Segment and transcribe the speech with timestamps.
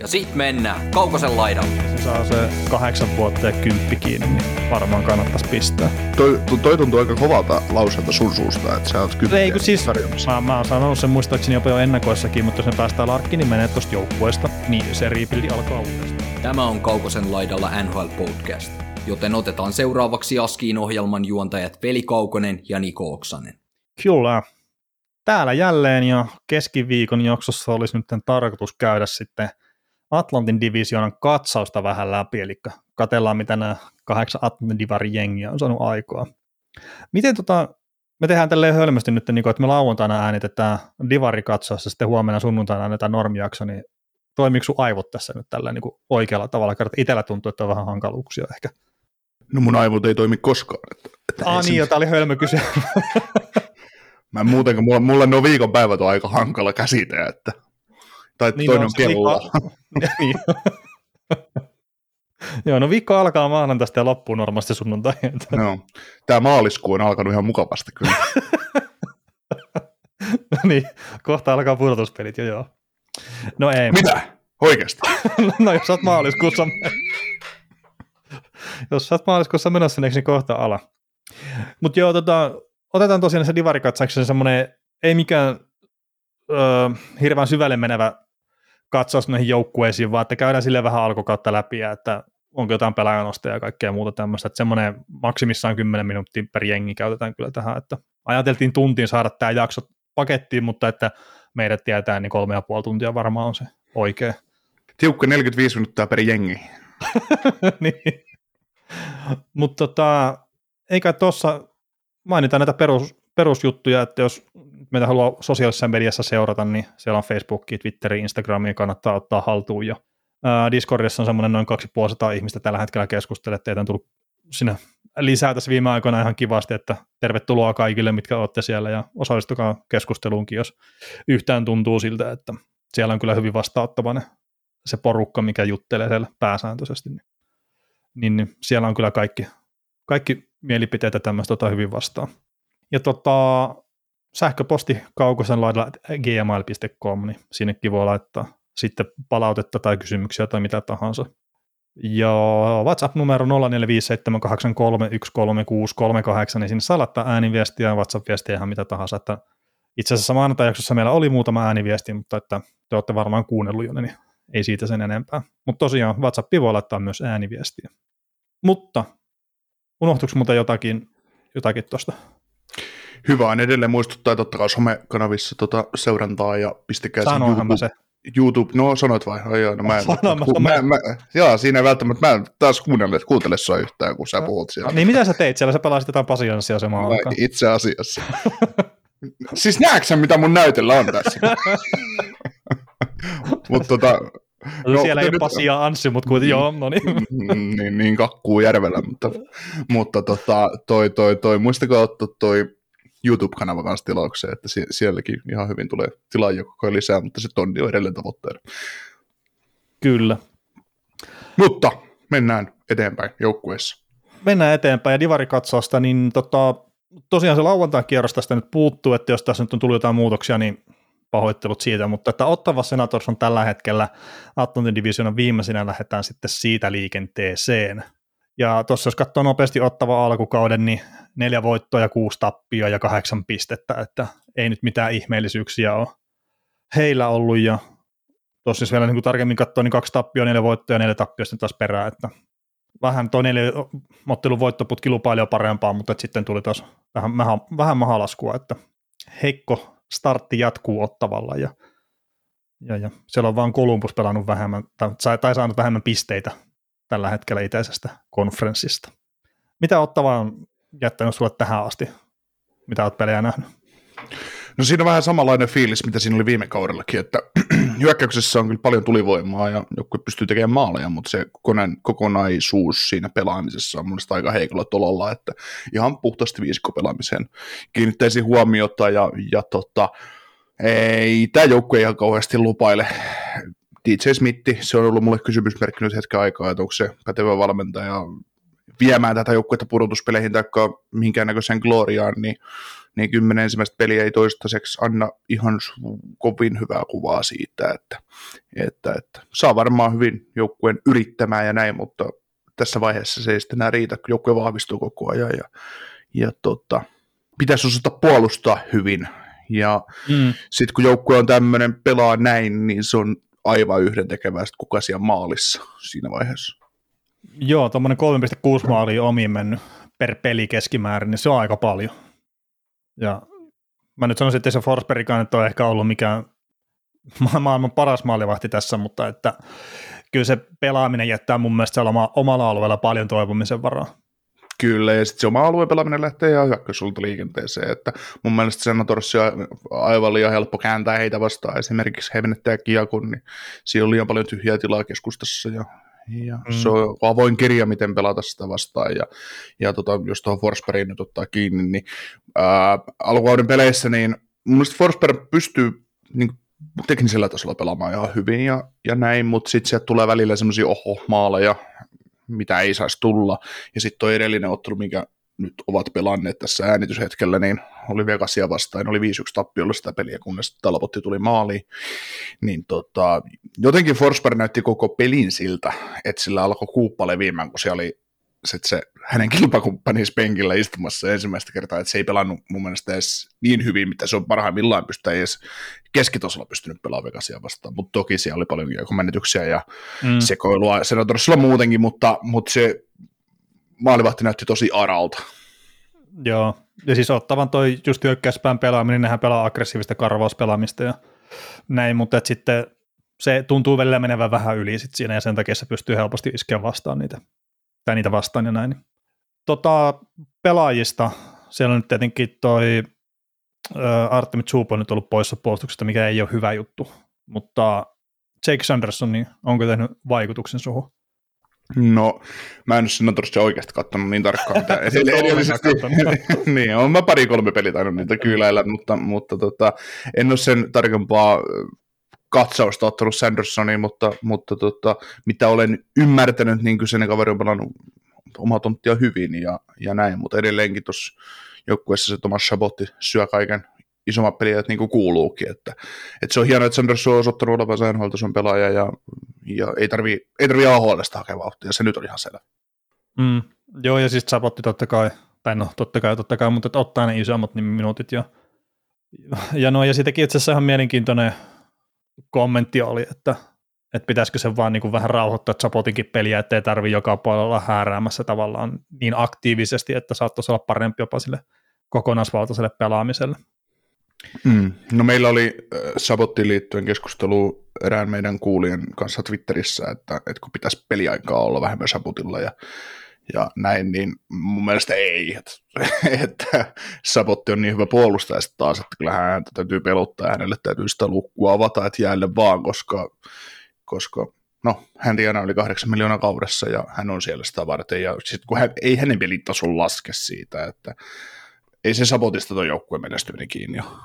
[0.00, 1.82] Ja sit mennään Kaukosen laidalle.
[1.96, 5.90] Se saa se kahdeksan vuotta ja kymppi kiinni, niin varmaan kannattaisi pistää.
[6.16, 9.86] Toi, toi tuntuu aika kovalta lauseelta sun suusta, että sä oot kymppiä Ei kun siis,
[10.26, 13.48] mä, mä oon sanonut sen muistaakseni jopa jo ennakoissakin, mutta jos me päästään Larkki, niin
[13.48, 16.42] menee tosta joukkueesta, niin se rebuildi alkaa uudestaan.
[16.42, 18.72] Tämä on Kaukosen laidalla NHL Podcast,
[19.06, 23.54] joten otetaan seuraavaksi Askiin ohjelman juontajat Veli Kaukonen ja Niko Oksanen.
[24.02, 24.42] Kyllä.
[25.24, 29.50] Täällä jälleen ja keskiviikon jaksossa olisi nyt tarkoitus käydä sitten
[30.10, 32.60] Atlantin divisioonan katsausta vähän läpi, eli
[32.94, 36.26] katellaan mitä nämä kahdeksan Atlantin divarin jengiä on saanut aikaa.
[37.12, 37.68] Miten tota,
[38.20, 40.78] me tehdään tälleen hölmösti nyt, niin kun, että me lauantaina äänitetään
[41.10, 43.84] divarikatsaus ja sitten huomenna sunnuntaina annetaan normijakso, niin
[44.34, 46.74] toimiiko sun aivot tässä nyt tällä niin oikealla tavalla?
[46.74, 48.68] Kerta itsellä tuntuu, että on vähän hankaluuksia ehkä.
[49.54, 50.80] No mun aivot ei toimi koskaan.
[50.96, 52.60] Että, että Ah niin, jo, tää oli hölmö kyse.
[54.32, 57.52] Mä muutenkin, mulla, mulla nuo viikonpäivät on aika hankala käsite, että
[58.40, 59.50] tai Niin, toinen no, on kello.
[60.20, 60.34] niin.
[62.64, 65.12] Joo, no viikko alkaa maanantaista ja loppuu normaalisti sunnuntai.
[65.50, 65.78] No,
[66.26, 68.12] tämä maaliskuu on alkanut ihan mukavasti kyllä.
[70.68, 70.82] niin,
[71.22, 72.66] kohta alkaa pudotuspelit jo joo.
[73.58, 74.20] No ei, Mitä?
[74.60, 75.00] Oikeasti?
[75.58, 76.66] no jos sä oot maaliskuussa,
[78.90, 80.80] jos sä oot maaliskuussa menossa, niin niin kohta ala.
[81.80, 82.54] Mutta joo, tota,
[82.92, 85.60] otetaan tosiaan se divarikatsauksen semmoinen, ei mikään
[86.50, 88.12] öö, hirveän syvälle menevä
[88.90, 92.24] katsaus näihin joukkueisiin, vaan että käydään sille vähän alkukautta läpi, ja että
[92.54, 97.34] onko jotain pelaajanosta ja kaikkea muuta tämmöistä, että semmoinen maksimissaan 10 minuuttia per jengi käytetään
[97.34, 99.80] kyllä tähän, että ajateltiin tuntiin saada tämä jakso
[100.14, 101.10] pakettiin, mutta että
[101.54, 104.34] meidät tietää, niin kolme ja puoli tuntia varmaan on se oikea.
[104.96, 106.60] Tiukka 45 minuuttia per jengi.
[107.80, 108.24] niin.
[109.54, 110.38] Mutta tota,
[110.90, 111.64] eikä tuossa
[112.24, 114.46] mainita näitä perus, perusjuttuja, että jos
[114.90, 119.96] meitä haluaa sosiaalisessa mediassa seurata, niin siellä on Facebookia, Twitteriä, Instagramia kannattaa ottaa haltuun jo.
[120.70, 124.06] Discordissa on semmoinen noin 2500 ihmistä tällä hetkellä keskustelee, että teitä on tullut
[124.50, 124.76] sinne
[125.18, 130.56] lisää tässä viime aikoina ihan kivasti, että tervetuloa kaikille, mitkä olette siellä ja osallistukaa keskusteluunkin,
[130.56, 130.78] jos
[131.28, 132.54] yhtään tuntuu siltä, että
[132.94, 134.22] siellä on kyllä hyvin vastaanottavainen
[134.86, 137.10] se porukka, mikä juttelee siellä pääsääntöisesti.
[137.10, 137.22] Niin,
[138.14, 139.46] niin, niin siellä on kyllä kaikki,
[140.06, 142.28] kaikki mielipiteitä tämmöistä tota hyvin vastaan.
[142.92, 143.74] Ja tota,
[144.34, 145.90] sähköposti kaukosen laidalla
[146.22, 151.24] gmail.com, niin sinnekin voi laittaa sitten palautetta tai kysymyksiä tai mitä tahansa.
[152.02, 152.32] Ja
[152.84, 153.48] WhatsApp-numero 045783133638,
[156.58, 159.16] niin sinne saa laittaa ääniviestiä, WhatsApp-viestiä ihan mitä tahansa.
[159.16, 159.38] Että
[159.96, 164.12] itse asiassa maanantai-jaksossa meillä oli muutama ääniviesti, mutta että te olette varmaan kuunnellut jo, niin
[164.54, 165.42] ei siitä sen enempää.
[165.66, 167.88] Mutta tosiaan WhatsAppi voi laittaa myös ääniviestiä.
[168.64, 169.04] Mutta
[170.00, 171.08] unohtuiko muuta jotakin,
[171.54, 171.84] jotakin?
[173.28, 177.88] Hyvä on edelleen muistuttaa totta kai somekanavissa tota seurantaa ja pistäkää se mä YouTube, se.
[178.36, 179.40] YouTube, no sanoit vai?
[179.44, 180.96] Ai joo, no mä en, Sanoin mä, ku, mä- mä,
[181.34, 184.92] jaa, siinä ei välttämättä, mä en taas kuunnelle, kuuntele sua yhtään, kun sä puhut siellä.
[184.92, 185.72] Niin mitä sä teit siellä?
[185.72, 187.34] Sä pelasit jotain pasianssia samaan Vai aikaan.
[187.38, 188.22] Itse asiassa.
[189.54, 191.40] siis näetkö mitä mun näytöllä on tässä?
[193.70, 194.18] Mutta tota,
[194.86, 197.02] No, siellä ei ole nyt- Pasi ja Anssi, mutta kuitenkin joo, no niin.
[197.30, 199.30] Mm, niin, niin kakkuu järvellä, mutta,
[199.88, 202.68] mutta tota, toi, toi, toi, muistakaa ottaa toi
[203.24, 207.48] YouTube-kanava kanssa tilaukseen, että sie- sielläkin ihan hyvin tulee tilaajia koko ajan lisää, mutta se
[207.54, 208.60] tonni on edelleen tavoitteena.
[210.02, 210.36] Kyllä.
[211.56, 211.92] Mutta
[212.30, 214.04] mennään eteenpäin joukkueessa.
[214.46, 216.74] Mennään eteenpäin ja divarikatsausta, niin tota,
[217.30, 220.58] tosiaan se lauantain kierros tästä nyt puuttuu, että jos tässä nyt on tullut jotain muutoksia,
[220.58, 220.84] niin
[221.30, 224.08] pahoittelut siitä, mutta että Ottava Senators on tällä hetkellä
[224.56, 228.04] Atlantin Divisionan viimeisenä lähdetään sitten siitä liikenteeseen.
[228.60, 231.00] Ja tuossa jos katsoo nopeasti Ottava alkukauden, niin
[231.36, 234.26] neljä voittoa ja kuusi tappia ja kahdeksan pistettä, että
[234.56, 236.06] ei nyt mitään ihmeellisyyksiä ole
[236.96, 237.58] heillä ollut.
[237.58, 237.78] Ja
[238.64, 241.44] tuossa jos vielä niin kuin tarkemmin katsoo, niin kaksi tappia, neljä voittoa ja neljä tappia
[241.44, 242.28] sitten taas perään, että
[243.02, 243.72] vähän tuo neljä
[244.28, 248.76] ottelun voittoputki lupaili jo parempaa, mutta sitten tuli taas vähän, vähän, vähän mahalaskua, että
[249.42, 251.74] heikko startti jatkuu ottavalla ja,
[252.80, 254.84] ja, ja siellä on vaan Columbus pelannut vähemmän,
[255.22, 256.50] tai, tai saanut vähemmän pisteitä
[257.10, 259.12] tällä hetkellä itäisestä konferenssista.
[259.80, 260.66] Mitä Ottava on
[261.02, 262.08] jättänyt sulle tähän asti?
[262.86, 263.68] Mitä olet pelejä nähnyt?
[264.78, 267.38] No siinä on vähän samanlainen fiilis, mitä siinä oli viime kaudellakin, että
[268.02, 271.46] hyökkäyksessä on kyllä paljon tulivoimaa ja joku pystyy tekemään maaleja, mutta se
[272.02, 275.52] kokonaisuus siinä pelaamisessa on mun aika heikolla tololla, että
[275.94, 277.48] ihan puhtaasti viisikko-pelaamiseen
[277.92, 280.08] kiinnittäisin huomiota ja, ja tota,
[280.82, 283.06] ei tämä joukkue ihan kauheasti lupaile
[284.08, 288.20] DJ Smitti, se on ollut mulle kysymysmerkki nyt hetken aikaa, että onko se pätevä valmentaja
[289.00, 290.64] viemään tätä joukkuetta pudotuspeleihin tai
[291.10, 292.56] minkäännäköiseen gloriaan, niin,
[293.16, 295.78] niin kymmenen ensimmäistä peliä ei toistaiseksi anna ihan
[296.38, 298.18] kovin hyvää kuvaa siitä, että,
[298.76, 302.24] että, että saa varmaan hyvin joukkueen yrittämään ja näin, mutta
[302.76, 305.64] tässä vaiheessa se ei sitten enää riitä, kun joukkue vahvistuu koko ajan ja,
[306.34, 307.02] ja tota,
[307.58, 309.28] pitäisi osata puolustaa hyvin.
[309.68, 310.54] Ja mm.
[310.70, 315.82] sitten kun joukkue on tämmöinen pelaa näin, niin se on aivan yhdentekevää, kuka siellä maalissa
[316.10, 316.86] siinä vaiheessa.
[317.52, 318.18] Joo, tuommoinen
[318.82, 319.80] 3,6 maalia omiin mennyt
[320.18, 322.10] per peli keskimäärin, niin se on aika paljon.
[323.20, 323.42] Ja
[324.16, 326.44] mä nyt sanoisin, että se Forsbergikaan nyt on ehkä ollut mikään
[327.60, 329.54] maailman paras maalivahti tässä, mutta että
[330.32, 332.00] kyllä se pelaaminen jättää mun mielestä
[332.36, 334.06] omalla alueella paljon toivomisen varaa.
[334.80, 338.12] Kyllä, ja sitten se oma alueen pelaaminen lähtee ihan hyökkäysulta liikenteeseen, että
[338.44, 343.42] mun mielestä Senatorsi on aivan liian helppo kääntää heitä vastaan, esimerkiksi he menettää kiekon, niin
[343.84, 345.84] siinä on liian paljon tyhjää tilaa keskustassa, ja
[346.28, 346.72] ja mm.
[346.72, 349.16] se on avoin kirja, miten pelata sitä vastaan.
[349.16, 349.24] Ja,
[349.80, 352.04] ja tota, jos tuohon Forsbergiin nyt ottaa kiinni, niin
[352.56, 355.92] ää, alkukauden peleissä, niin mun mielestä Forsberg pystyy
[356.34, 356.50] niin,
[357.06, 361.74] teknisellä tasolla pelaamaan ihan hyvin ja, ja näin, mutta sitten sieltä tulee välillä semmoisia oho-maaleja,
[362.50, 363.58] mitä ei saisi tulla.
[363.94, 365.26] Ja sitten tuo edellinen ottelu, mikä
[365.58, 369.22] nyt ovat pelanneet tässä äänityshetkellä, niin oli Vegasia vastaan, oli 5-1
[369.54, 371.82] tappiolla sitä peliä, kunnes Talbotti tuli maaliin.
[372.60, 373.42] Niin tota,
[373.78, 375.92] jotenkin Forsberg näytti koko pelin siltä,
[376.24, 378.18] että sillä alkoi kuuppa leviämään, kun se oli
[378.64, 383.48] sit se hänen kilpakumppaninsa penkillä istumassa ensimmäistä kertaa, että se ei pelannut mun mielestä edes
[383.60, 385.58] niin hyvin, mitä se on parhaimmillaan pystyä edes
[386.12, 389.80] keskitasolla pystynyt pelaamaan Vegasia vastaan, mutta toki siellä oli paljon menetyksiä ja
[390.22, 390.40] mm.
[390.40, 393.04] sekoilua Senatorsilla muutenkin, mutta, mutta se
[394.00, 395.42] maalivahti näytti tosi aralta.
[396.44, 401.14] Joo, ja siis ottavan toi just hyökkäyspään pelaaminen, niin nehän pelaa aggressiivista karvauspelaamista ja
[401.88, 402.86] näin, mutta et sitten
[403.40, 406.82] se tuntuu välillä menevän vähän yli sit siinä ja sen takia se pystyy helposti iskeä
[406.82, 407.38] vastaan niitä,
[408.04, 408.94] tai niitä vastaan ja näin.
[409.66, 410.20] Tota,
[410.62, 411.30] pelaajista,
[411.70, 413.02] siellä on nyt tietenkin toi
[414.30, 417.12] Artemi Chupo nyt ollut poissa puolustuksesta, mikä ei ole hyvä juttu,
[417.46, 418.06] mutta
[418.66, 421.12] Jake Sanderson, niin onko tehnyt vaikutuksen suhun?
[421.96, 422.40] No,
[422.86, 425.00] mä en sinne tosiaan oikeasti katsonut niin tarkkaan, mitä
[425.38, 425.88] edellisesti.
[426.74, 429.92] niin, on mä pari-kolme pelit aina niitä kyyläillä, mutta, mutta tota,
[430.36, 431.62] en ole sen tarkempaa
[432.50, 437.92] katsausta ottanut Sandersoniin, mutta, mutta tota, mitä olen ymmärtänyt, niin kyseinen kaveri on pelannut
[438.58, 441.40] omaa tonttia hyvin ja, ja näin, mutta edelleenkin tuossa
[441.86, 443.84] joukkueessa se Thomas Chabotti syö kaiken
[444.26, 445.70] isommat peliä, niin kuin kuuluukin.
[445.70, 445.92] Että,
[446.42, 449.12] että se on hienoa, että Sanders on osoittanut olevansa nhl pelaaja ja,
[449.66, 452.58] ja ei tarvii, ei tarvii AHLista hakea vauhtia, se nyt on ihan selvä.
[453.38, 453.62] Mm,
[454.02, 455.30] joo, ja siis Sabotti totta kai,
[455.62, 458.44] tai no totta kai, totta kai, mutta että ottaa ne isommat niin minuutit jo.
[459.72, 461.52] Ja no, ja siitäkin itse asiassa ihan mielenkiintoinen
[462.50, 463.54] kommentti oli, että,
[464.14, 468.44] että pitäisikö se vaan niin kuin vähän rauhoittaa Sapotinkin peliä, ettei tarvi joka puolella hääräämässä
[468.44, 471.60] tavallaan niin aktiivisesti, että saattaisi olla parempi jopa sille
[472.08, 473.56] kokonaisvaltaiselle pelaamiselle.
[474.64, 474.92] Mm.
[475.12, 480.72] No meillä oli äh, Sabottiin liittyen keskustelu erään meidän kuulijan kanssa Twitterissä, että, että kun
[480.72, 482.72] pitäisi peliaikaa olla vähemmän Sabotilla ja,
[483.54, 485.72] ja näin, niin mun mielestä ei, että,
[486.44, 486.94] että
[487.24, 491.08] Sabotti on niin hyvä puolustaja sitten taas, että kyllä häntä täytyy pelottaa ja hänelle täytyy
[491.08, 493.30] sitä lukkua avata, että jäälle vaan, koska,
[494.04, 494.46] koska
[494.84, 498.66] no, hän tienaa yli kahdeksan miljoonaa kaudessa ja hän on siellä sitä varten ja sitten
[498.66, 501.14] kun hän, ei hänen pelitason laske siitä, että
[502.04, 504.18] ei se Sabotista tuon joukkueen menestyminen kiinni ole.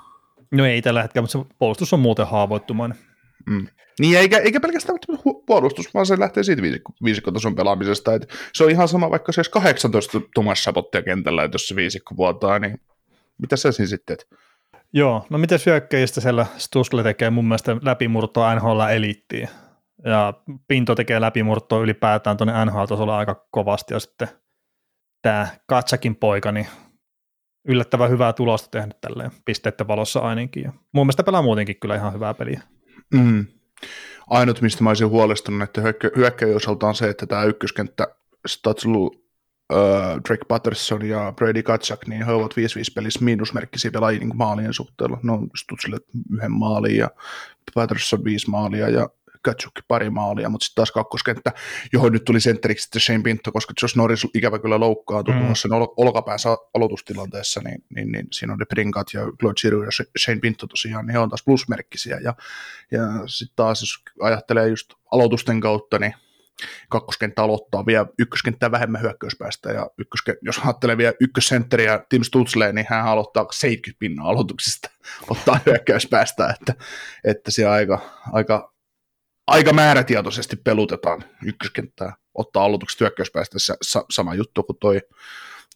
[0.51, 2.97] No ei tällä hetkellä, mutta se puolustus on muuten haavoittumainen.
[3.49, 3.67] Mm.
[3.99, 4.99] Niin, eikä, eikä pelkästään
[5.45, 8.13] puolustus, vaan se lähtee siitä viisikko, viisikkotason pelaamisesta.
[8.13, 11.75] Et se on ihan sama, vaikka se olisi 18 Thomas Sabottia kentällä, että jos se
[11.75, 12.81] viisikko vuotaa, niin
[13.37, 14.17] mitä sä siinä sitten?
[14.93, 19.49] Joo, no miten syökkäjistä siellä Stusle tekee mun mielestä läpimurtoa NHL eliittiin.
[20.03, 20.33] Ja
[20.67, 24.27] Pinto tekee läpimurtoa ylipäätään tuonne NHL-tasolla aika kovasti, ja sitten
[25.21, 26.67] tämä Katsakin poika, niin
[27.67, 30.63] yllättävän hyvää tulosta tehnyt tälleen pisteiden valossa ainakin.
[30.63, 32.61] Ja mun mielestä pelaa muutenkin kyllä ihan hyvää peliä.
[33.13, 33.45] Mm.
[34.27, 35.81] Ainut, mistä mä olisin huolestunut että
[36.15, 38.07] hyökkäjä osalta on se, että tämä ykköskenttä
[38.47, 39.25] Statslu,
[39.73, 39.77] äh,
[40.27, 42.55] Drake Patterson ja Brady Katsak, niin he ovat 5-5
[42.95, 45.19] pelissä miinusmerkkisiä pelaajia niin maalien suhteella.
[45.23, 45.97] No Stutzille
[46.31, 47.09] yhden maalin ja
[47.73, 49.09] Patterson viisi maalia ja
[49.45, 51.51] Katsukki pari maalia, mutta sitten taas kakkoskenttä,
[51.93, 55.53] johon nyt tuli sentteriksi Shane Pinto, koska jos Norris ikävä kyllä loukkaantui mm.
[55.53, 60.05] sen ol- olkapäänsä aloitustilanteessa, niin, niin, niin siinä on ne Pringat ja Claude Giroux ja
[60.19, 62.19] Shane Pinto tosiaan, niin he on taas plusmerkkisiä.
[62.23, 62.33] Ja,
[62.91, 66.13] ja sitten taas, jos ajattelee just aloitusten kautta, niin
[66.89, 72.85] kakkoskenttä aloittaa vielä ykköskenttää vähemmän hyökkäyspäästä, ja ykköske, jos ajattelee vielä ykkössentteriä Tim Stutzle, niin
[72.89, 74.89] hän aloittaa 70 pinnan aloituksista,
[75.31, 76.73] ottaa hyökkäyspäästä, että,
[77.23, 77.99] että se aika,
[78.33, 78.74] aika
[79.47, 85.01] aika määrätietoisesti pelutetaan ykköskenttää, ottaa aloitukset hyökkäyspäästä sa- sama juttu kuin toi,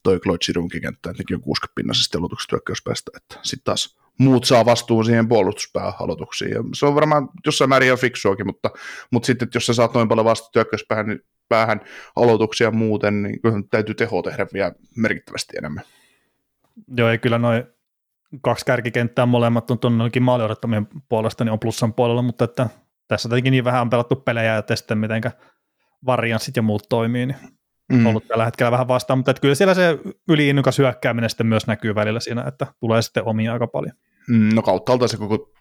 [0.04, 4.46] toi Claude Girounkin kenttä, että nekin on 60 pinnaisesti aloitukset hyökkäyspäästä, että sitten taas muut
[4.46, 6.52] saa vastuun siihen puolustuspääaloituksiin.
[6.52, 8.70] Ja se on varmaan jossain määrin ihan fiksuakin, mutta,
[9.12, 11.82] mutta sitten, että jos sä saat noin paljon vastuun hyökkäyspäähän niin päähän
[12.16, 13.40] aloituksia muuten, niin
[13.72, 15.84] täytyy teho tehdä vielä merkittävästi enemmän.
[16.98, 17.64] Joo, ei kyllä noin
[18.42, 22.70] kaksi kärkikenttää molemmat on tuonnekin maali odottamien puolesta, niin on plussan puolella, mutta että
[23.10, 25.22] tässä tietenkin niin vähän on pelattu pelejä ja sitten miten
[26.06, 27.38] varianssit ja muut toimii, niin
[27.92, 28.06] mm.
[28.06, 29.98] ollut tällä hetkellä vähän vastaan, mutta että kyllä siellä se
[30.28, 33.94] yliinnokas hyökkääminen sitten myös näkyy välillä siinä, että tulee sitten omia aika paljon.
[34.30, 35.54] Mm, no kautta se koko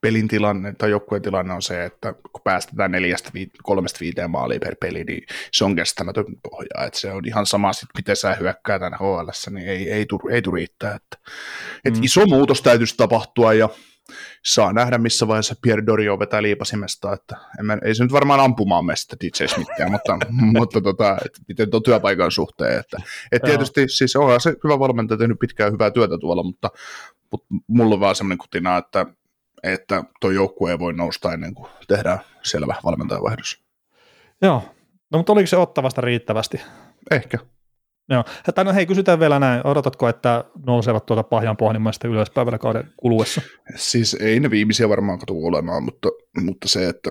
[0.00, 4.58] pelin tilanne tai joukkueen tilanne on se, että kun päästetään neljästä, vi- kolmesta viiteen maalia
[4.58, 6.86] per peli, niin se on kestämätön pohja.
[6.86, 10.34] Että se on ihan sama, sit, miten sä hyökkää tänne HL, niin ei, ei, tule,
[10.34, 10.94] ei riittää.
[10.94, 11.30] Että,
[11.84, 12.02] et mm.
[12.02, 13.68] Iso muutos täytyisi tapahtua ja
[14.46, 18.84] saa nähdä, missä vaiheessa Pierre Dorio vetää liipasimesta, että mä, ei se nyt varmaan ampumaan
[18.84, 20.18] mestä DJ Smithia, mutta,
[20.58, 22.96] mutta tota, että miten tuon työpaikan suhteen, että
[23.32, 26.70] et tietysti siis on se hyvä valmentaja tehnyt pitkään hyvää työtä tuolla, mutta,
[27.32, 29.06] mutta mulla on vaan semmoinen kutina, että
[29.62, 33.62] että tuo joukkue ei voi nousta ennen kuin tehdään selvä valmentajavaihdos.
[34.42, 34.62] Joo,
[35.10, 36.60] no mutta oliko se ottavasta riittävästi?
[37.10, 37.38] Ehkä.
[38.10, 38.24] Joo,
[38.54, 42.92] tai no hei, kysytään vielä näin, odotatko, että nousevat tuota pahjan pohjimmaista ylöspäin vielä kauden
[42.96, 43.42] kuluessa?
[43.76, 46.08] Siis ei ne viimeisiä varmaan katu olemaan, mutta,
[46.40, 47.10] mutta se, että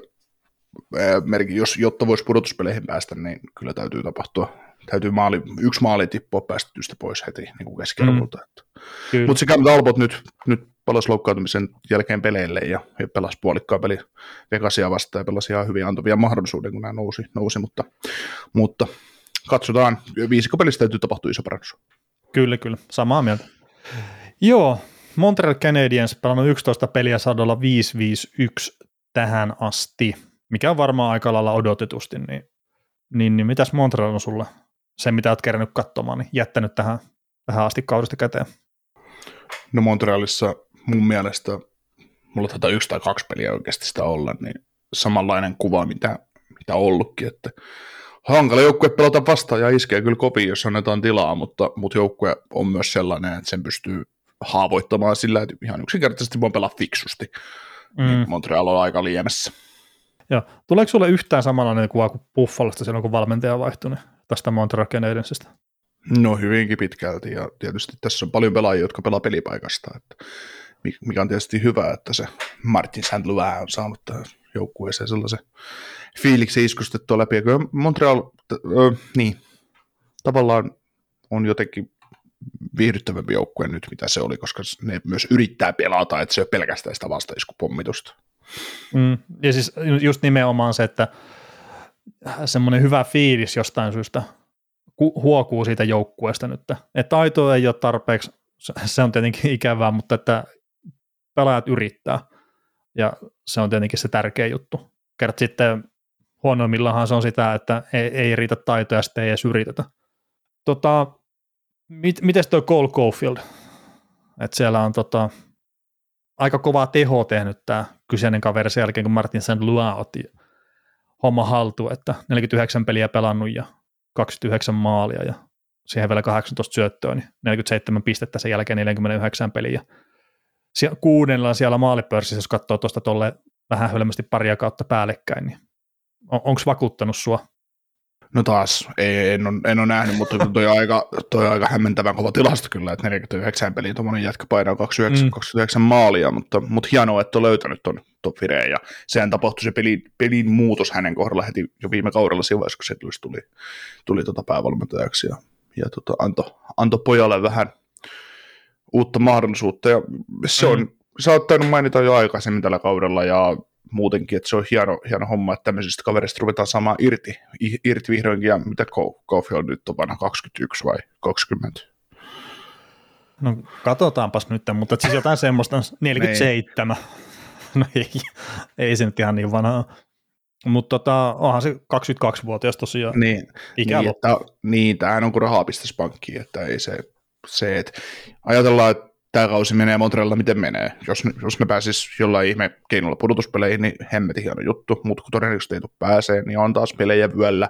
[1.24, 4.53] merkin, jos, jotta voisi pudotuspeleihin päästä, niin kyllä täytyy tapahtua,
[4.86, 8.38] täytyy maali, yksi maali tippua päästetystä pois heti niin kuin keskiarvolta.
[9.13, 9.25] Mm.
[9.27, 13.98] Mutta sekä Albot nyt, nyt palasi loukkaantumisen jälkeen peleille ja, ja pelasi puolikkaa peli
[14.51, 17.84] Vegasia vastaan ja pelasi ihan hyvin antavia mahdollisuuden, kun nämä nousi, nousi mutta,
[18.53, 18.88] mutta
[19.50, 19.98] katsotaan,
[20.29, 21.77] viisikopelissä täytyy tapahtua iso parannus.
[22.34, 23.46] Kyllä, kyllä, samaa mieltä.
[24.41, 24.77] Joo,
[25.15, 30.15] Montreal Canadiens pelannut 11 peliä sadolla 5-5-1 tähän asti,
[30.50, 32.44] mikä on varmaan aika lailla odotetusti, niin,
[33.13, 34.46] niin, niin mitäs Montreal on sulle,
[34.98, 37.00] se mitä olet kerännyt katsomaan, niin jättänyt tähän,
[37.46, 38.46] tähän asti kaudesta käteen?
[39.74, 41.51] No Montrealissa mun mielestä,
[42.36, 46.20] mulla taitaa yksi tai kaksi peliä oikeasti sitä olla, niin samanlainen kuva, mitä,
[46.60, 47.50] mitä ollutkin, että
[48.33, 52.67] hankala joukkue pelata vastaan ja iskee kyllä kopiin, jos annetaan tilaa, mutta, mutta joukkue on
[52.67, 54.03] myös sellainen, että sen pystyy
[54.41, 57.31] haavoittamaan sillä, että ihan yksinkertaisesti voi pelaa fiksusti.
[57.98, 58.05] Mm.
[58.05, 59.51] Niin Montreal on aika liemessä.
[60.29, 60.41] Joo.
[60.67, 65.50] Tuleeko sulle yhtään samanlainen kuva kuin Buffalosta silloin, kun valmentaja vaihtui niin tästä Montreal Canadiensista?
[66.17, 70.25] No hyvinkin pitkälti, ja tietysti tässä on paljon pelaajia, jotka pelaa pelipaikasta, että
[71.05, 72.27] mikä on tietysti hyvä, että se
[72.63, 73.25] Martin St.
[73.25, 75.39] Louis on saanut tähän joukkueeseen sellaisen
[76.19, 77.35] fiiliksi iskustettua läpi.
[77.35, 78.23] Ja Montreal,
[78.53, 79.37] äh, niin,
[80.23, 80.71] tavallaan
[81.29, 81.91] on jotenkin
[82.77, 86.95] viihdyttävämpi joukkue nyt, mitä se oli, koska ne myös yrittää pelata, että se on pelkästään
[86.95, 88.15] sitä vastaiskupomitusta.
[88.93, 91.07] Mm, ja siis just nimenomaan se, että
[92.45, 94.23] semmoinen hyvä fiilis jostain syystä
[94.99, 96.61] huokuu siitä joukkueesta nyt.
[96.95, 98.31] Että taito ei ole tarpeeksi,
[98.85, 100.43] se on tietenkin ikävää, mutta että
[101.35, 102.19] pelaajat yrittää.
[102.97, 103.13] Ja
[103.47, 104.91] se on tietenkin se tärkeä juttu.
[105.17, 105.83] Kert sitten
[106.43, 109.84] huonoimmillahan se on sitä, että ei, ei riitä taitoja, sitten ei edes yritetä.
[110.65, 111.08] Tota,
[111.89, 113.38] mit, miten tuo Cole Caulfield?
[114.41, 115.29] Et siellä on tota,
[116.38, 119.60] aika kovaa teho tehnyt tämä kyseinen kaveri sen jälkeen, kun Martin St.
[119.60, 120.24] Louis otti
[121.24, 123.65] homma haltuun, että 49 peliä pelannut ja
[124.15, 125.34] 29 maalia ja
[125.86, 129.81] siihen vielä 18 syöttöä, niin 47 pistettä sen jälkeen 49 peliä
[131.01, 133.34] kuunnellaan siellä maalipörssissä, jos katsoo tuosta tuolle
[133.69, 135.68] vähän hölmästi paria kautta päällekkäin, niin
[136.29, 137.39] on, onko vakuuttanut sua?
[138.33, 141.67] No taas, ei, en, ole, en ole nähnyt, mutta toi on aika, toi on aika
[141.67, 145.31] hämmentävän kova tilasto kyllä, että 49 peliä tuommoinen jätkä painaa 29, mm.
[145.31, 148.38] 29 maalia, mutta, mutta hienoa, että on löytänyt tuon top
[148.69, 152.77] ja sehän tapahtui se pelin, pelin muutos hänen kohdalla heti jo viime kaudella siinä vaiheessa,
[152.77, 153.41] kun se tuli, tuli,
[154.05, 155.36] tuli tota päävalmentajaksi ja,
[155.75, 156.45] ja tota, antoi
[156.77, 157.74] anto pojalle vähän
[158.93, 159.89] uutta mahdollisuutta.
[159.89, 160.01] Ja
[160.45, 160.88] se on, mm.
[161.19, 163.57] sä oot tainnut mainita jo aikaisemmin tällä kaudella ja
[163.91, 167.39] muutenkin, että se on hieno, hieno homma, että tämmöisistä kaverista ruvetaan saamaan irti,
[167.86, 168.86] irti vihdoinkin, ja mitä
[169.51, 171.81] on nyt on vanha, 21 vai 20?
[173.41, 176.98] No katsotaanpas nyt, mutta siis jotain semmoista 47.
[177.75, 178.12] no ei,
[178.77, 179.96] ei se nyt ihan niin vanhaa.
[180.65, 185.65] Mutta tota, onhan se 22-vuotias tosiaan niin, ikä niin, että, niin, tämähän on kuin rahaa
[185.65, 186.98] pistäisi pankkiin, että ei se,
[187.48, 188.01] se, että
[188.46, 190.91] ajatellaan, että tämä kausi menee Montrealilla miten menee.
[191.07, 195.75] Jos, jos ne pääsis jollain ihme keinolla pudotuspeleihin, niin hemmetin hieno juttu, mutta kun todennäköisesti
[195.75, 197.69] ei tule pääsee, niin on taas pelejä vyöllä.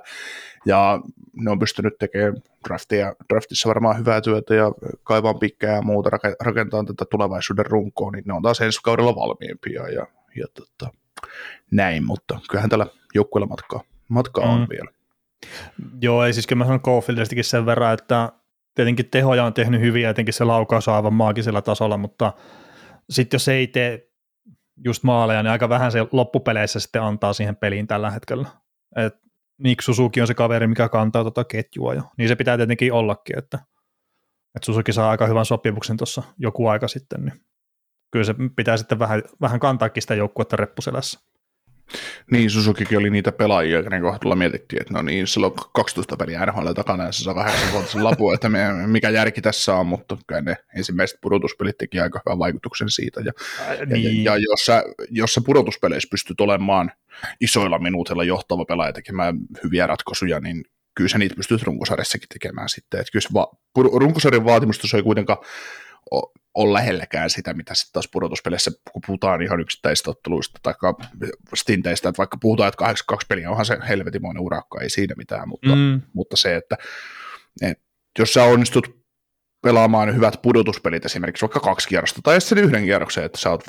[0.66, 1.00] Ja
[1.34, 2.36] ne on pystynyt tekemään
[2.68, 4.72] draftia, draftissa varmaan hyvää työtä ja
[5.04, 9.89] kaivaan pikkää ja muuta, rakentaa tätä tulevaisuuden runkoa, niin ne on taas ensi kaudella valmiimpia.
[9.89, 10.94] Ja, ja tota,
[11.72, 14.51] näin, mutta kyllähän tällä joukkueella matkaa, matkaa mm.
[14.51, 14.92] on vielä.
[16.01, 18.32] Joo, ei siis kyllä mä sanon Caulfieldistakin sen verran, että
[18.80, 22.34] tietenkin tehoja on tehnyt hyviä, jotenkin se laukaus on aivan maagisella tasolla, mutta
[23.10, 24.10] sitten jos ei tee
[24.86, 28.48] just maaleja, niin aika vähän se loppupeleissä sitten antaa siihen peliin tällä hetkellä.
[28.96, 29.14] Et
[29.64, 33.38] Nick Suzuki on se kaveri, mikä kantaa tuota ketjua jo, niin se pitää tietenkin ollakin,
[33.38, 33.58] että,
[34.56, 37.42] että Suzuki saa aika hyvän sopimuksen tuossa joku aika sitten, niin
[38.12, 41.20] kyllä se pitää sitten vähän, vähän kantaakin sitä joukkuetta reppuselässä.
[42.31, 46.72] Niin, Suzukikin oli niitä pelaajia, kenen kohdalla mietittiin, että no niin, on 12 peliä NHL
[46.72, 50.41] takana ja se saa 8 vuotta lapun, että me, mikä järki tässä on, mutta kyllä
[50.41, 53.22] ne ensimmäiset pudotuspelit teki aika hyvän vaikutuksen siitä.
[53.22, 53.31] Ja,
[53.67, 54.24] Ää, niin.
[54.24, 56.91] ja, ja jos, sä, jos sä pudotuspeleissä pystyt olemaan
[57.41, 60.63] isoilla minuutilla johtava pelaaja tekemään hyviä ratkaisuja, niin
[60.96, 63.00] kyllä sä niitä pystyt runkosarjassakin tekemään sitten.
[63.00, 63.51] Että kyllä se va-
[64.00, 65.39] runkosarjan vaatimusta ei kuitenkaan
[66.54, 70.74] ole lähelläkään sitä, mitä sitten taas pudotuspeleissä, kun puhutaan ihan yksittäisistä otteluista tai
[71.56, 75.75] stinteistä, että vaikka puhutaan, että 82 peliä onhan se helvetimoinen urakka, ei siinä mitään, mutta,
[75.75, 76.01] mm.
[76.13, 76.78] mutta se, että,
[77.62, 77.84] että
[78.20, 79.00] jos sä onnistut
[79.62, 83.63] pelaamaan hyvät pudotuspelit esimerkiksi vaikka kaksi kierrosta tai sen yhden kierroksen, että sä, oot,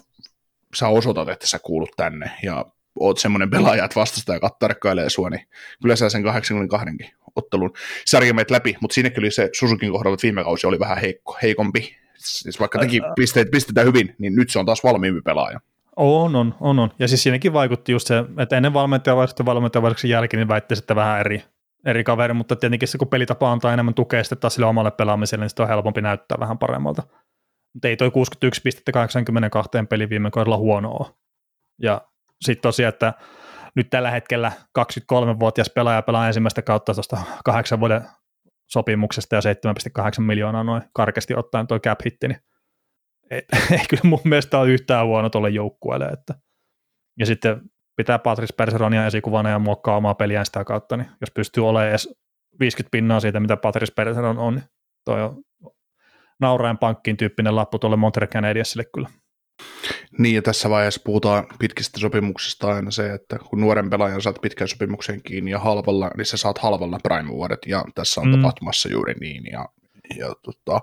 [0.75, 2.67] sä osoitat, että sä kuulut tänne ja
[3.01, 5.47] oot semmoinen pelaaja, että vastustaja tarkkailee sua, niin
[5.83, 6.95] kyllä sä sen 82
[7.37, 7.73] ottelun
[8.07, 11.97] sarja läpi, mutta siinä kyllä se Susukin kohdalla, että viime kausi oli vähän heikko, heikompi,
[12.21, 15.61] Siis vaikka teki pisteet, pistetään hyvin, niin nyt se on taas valmiimpi pelaaja.
[15.97, 16.91] On, on, on, on.
[16.99, 21.21] Ja siis siinäkin vaikutti just se, että ennen valmentajavaihdosta valmentajavaihdoksi jälkeen niin väitti sitten vähän
[21.21, 21.45] eri,
[21.87, 25.45] eri kaveri, mutta tietenkin se, kun pelitapa antaa enemmän tukea sitten taas sille omalle pelaamiselle,
[25.45, 27.03] niin sitten on helpompi näyttää vähän paremmalta.
[27.75, 31.15] Mutta ei toi 61 pistettä 82 peli viime kaudella huonoa.
[31.83, 32.01] Ja
[32.41, 33.13] sitten tosiaan, että
[33.75, 38.03] nyt tällä hetkellä 23-vuotias pelaaja pelaa ensimmäistä kautta tuosta kahdeksan vuoden
[38.73, 39.41] sopimuksesta ja
[40.01, 42.41] 7,8 miljoonaa noin karkeasti ottaen tuo cap hitti, niin
[43.31, 43.43] ei,
[43.79, 46.07] ei kyllä mun mielestä ole yhtään huono tuolle joukkueelle.
[46.07, 46.35] Että.
[47.19, 47.61] Ja sitten
[47.97, 52.09] pitää Patrice Perseronia esikuvana ja muokkaa omaa peliään sitä kautta, niin jos pystyy olemaan edes
[52.61, 54.65] 50 pinnaa siitä, mitä Patrice Perseron on, niin
[55.05, 55.43] toi on
[56.41, 59.09] nauraen pankkiin tyyppinen lappu tuolle Montreal Canadiensille kyllä.
[60.19, 64.69] Niin, ja tässä vaiheessa puhutaan pitkistä sopimuksista aina se, että kun nuoren pelaajan saat pitkän
[64.69, 68.37] sopimuksen kiinni ja halvalla, niin sä saat halvalla prime-vuodet, ja tässä on mm.
[68.37, 69.45] tapahtumassa juuri niin.
[69.53, 69.69] Ja,
[70.17, 70.81] ja tota,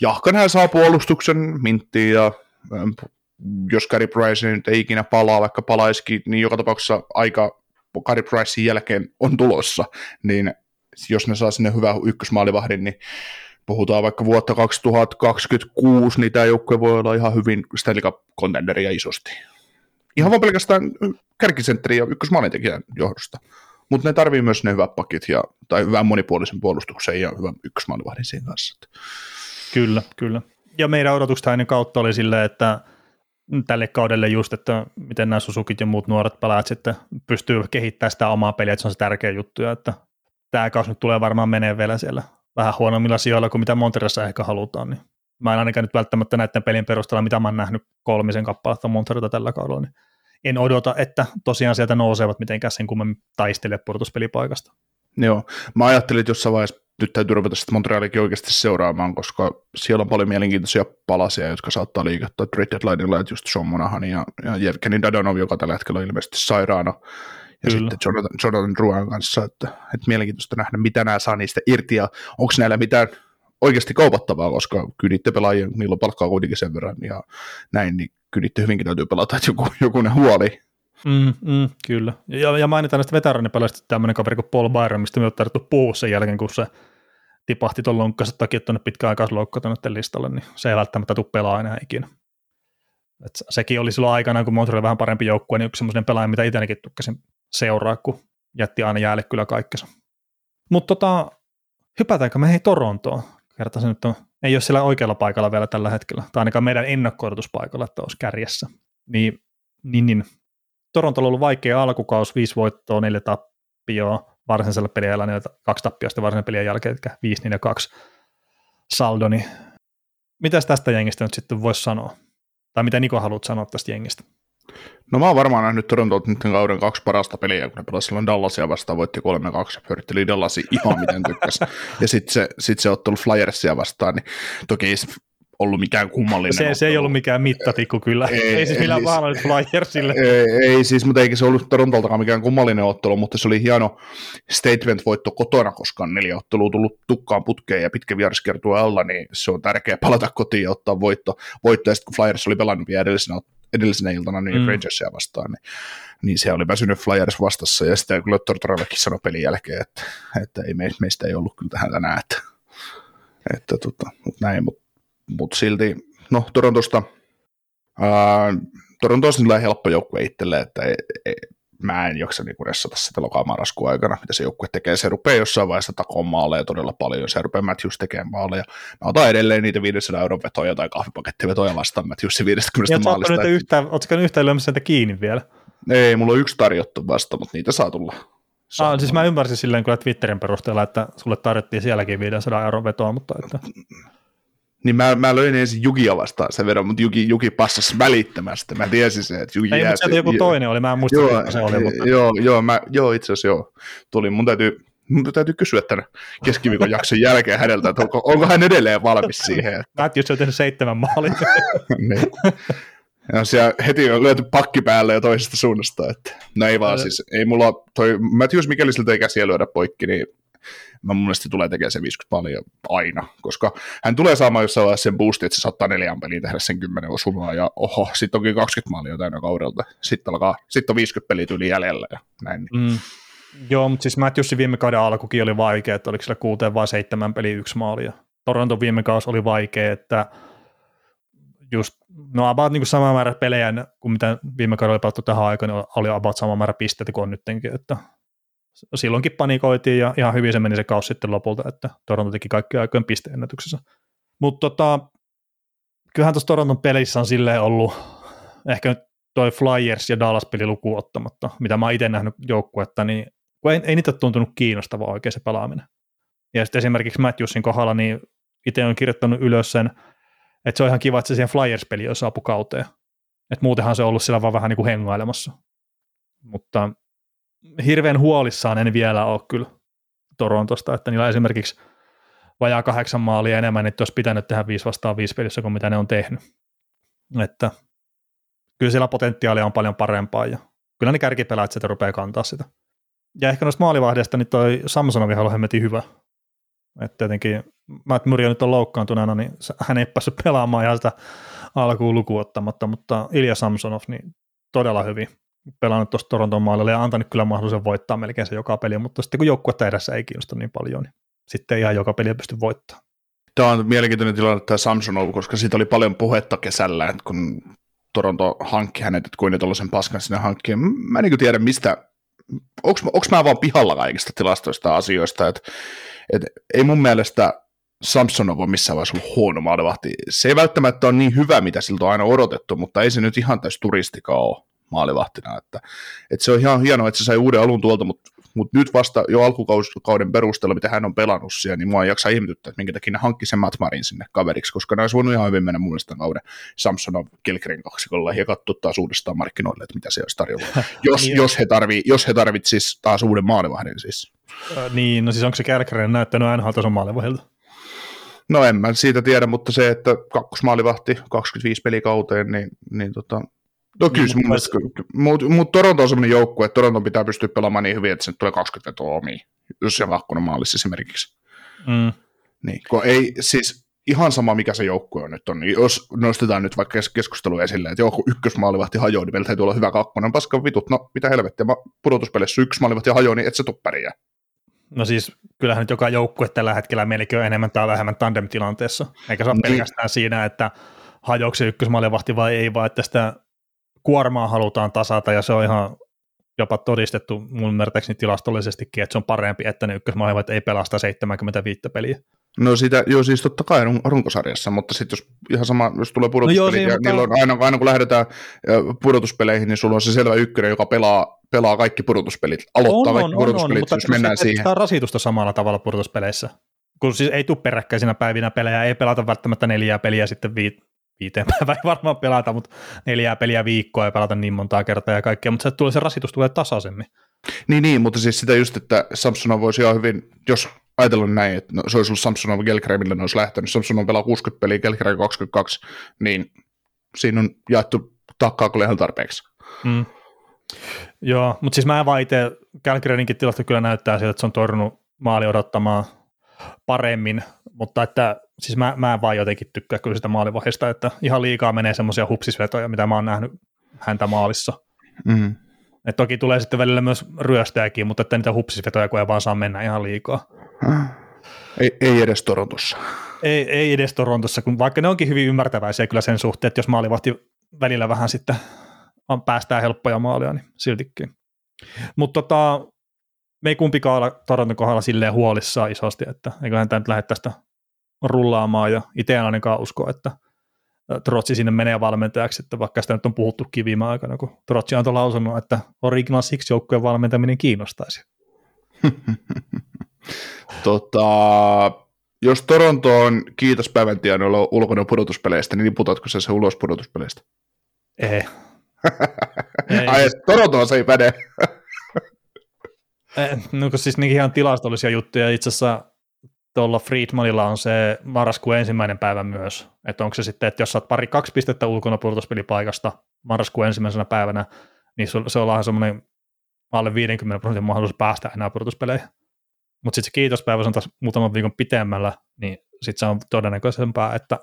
[0.00, 2.32] Jahkanhän saa puolustuksen minttiin, ja
[2.74, 2.90] ähm,
[3.72, 7.62] jos Gary Price nyt ei ikinä palaa, vaikka palaisikin, niin joka tapauksessa aika
[8.04, 9.84] Gary Pricein jälkeen on tulossa,
[10.22, 10.54] niin
[11.10, 12.94] jos ne saa sinne hyvä ykkösmaalivahdin, niin
[13.66, 19.30] puhutaan vaikka vuotta 2026, niin tämä joukkue voi olla ihan hyvin Stanley Cup-kontenderia isosti.
[20.16, 20.82] Ihan vaan pelkästään
[21.40, 23.38] kärkisentteri ja ykkösmaalintekijän johdosta.
[23.90, 28.24] Mutta ne tarvii myös ne hyvät pakit ja, tai hyvän monipuolisen puolustuksen ja hyvän ykkösmaalivahdin
[28.24, 28.88] siinä kanssa.
[29.74, 30.42] Kyllä, kyllä.
[30.78, 32.80] Ja meidän odotusta ennen kautta oli silleen, että
[33.66, 36.94] tälle kaudelle just, että miten nämä Susukit ja muut nuoret pelaajat sitten
[37.26, 39.94] pystyy kehittämään sitä omaa peliä, että se on se tärkeä juttu, ja että
[40.50, 42.22] tämä kausi nyt tulee varmaan menee vielä siellä
[42.56, 45.00] vähän huonommilla sijoilla kuin mitä Monteressa ehkä halutaan, niin
[45.38, 49.28] mä en ainakaan nyt välttämättä näiden pelin perusteella, mitä mä oon nähnyt kolmisen kappaletta Monterreta
[49.28, 49.92] tällä kaudella, niin
[50.44, 54.72] en odota, että tosiaan sieltä nousevat mitenkään sen kummemmin taistele pudotuspelipaikasta.
[55.16, 55.42] Joo,
[55.74, 60.08] mä ajattelin, että jossain vaiheessa nyt täytyy ruveta sitten Montrealikin oikeasti seuraamaan, koska siellä on
[60.08, 65.02] paljon mielenkiintoisia palasia, jotka saattaa liikuttaa trade deadlineilla, että just Sean Monahan ja, ja Jevgeni
[65.02, 66.94] Dadonov, joka tällä hetkellä on ilmeisesti sairaana,
[67.66, 67.90] ja Kyllä.
[67.90, 72.08] sitten Jonathan, Jonathan Ruan kanssa, että, että mielenkiintoista nähdä, mitä nämä saa niistä irti ja
[72.38, 73.08] onko näillä mitään
[73.60, 77.22] oikeasti kaupattavaa, koska kyllä niiden pelaajia, niillä on palkkaa kuitenkin sen verran ja
[77.72, 80.60] näin, niin kyllä niiden hyvinkin täytyy pelata, että joku, joku ne huoli.
[81.04, 82.12] Mm, mm, kyllä.
[82.28, 85.94] Ja, ja mainitaan näistä veteraanipelaajista tämmöinen kaveri kuin Paul Byron, mistä me on tarvittu puhua
[85.94, 86.66] sen jälkeen, kun se
[87.46, 92.08] tipahti tuon lonkkansa takia tuonne pitkäaikaisloukkaantuneiden listalle, niin se ei välttämättä tule pelaa enää ikinä.
[93.24, 96.42] Et sekin oli silloin aikana, kun Montreal vähän parempi joukkue, niin yksi semmoinen pelaaja, mitä
[96.42, 98.20] itsekin tukkasin seuraa, kun
[98.58, 99.86] jätti aina jäälle kyllä kaikkensa.
[100.70, 101.30] Mutta tota,
[101.98, 103.22] hypätäänkö me hei Torontoon?
[103.56, 106.84] Kerta se nyt on, ei ole siellä oikealla paikalla vielä tällä hetkellä, tai ainakaan meidän
[106.84, 108.66] ennakkoidotuspaikalla, että olisi kärjessä.
[109.08, 109.38] Niin,
[109.82, 110.24] niin, niin.
[110.92, 116.22] Toronto on ollut vaikea alkukaus, viisi voittoa, neljä tappioa, varsinaisella peliajalla neljä, kaksi tappioa sitten
[116.22, 117.88] varsinaisen pelin jälkeen, eli viisi, neljä, kaksi
[118.94, 119.44] saldo, niin
[120.42, 122.16] mitäs tästä jengistä nyt sitten voisi sanoa?
[122.72, 124.24] Tai mitä Niko haluat sanoa tästä jengistä?
[125.12, 128.26] No mä oon varmaan nähnyt Torontolt nyt kauden kaksi parasta peliä, kun ne pelasivat silloin
[128.26, 131.64] Dallasia vastaan, voitti 3-2 ja pyöritteli Dallasi ihan miten tykkäsi.
[132.00, 134.24] ja sitten se, sit se ottelu Flyersia vastaan, niin
[134.68, 134.94] toki ei
[135.58, 136.52] ollut mikään kummallinen.
[136.52, 138.28] Se, se ei ollut mikään mittatikku kyllä.
[138.32, 140.14] Ei, ei siis millään pahalla nyt Flyersille.
[140.16, 143.96] Ei, ei siis, mutta eikä se ollut Torontoltakaan mikään kummallinen ottelu, mutta se oli hieno
[144.50, 149.62] statement-voitto kotona, koska neljä ottelua tullut tukkaan putkeen ja pitkä vieraskiertue alla, niin se on
[149.62, 151.36] tärkeää palata kotiin ja ottaa voitto.
[151.64, 153.40] voitto ja sitten kun Flyers oli pelannut vielä edellisenä
[153.72, 154.66] edellisenä iltana niin mm.
[154.66, 155.62] Rangersia vastaan, niin,
[156.22, 160.02] niin se oli väsynyt Flyers vastassa, ja sitten kyllä Tortorellekin sanoi pelin jälkeen, että,
[160.42, 162.42] että ei, meistä ei ollut kyllä tähän tänään, että,
[163.54, 164.82] että tota, mutta näin, mutta
[165.26, 165.96] mut silti,
[166.30, 167.02] no Torontosta,
[168.00, 168.54] ää,
[169.00, 171.34] Toronto on helppo joukkue itselle, että ei, ei,
[171.82, 174.96] mä en jaksa niin ressata sitä lokamarraskuun aikana, mitä se joukkue tekee.
[174.96, 178.64] Se rupeaa jossain vaiheessa takoon maaleja todella paljon, se rupeaa Matthews tekemään maaleja.
[179.04, 183.32] Mä otan edelleen niitä 500 euron vetoja tai kahvipakettivetoja vastaan Matthewsin 50 ja maalista.
[183.32, 185.40] Niitä yhtään, ootko yhtään lyömässä kiinni vielä?
[185.90, 188.14] Ei, mulla on yksi tarjottu vasta, mutta niitä saa tulla.
[188.68, 192.84] Saa ah, siis mä ymmärsin silleen kyllä Twitterin perusteella, että sulle tarjottiin sielläkin 500 euron
[192.84, 193.58] vetoa, mutta että
[194.86, 198.74] niin mä, mä löin ensin Jukia vastaan sen verran, mutta Juki, Juki passasi välittömästi.
[198.74, 201.50] Mä tiesin se, että Juki Ei, mutta sieltä joku toinen oli, mä en muista, joo,
[201.50, 201.84] se oli.
[201.84, 202.08] Mutta...
[202.08, 203.72] Joo, joo, mä, joo itse asiassa joo.
[204.10, 206.04] Tuli, mun täytyy, mun täytyy kysyä tämän
[206.44, 209.84] keskiviikon jakson jälkeen häneltä, että onko, onko hän edelleen valmis siihen.
[209.98, 211.32] Matthews on tehnyt seitsemän maalia.
[212.08, 212.30] niin.
[213.32, 217.22] Ja siellä heti on lyöty pakki päälle ja toisesta suunnasta, että no ei vaan siis,
[217.32, 220.26] ei mulla, toi Matthews Mikelisiltä ei käsiä lyödä poikki, niin
[221.02, 223.72] mä mun mielestä tulee tekemään se 50 paljon aina, koska
[224.04, 227.10] hän tulee saamaan jossain vaiheessa sen boostin, että se saattaa neljän peliin tehdä sen 10
[227.10, 231.46] osumaa, ja oho, sitten onkin 20 maalia täynnä kaudelta, sitten, alkaa, sitten on 50 peliä
[231.50, 232.68] yli jäljellä, ja näin.
[232.72, 232.98] Mm.
[233.70, 237.34] Joo, mutta siis Matthewsin viime kauden alkukin oli vaikea, että oliko sillä kuuteen vai seitsemän
[237.34, 238.12] peli yksi maalia.
[238.44, 240.30] Toronto viime kausi oli vaikea, että
[241.72, 241.94] just,
[242.34, 245.84] no about niin kuin sama määrä pelejä kuin mitä viime kaudella pelattu tähän aikaan, niin
[245.96, 247.96] oli about sama määrä pisteitä kuin on nyttenkin, että
[248.94, 252.76] silloinkin panikoitiin ja ihan hyvin se meni se kausi sitten lopulta, että Toronto teki kaikki
[252.76, 253.78] aikojen pisteennätyksessä.
[254.40, 255.00] Mutta tota,
[256.14, 257.94] kyllähän tuossa Toronton pelissä on silleen ollut
[258.68, 258.98] ehkä nyt
[259.34, 263.26] toi Flyers ja Dallas-peli lukuun ottamatta, mitä mä oon itse nähnyt joukkuetta, niin
[263.60, 265.86] kun ei, ei niitä tuntunut kiinnostavaa oikein se pelaaminen.
[266.54, 268.20] Ja sitten esimerkiksi Matthewsin kohdalla, niin
[268.66, 269.90] itse on kirjoittanut ylös sen,
[270.64, 272.84] että se on ihan kiva, että se siihen Flyers-peli on saapu kauteen.
[273.50, 275.52] Että muutenhan se on ollut siellä vaan vähän niin kuin hengailemassa.
[276.42, 276.90] Mutta
[277.86, 279.66] hirveän huolissaan en vielä ole kyllä
[280.38, 281.80] Torontosta, että niillä esimerkiksi
[282.60, 285.96] vajaa kahdeksan maalia enemmän, niin olisi pitänyt tehdä viisi vastaan viisi pelissä kuin mitä ne
[285.96, 286.40] on tehnyt.
[287.40, 287.70] Että
[288.78, 290.58] kyllä siellä potentiaalia on paljon parempaa ja
[290.98, 292.64] kyllä ne kärkipelaajat sieltä rupeaa kantaa sitä.
[293.40, 296.02] Ja ehkä noista maalivahdeista niin toi Samsonovi on hemmetin hyvä.
[297.00, 297.64] Että tietenkin
[298.04, 299.50] Matt Murray nyt on loukkaantuneena, niin
[299.80, 301.12] hän ei päässyt pelaamaan ihan sitä
[301.74, 304.34] alkuun lukuottamatta, mutta Ilja Samsonov niin
[304.72, 305.28] todella hyvin
[305.80, 309.38] pelannut tuosta Toronton maalilla ja antanut kyllä mahdollisuuden voittaa melkein se joka peli, mutta sitten
[309.38, 311.12] kun joukkuetta edessä ei kiinnosta niin paljon, niin
[311.48, 313.06] sitten ihan joka peli pysty voittamaan.
[313.54, 317.62] Tämä on mielenkiintoinen tilanne tämä Samsonov, koska siitä oli paljon puhetta kesällä, että kun
[318.12, 320.76] Toronto hankki hänet, että kuin tuollaisen paskan sinne hankki.
[320.76, 321.96] Mä en niin tiedä, mistä,
[322.82, 325.60] onko mä vaan pihalla kaikista tilastoista asioista, että,
[326.32, 327.60] että ei mun mielestä
[328.02, 330.12] Samsonov on missään vaiheessa ollut huono maalivahti.
[330.28, 333.38] Se ei välttämättä ole niin hyvä, mitä siltä on aina odotettu, mutta ei se nyt
[333.38, 335.58] ihan täys turistikaan ole maalivahtina.
[335.58, 335.80] Että,
[336.30, 339.24] että se on ihan hienoa, että se sai uuden alun tuolta, mutta, mutta nyt vasta
[339.28, 342.92] jo alkukauden perusteella, mitä hän on pelannut siellä, niin mua ei jaksa ihmetyttää, että minkä
[342.92, 345.78] takia ne hankki sen Matt Marin sinne kaveriksi, koska ne olisi voinut ihan hyvin mennä
[345.78, 346.42] mun mielestä kauden
[346.76, 350.66] Samsonov Kilgren kaksikolla ja katsoa taas uudestaan markkinoille, että mitä se olisi tarjolla.
[351.02, 351.36] jos, niin.
[351.36, 354.32] jos, he tarvii, jos he tarvit siis taas uuden maalivahdin siis.
[354.78, 357.42] Äh, niin, no siis onko se Kälkären näyttänyt NHL-tason maalivahdilta?
[358.48, 363.40] No en mä siitä tiedä, mutta se, että kakkosmaalivahti 25 pelikauteen, niin, niin tota,
[364.00, 364.78] No kyllä, niin, mutta
[365.14, 368.32] mut, mut Toronto on sellainen joukkue, että Toronto pitää pystyä pelaamaan niin hyvin, että se
[368.38, 369.40] tulee 20 vetoa omiin,
[369.82, 371.38] jos se kakkonen maalissa esimerkiksi.
[371.86, 372.12] Mm.
[372.66, 376.62] Niin, kun ei, siis ihan sama mikä se joukkue on nyt on, niin jos nostetaan
[376.62, 380.64] nyt vaikka keskustelu esille, että joku ykkösmaalivahti hajoaa, niin meillä täytyy olla hyvä kakkonen, paska
[380.64, 381.66] vitut, no mitä helvettiä,
[382.02, 384.10] pudotuspelissä yksi maalivahti hajoaa, niin et se tupperiä.
[384.90, 389.44] No siis kyllähän nyt joka joukkue tällä hetkellä melkein on enemmän tai vähemmän tandem-tilanteessa, eikä
[389.44, 389.72] se ole niin.
[389.72, 390.70] pelkästään siinä, että
[391.22, 393.34] hajoako se ykkösmaalivahti vai ei, vaan että sitä
[394.06, 395.96] kuormaa halutaan tasata ja se on ihan
[396.58, 401.80] jopa todistettu mun ymmärtääkseni tilastollisestikin, että se on parempi, että ne ykkösmaailmat ei pelasta 75
[401.92, 402.18] peliä.
[402.60, 406.74] No sitä, joo siis totta kai runkosarjassa, mutta sitten jos ihan sama, jos tulee pudotuspelit,
[406.74, 407.22] no joo, ja mutta...
[407.22, 408.26] on aina, aina kun lähdetään
[409.02, 413.34] pudotuspeleihin, niin sulla on se selvä ykkönen, joka pelaa, pelaa kaikki pudotuspelit, aloittaa on, kaikki
[413.34, 414.58] on, pudotuspelit, on, on, jos mennään siihen.
[414.58, 416.50] Mutta rasitusta samalla tavalla pudotuspeleissä,
[417.00, 420.74] kun siis ei tule peräkkäisinä päivinä pelejä, ei pelata välttämättä neljää peliä sitten viit,
[421.20, 422.70] viiteen päivään ei varmaan pelata, mutta
[423.06, 426.32] neljää peliä viikkoa ja pelata niin montaa kertaa ja kaikkea, mutta se, tulee, se rasitus
[426.32, 427.06] tulee tasaisemmin.
[427.68, 431.72] Niin, niin, mutta siis sitä just, että Samsonov voisi ihan hyvin, jos ajatellaan näin, että
[431.74, 435.16] no, se olisi ollut Samsonov Gelkrei, millä ne olisi lähtenyt, Samsonov pelaa 60 peliä, Gelkrei
[435.16, 435.80] 22,
[436.20, 436.52] niin
[437.16, 439.42] siinä on jaettu takkaa kyllä ihan tarpeeksi.
[439.84, 440.06] Mm.
[441.20, 442.50] Joo, mutta siis mä en vaan itse,
[443.38, 446.04] tilasto kyllä näyttää siltä, että se on torjunut maali odottamaan
[446.86, 451.42] paremmin, mutta että siis mä, mä en vaan jotenkin tykkää kyllä sitä maalivahista, että ihan
[451.42, 453.52] liikaa menee semmoisia hupsisvetoja, mitä mä oon nähnyt
[454.00, 454.72] häntä maalissa.
[455.24, 455.56] Mm.
[456.06, 459.54] Et toki tulee sitten välillä myös ryöstäjäkin, mutta että niitä hupsisvetoja kun ei vaan saa
[459.54, 460.46] mennä ihan liikaa.
[461.80, 462.96] Ei, ei edes Torontossa.
[463.42, 466.88] Ei, ei edes Torontossa, kun vaikka ne onkin hyvin ymmärtäväisiä kyllä sen suhteen, että jos
[466.88, 467.34] maalivahti
[467.80, 468.56] välillä vähän sitten
[469.28, 471.30] on, päästään helppoja maalia, niin siltikin.
[472.16, 472.86] Mutta tota,
[473.62, 477.52] me ei kumpikaan olla Toronton kohdalla silleen huolissaan isosti, että eiköhän tämä nyt lähde tästä
[478.22, 480.30] rullaamaan, ja itse en ainakaan usko, että
[481.24, 485.14] Trotsi sinne menee valmentajaksi, että vaikka sitä nyt on puhuttukin viime aikana, kun Trotsi on
[485.14, 488.24] lausunut, että Original Six joukkueen valmentaminen kiinnostaisi.
[490.84, 491.26] tota,
[492.42, 497.42] jos Toronto on kiitospäivän tienoilla ulkona pudotuspeleistä, niin putoatko sä se ulos pudotuspeleistä?
[498.18, 498.42] Ei.
[499.90, 500.06] ei.
[500.08, 501.32] Ai, Toronto se ei päde.
[503.72, 505.50] no kun siis ihan tilastollisia juttuja.
[505.50, 506.04] Itse asiassa
[506.76, 509.88] tuolla Friedmanilla on se marraskuun ensimmäinen päivä myös.
[510.08, 513.12] Että onko se sitten, että jos saat pari kaksi pistettä ulkona pudotuspelipaikasta
[513.42, 514.64] marraskuun ensimmäisenä päivänä,
[515.18, 516.22] niin se on semmoinen
[516.92, 519.28] alle 50 prosentin mahdollisuus päästä enää pudotuspeleihin.
[520.04, 524.58] Mutta sitten se kiitospäivä on taas muutaman viikon pitemmällä, niin sitten se on todennäköisempää, että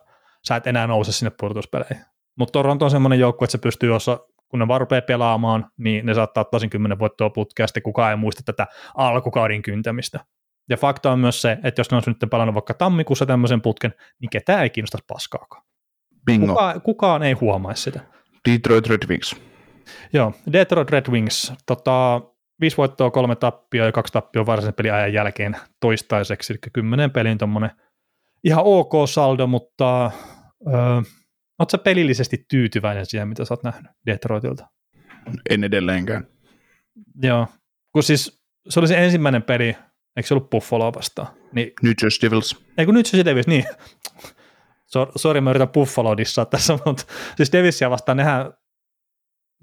[0.47, 1.97] sä et enää nouse sinne pudotuspeleihin.
[2.37, 6.13] Mutta Toronto on semmoinen joukkue, että se pystyy, jossa kun ne vaan pelaamaan, niin ne
[6.13, 10.19] saattaa tosin kymmenen voittoa putkea, sitten kukaan ei muista tätä alkukauden kyntämistä.
[10.69, 13.93] Ja fakta on myös se, että jos ne on nyt pelannut vaikka tammikuussa tämmöisen putken,
[14.21, 15.63] niin ketään ei kiinnosta paskaakaan.
[16.25, 16.47] Bingo.
[16.47, 17.99] Kuka, kukaan ei huomaa sitä.
[18.49, 19.35] Detroit Red Wings.
[20.13, 21.53] Joo, Detroit Red Wings.
[21.65, 22.21] Tota,
[22.61, 27.37] viisi voittoa, kolme tappioa ja kaksi tappioa varsinaisen pelin ajan jälkeen toistaiseksi, eli kymmenen pelin
[27.37, 27.71] tuommoinen
[28.43, 30.11] ihan ok saldo, mutta
[30.67, 31.01] öö,
[31.59, 34.67] oletko pelillisesti tyytyväinen siihen, mitä sä oot nähnyt Detroitilta?
[35.49, 36.27] En edelleenkään.
[37.21, 37.47] Joo,
[37.91, 39.77] kun siis se oli se ensimmäinen peli,
[40.15, 41.27] eikö se ollut Buffalo vastaan?
[41.51, 42.63] Niin, New Jersey Devils.
[42.77, 43.65] Ei kun New Jersey Devils, niin.
[45.15, 47.03] Sori, mä yritän Buffalo dissaa tässä, mutta
[47.37, 48.53] siis Devilsia vastaan nehän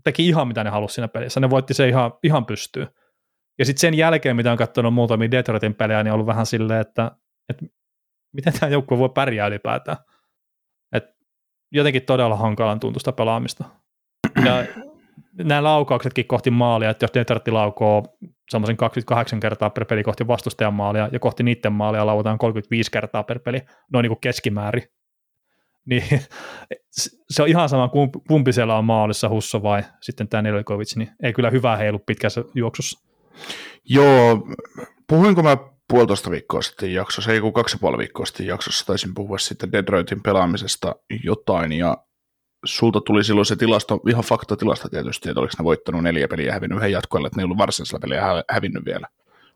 [0.05, 1.41] teki ihan mitä ne halusi siinä pelissä.
[1.41, 2.89] Ne voitti se ihan, ihan pystyyn.
[3.59, 6.81] Ja sitten sen jälkeen, mitä on katsonut muutamia Detroitin pelejä, niin on ollut vähän silleen,
[6.81, 7.11] että,
[7.49, 7.67] että
[8.33, 9.97] miten tämä joukkue voi pärjää ylipäätään.
[10.93, 11.05] Et
[11.73, 13.65] jotenkin todella hankalan tuntusta pelaamista.
[14.45, 14.67] Ja
[15.33, 18.19] nämä laukauksetkin kohti maalia, että jos Detroit laukoo
[18.51, 23.23] semmoisen 28 kertaa per peli kohti vastustajan maalia ja kohti niiden maalia lauataan 35 kertaa
[23.23, 23.61] per peli,
[23.93, 24.83] noin niin kuin keskimäärin,
[25.87, 26.21] niin
[27.31, 27.91] se on ihan sama,
[28.29, 32.45] kumpi siellä on maalissa, Husso vai sitten tämä Nedelkovic, niin ei kyllä hyvää heilu pitkässä
[32.55, 33.09] juoksussa.
[33.85, 34.49] Joo,
[35.09, 35.57] puhuinko mä
[35.89, 39.73] puolitoista viikkoa sitten jaksossa, ei kun kaksi ja puoli viikkoa sitten jaksossa, taisin puhua sitten
[39.73, 41.97] Detroitin pelaamisesta jotain, ja
[42.65, 46.47] sulta tuli silloin se tilasto, ihan fakta tilasta tietysti, että oliko ne voittanut neljä peliä
[46.47, 49.07] ja hävinnyt yhden jatkoille, että ne ei ollut varsinaisella peliä hävinnyt vielä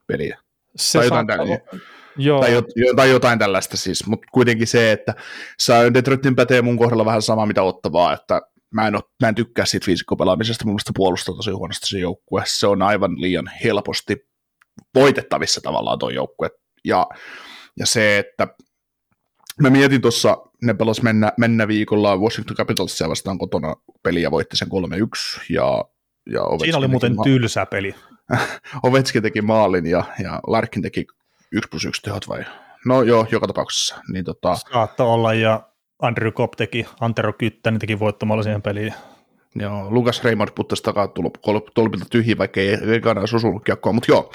[0.07, 0.39] peliä.
[0.77, 1.61] Se tai jotain,
[2.17, 2.41] Joo.
[2.41, 2.63] Tai,
[2.97, 5.15] tai jotain tällaista siis, mutta kuitenkin se, että
[5.95, 9.65] Detroitin pätee mun kohdalla vähän sama mitä ottavaa, että mä en, ole, mä en tykkää
[9.65, 14.29] siitä fiisikkopelaamisesta, mun mielestä puolustaa tosi huonosti se joukkue, se on aivan liian helposti
[14.95, 16.51] voitettavissa tavallaan tuo joukkue,
[16.85, 17.07] ja,
[17.79, 18.49] ja se, että
[19.61, 24.57] mä mietin tuossa, ne pelas mennä, mennä viikolla Washington Capitalsia vastaan kotona peli ja voitti
[24.57, 24.71] sen 3-1,
[25.51, 25.85] ja,
[26.31, 27.95] ja Siinä oli muuten ma- tylsä peli.
[28.83, 31.07] Ovetskin teki maalin ja, ja Larkin teki
[31.53, 32.45] 1 plus 1 tehot vai?
[32.87, 33.97] No joo, joka tapauksessa.
[34.13, 34.55] Niin tota...
[34.55, 35.69] Saattaa olla, ja
[36.03, 38.95] Andrew Kopp teki, Antero Kyttänen teki voittamalla siihen peliin.
[39.55, 41.09] Joo, Lukas Raymond puttasi takaa
[41.75, 44.31] tolpilta tyhjiä, vaikka ei ekana olisi osunut kiekkoa, mutta joo.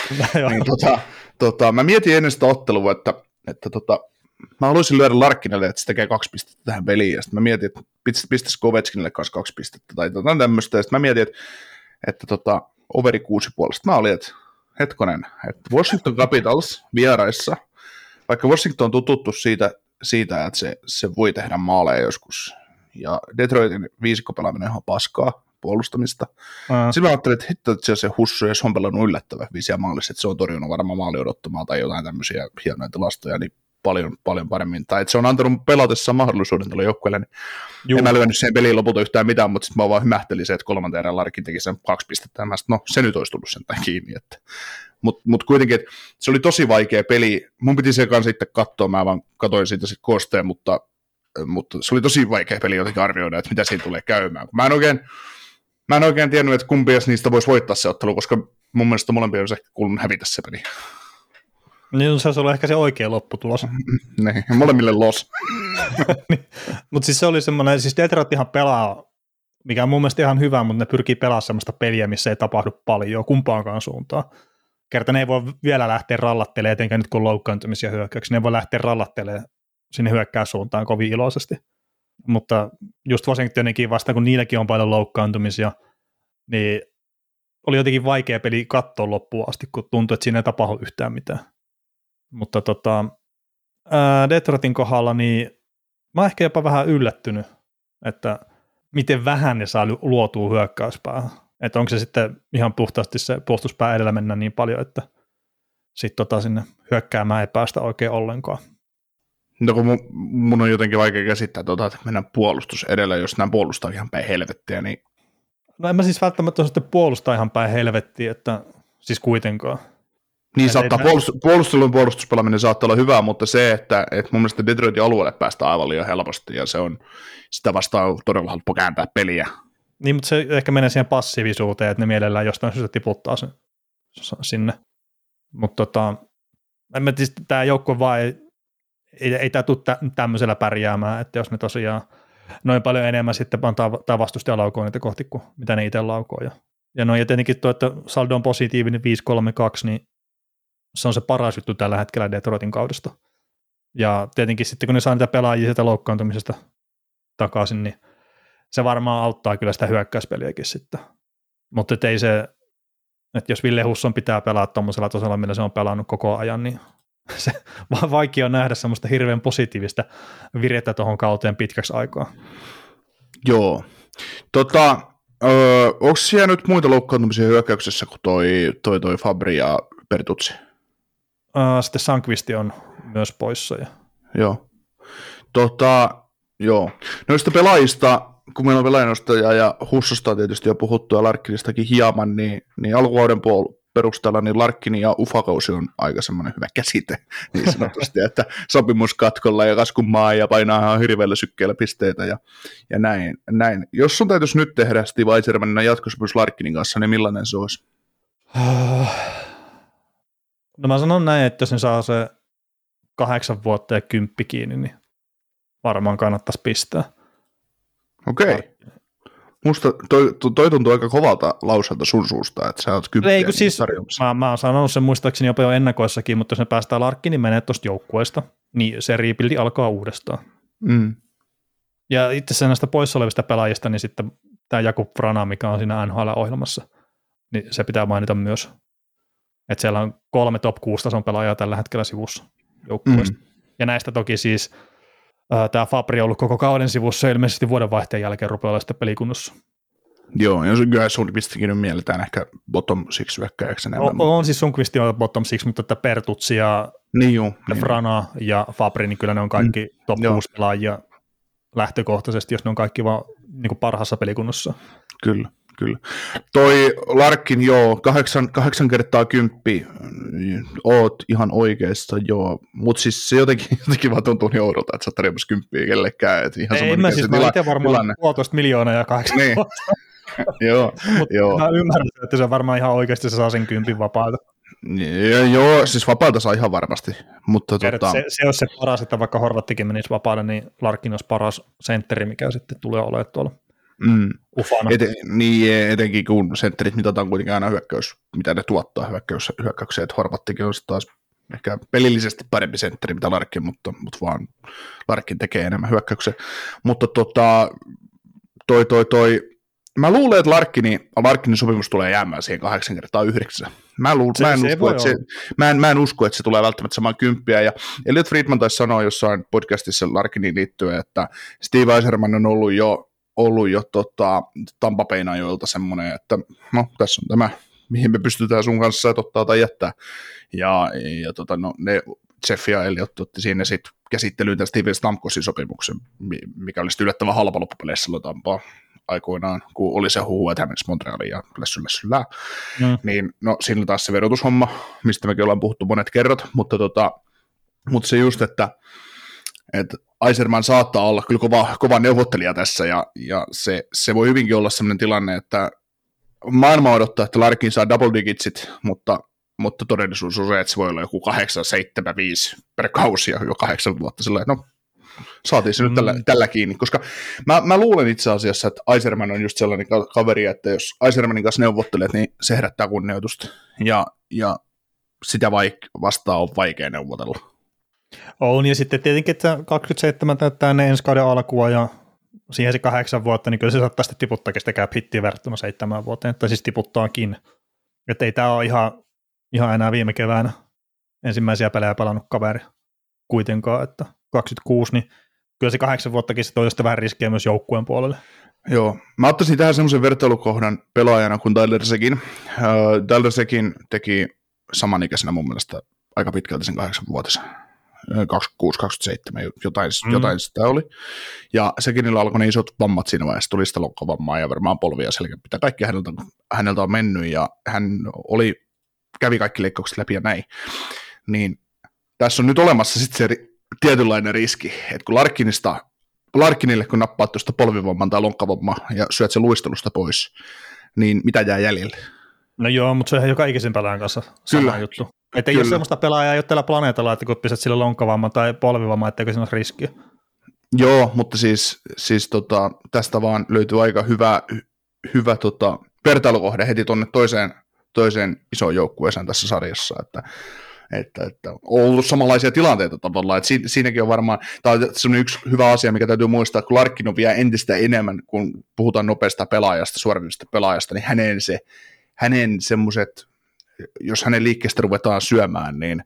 [0.49, 0.99] niin, tota,
[1.39, 3.13] tota, mä mietin ennen sitä ottelua, että,
[3.47, 3.99] että tota,
[4.61, 7.65] mä haluaisin lyödä Larkkinelle, että se tekee kaksi pistettä tähän peliin, ja sitten mä mietin,
[7.65, 7.81] että
[8.29, 11.37] pistäisikö Ovechkinille kanssa kaksi pistettä, tai jotain tämmöistä, ja sitten mä mietin, että,
[12.07, 12.61] että tota,
[12.93, 13.89] overi kuusi puolesta.
[13.89, 14.31] Mä olin, että
[14.79, 17.57] hetkonen, että Washington Capitals vieraissa,
[18.29, 19.71] vaikka Washington on tututtu siitä,
[20.03, 22.53] siitä että se, se voi tehdä maaleja joskus,
[22.95, 26.27] ja Detroitin viisikkopelaaminen on ihan paskaa puolustamista.
[26.29, 26.75] Uh.
[26.93, 30.11] Sitten mä ajattelin, että hitto, että se hussu, ja se on pelannut yllättävän visiä maalissa,
[30.11, 33.51] että se on torjunut varmaan maali odottamaan tai jotain tämmöisiä hienoja tilastoja, niin
[33.83, 34.85] paljon, paljon paremmin.
[34.85, 37.29] Tai että se on antanut pelatessa mahdollisuuden tuolle joukkueelle, niin
[37.87, 37.97] Juu.
[37.97, 40.65] en mä lyönyt sen peliin lopulta yhtään mitään, mutta sitten mä vaan hymähtelin se, että
[40.65, 44.13] kolmanteen erään Larkin teki sen kaksi pistettä, mä no se nyt olisi tullut sen kiinni,
[44.15, 44.37] että
[45.01, 47.47] mutta mut kuitenkin, että se oli tosi vaikea peli.
[47.61, 50.79] Mun piti sen kanssa sitten katsoa, mä vaan katoin siitä sitten koosteen, mutta,
[51.45, 54.47] mutta se oli tosi vaikea peli jotenkin arvioida, että mitä siinä tulee käymään.
[54.53, 54.99] Mä en oikein,
[55.89, 58.37] mä en oikein tiennyt, että kumpi niistä voisi voittaa se ottelu, koska
[58.71, 60.63] mun mielestä molempia olisi ehkä kuulunut hävitä se peli.
[61.93, 63.67] Niin se olisi ollut ehkä se oikea lopputulos.
[64.25, 65.29] niin, molemmille los.
[66.29, 66.45] niin.
[66.91, 69.03] Mutta siis se oli semmoinen, siis Detroithan pelaa,
[69.65, 72.71] mikä on mun mielestä ihan hyvä, mutta ne pyrkii pelaamaan semmoista peliä, missä ei tapahdu
[72.85, 74.23] paljon kumpaankaan suuntaan.
[74.91, 78.51] Kerta ne ei voi vielä lähteä rallattelemaan, etenkään nyt kun loukkaantumisia hyökkäyksiä, ne ei voi
[78.51, 79.45] lähteä rallattelemaan
[79.91, 81.55] sinne hyökkäyssuuntaan kovin iloisesti.
[82.27, 82.69] Mutta
[83.09, 85.71] just Washingtonikin vasta, kun niilläkin on paljon loukkaantumisia,
[86.51, 86.81] niin
[87.67, 91.39] oli jotenkin vaikea peli katsoa loppuun asti, kun tuntui, että siinä ei tapahdu yhtään mitään.
[92.31, 93.05] Mutta tota,
[93.91, 95.51] ää, Detroitin kohdalla, niin
[96.15, 97.45] mä ehkä jopa vähän yllättynyt,
[98.05, 98.39] että
[98.91, 101.29] miten vähän ne saa luotua hyökkäyspäähän.
[101.61, 105.01] Että onko se sitten ihan puhtaasti se puolustuspää edellä mennä niin paljon, että
[105.95, 108.57] sitten tota sinne hyökkäämään ei päästä oikein ollenkaan.
[109.59, 109.99] No kun mun,
[110.31, 114.27] mun on jotenkin vaikea käsittää, tuota, että mennään puolustus edellä, jos nämä puolustaa ihan päin
[114.27, 115.03] helvettiä, niin...
[115.77, 118.61] No en mä siis välttämättä sitten puolustaa ihan päin helvettiä, että
[118.99, 119.79] siis kuitenkaan.
[120.57, 125.03] Niin saattaa, puolustus, puolustelun puolustuspelaaminen saattaa olla hyvä, mutta se, että, että mun mielestä Detroitin
[125.03, 126.99] alueelle päästään aivan liian helposti, ja se on,
[127.51, 129.47] sitä vastaan todella helppo kääntää peliä.
[130.03, 133.49] Niin, mutta se ehkä menee siihen passiivisuuteen, että ne mielellään jostain syystä tiputtaa sen
[134.41, 134.73] sinne.
[135.53, 136.15] Mutta tota,
[136.95, 138.35] en mä tiedä, tämä joukko vaan ei,
[139.19, 139.77] ei, ei tämä tule
[140.15, 142.01] tämmöisellä pärjäämään, että jos ne tosiaan
[142.63, 146.39] noin paljon enemmän sitten antaa tämä vastustaja laukoo niitä kohti kuin mitä ne itse laukoo.
[146.43, 146.51] Ja,
[146.97, 149.03] ja no ja tietenkin tuo, että saldo on positiivinen 5-3-2,
[149.83, 150.08] niin
[150.95, 153.09] se on se paras juttu tällä hetkellä Detroitin kaudesta.
[153.97, 156.53] Ja tietenkin sitten kun ne saa niitä pelaajia sieltä loukkaantumisesta
[157.37, 157.95] takaisin, niin
[158.71, 160.99] se varmaan auttaa kyllä sitä hyökkäyspeliäkin sitten.
[161.73, 162.47] Mutta ei se,
[163.33, 166.79] että jos Ville Husson pitää pelaa tuommoisella tasolla, millä se on pelannut koko ajan, niin
[167.37, 167.51] se
[167.91, 170.03] vaan vaikea on nähdä semmoista hirveän positiivista
[170.61, 172.31] virettä tuohon kauteen pitkäksi aikaa.
[173.47, 173.83] Joo.
[174.51, 175.01] Tota,
[175.43, 180.53] öö, onko siellä nyt muita loukkaantumisia hyökkäyksessä kuin toi, toi, toi Fabri ja Pertutsi?
[181.81, 182.73] Sitten Sankvisti on
[183.13, 183.75] myös poissa.
[183.75, 183.85] Ja...
[184.35, 184.69] Joo.
[185.53, 186.23] Tota,
[186.59, 186.91] joo.
[187.27, 192.35] Noista pelaajista, kun meillä on pelaajanostaja ja Hussosta on tietysti jo puhuttu ja Larkkinistakin hieman,
[192.35, 197.17] niin, niin alkuvuoden puol- perusteella niin Larkkini ja Ufakausi on aika semmoinen hyvä käsite,
[197.53, 202.37] niin sanotusti, että sopimuskatkolla ja kaskumaa ja painaa ihan hirveällä sykkeellä pisteitä ja,
[202.89, 203.87] ja näin, näin.
[203.93, 207.83] Jos sun täytyisi nyt tehdä Steve Eisermanin jatkosopimus Larkkinin kanssa, niin millainen se olisi?
[210.81, 212.29] No mä sanon näin, että jos ne saa se
[213.15, 214.93] kahdeksan vuotta ja kymppi kiinni, niin
[215.83, 217.03] varmaan kannattaisi pistää.
[218.27, 218.53] Okei.
[218.53, 218.69] Okay.
[219.65, 223.79] Musta toi, toi tuntuu aika kovalta lauselta sun suusta, että sä oot kymppiä Ei, siis,
[224.19, 227.41] mä, mä oon sanonut sen muistaakseni jopa jo ennakoissakin, mutta jos ne päästään Larkkiin, niin
[227.41, 228.43] menee tuosta joukkueesta,
[228.75, 230.39] niin se rebuildi alkaa uudestaan.
[230.79, 231.15] Mm.
[232.09, 234.31] Ja itse asiassa näistä poissa olevista pelaajista, niin sitten
[234.69, 236.87] tämä Jakub Frana, mikä on siinä NHL-ohjelmassa,
[237.53, 238.69] niin se pitää mainita myös.
[239.69, 242.43] Että siellä on kolme top 6 tason pelaajaa tällä hetkellä sivussa
[242.89, 243.37] joukkueesta.
[243.37, 243.45] Mm.
[243.79, 244.71] Ja näistä toki siis
[245.53, 248.95] äh, tämä Fabri on ollut koko kauden sivussa ja ilmeisesti vuodenvaihteen jälkeen rupeaa olla sitten
[248.95, 249.53] pelikunnossa.
[250.35, 253.89] Joo, ja kyllä Sundqvistikin mielletään ehkä bottom six hyökkäjäksi.
[253.99, 257.79] On, on, siis Sundqvist on bottom six, mutta että Pertutsi ja niin joo, niin.
[257.79, 260.99] Frana ja Fabri, niin kyllä ne on kaikki mm, top 6 pelaajia
[261.75, 264.73] lähtökohtaisesti, jos ne on kaikki vaan niin kuin parhaassa pelikunnossa.
[265.23, 265.97] Kyllä kyllä.
[266.53, 269.87] Toi Larkin, joo, kahdeksan, kahdeksan kertaa kymppi,
[270.83, 275.11] oot ihan oikeassa, joo, mutta siis se jotenkin, jotenkin vaan tuntuu niin oudolta, että sä
[275.15, 276.45] tarjoamassa kymppiä kellekään.
[276.45, 278.13] Että ihan Ei, mä siis, mä itse varmaan tilanne.
[278.19, 279.57] puolitoista miljoonaa ja kahdeksan niin.
[280.69, 280.93] joo,
[281.29, 281.57] joo.
[281.57, 284.37] Mä ymmärrän, että se varmaan ihan oikeasti se saa sen kympin vapaata.
[285.29, 287.11] Ja, joo, siis vapaata saa ihan varmasti.
[287.47, 288.11] Mutta tota...
[288.11, 292.25] se, se, olisi se paras, että vaikka Horvattikin menisi vapaana, niin Larkin olisi paras sentteri,
[292.25, 293.51] mikä sitten tulee olemaan tuolla
[293.99, 294.29] Mm.
[294.59, 294.89] Ufana.
[294.89, 300.15] Eten, niin, etenkin kun sentterit mitataan kuitenkin aina hyökkäys, mitä ne tuottaa hyökkäys, hyökkäykseen, että
[300.17, 301.07] Horvattikin on taas
[301.53, 304.47] ehkä pelillisesti parempi sentteri mitä Larkin, mutta, mutta vaan
[305.07, 306.33] Larkin tekee enemmän hyökkäyksiä.
[306.83, 307.69] Mutta tota,
[308.67, 309.49] toi, toi, toi,
[309.97, 313.71] mä luulen, että Larkini, Larkinin sopimus tulee jäämään siihen kahdeksan kertaa yhdeksän.
[313.97, 315.15] Mä, luul, se, mä, en se usko, että se,
[315.57, 317.61] mä, en, mä en usko, että se tulee välttämättä samaan kymppiä.
[317.61, 317.71] Ja
[318.05, 321.29] Elliot Friedman taisi sanoa jossain podcastissa Larkiniin liittyen, että
[321.61, 323.08] Steve Eiserman on ollut jo
[323.39, 324.41] ollut jo tota,
[324.79, 326.37] Tampa Peinajoilta semmoinen, että
[326.73, 327.49] no tässä on tämä,
[327.89, 329.91] mihin me pystytään sun kanssa ottaa tai jättää.
[330.53, 330.91] Ja,
[331.23, 332.01] ja tota, no, ne
[332.49, 335.95] Jeff ja Elliot otti siinä sitten käsittelyyn tämän Steven Stamkosin sopimuksen,
[336.55, 338.59] mikä oli sitten yllättävän halpa loppupeleissä silloin Tampaa
[339.07, 342.25] aikoinaan, kun oli se huhu, että hän Montrealiin ja lässy, lässy, lää.
[342.79, 342.97] Mm.
[343.03, 344.67] Niin no siinä taas se verotushomma,
[345.03, 347.11] mistä mekin ollaan puhuttu monet kerrat, mutta, tota,
[347.89, 348.69] mutta se just, että
[349.73, 354.55] että Aiserman saattaa olla kyllä kova, kova neuvottelija tässä, ja, ja se, se voi hyvinkin
[354.55, 355.71] olla sellainen tilanne, että
[356.51, 359.19] maailma odottaa, että Larkin saa double digitsit, mutta,
[359.59, 363.43] mutta todellisuus on se, että se voi olla joku 8, 7, 5 per kausi ja
[363.45, 364.23] jo kahdeksan vuotta.
[364.23, 364.63] Sillä, no,
[365.45, 365.89] saatiin se mm.
[365.89, 366.23] nyt tällä, mm.
[366.25, 366.99] tällä kiinni, koska
[367.45, 371.61] mä, mä luulen itse asiassa, että Aiserman on just sellainen kaveri, että jos Aisermanin kanssa
[371.61, 373.47] neuvottelet, niin se herättää kunnioitusta,
[373.83, 374.55] ja, ja
[375.25, 377.58] sitä vaik- vastaan on vaikea neuvotella.
[378.39, 381.87] On, ja sitten tietenkin, että 27 täyttää ne ensi kauden alkua ja
[382.51, 386.05] siihen se kahdeksan vuotta, niin kyllä se saattaa sitten tiputtaakin sitä cap hittiä verrattuna seitsemään
[386.05, 387.37] vuoteen, tai siis tiputtaakin.
[388.07, 389.03] Että ei tämä ole ihan,
[389.53, 390.51] ihan enää viime keväänä
[391.23, 392.59] ensimmäisiä pelejä pelannut kaveri
[393.27, 395.09] kuitenkaan, että 26, niin
[395.59, 398.17] kyllä se kahdeksan vuottakin se toi vähän riskiä myös joukkueen puolelle.
[398.67, 402.13] Joo, mä ottaisin tähän semmoisen vertailukohdan pelaajana kuin Tyler Sekin.
[402.13, 404.27] Uh, Tyler Sekin teki
[404.73, 405.81] samanikäisenä mun mielestä
[406.15, 407.43] aika pitkälti sen kahdeksan vuotisen.
[408.09, 410.11] 26-27, jotain, mm.
[410.11, 410.81] jotain sitä oli.
[411.53, 415.09] Ja Sekinillä alkoi niin isot vammat siinä vaiheessa, tuli sitä lonkkovammaa ja varmaan polvia
[415.43, 416.11] mitä Kaikki häneltä,
[416.53, 417.83] häneltä on mennyt ja hän
[418.27, 418.55] oli,
[419.19, 420.43] kävi kaikki leikkaukset läpi ja näin.
[421.27, 421.59] Niin
[422.17, 423.35] tässä on nyt olemassa sitten se
[423.81, 425.89] tietynlainen riski, että kun Larkinista
[426.35, 430.33] Larkinille, kun nappaat tuosta polvivamman tai lonkkavamman ja syöt se luistelusta pois,
[430.95, 431.97] niin mitä jää jäljelle?
[432.57, 434.77] No joo, mutta se on joka ikisen pelaajan kanssa sama Kyllä.
[434.77, 435.07] juttu.
[435.35, 435.61] Että Kyllä.
[435.61, 439.33] ole sellaista pelaajaa, ei ole tällä planeetalla, että kun pistät sille lonkkavamman tai polvivamman, etteikö
[439.33, 439.89] siinä ole riskiä.
[440.77, 444.41] Joo, mutta siis, siis tota, tästä vaan löytyy aika hyvä,
[445.13, 447.53] hyvä tota, vertailukohde heti tuonne toiseen,
[447.93, 450.23] toiseen isoon joukkueeseen tässä sarjassa, että
[450.91, 454.75] että, että on ollut samanlaisia tilanteita tavallaan, että siinä, siinäkin on varmaan, tämä
[455.05, 458.63] on yksi hyvä asia, mikä täytyy muistaa, että kun Larkin on vielä entistä enemmän, kun
[458.75, 461.59] puhutaan nopeasta pelaajasta, suoritusesta pelaajasta, niin hänen se,
[462.15, 463.25] hänen semmoiset,
[463.99, 466.03] jos hänen liikkeestä ruvetaan syömään, niin,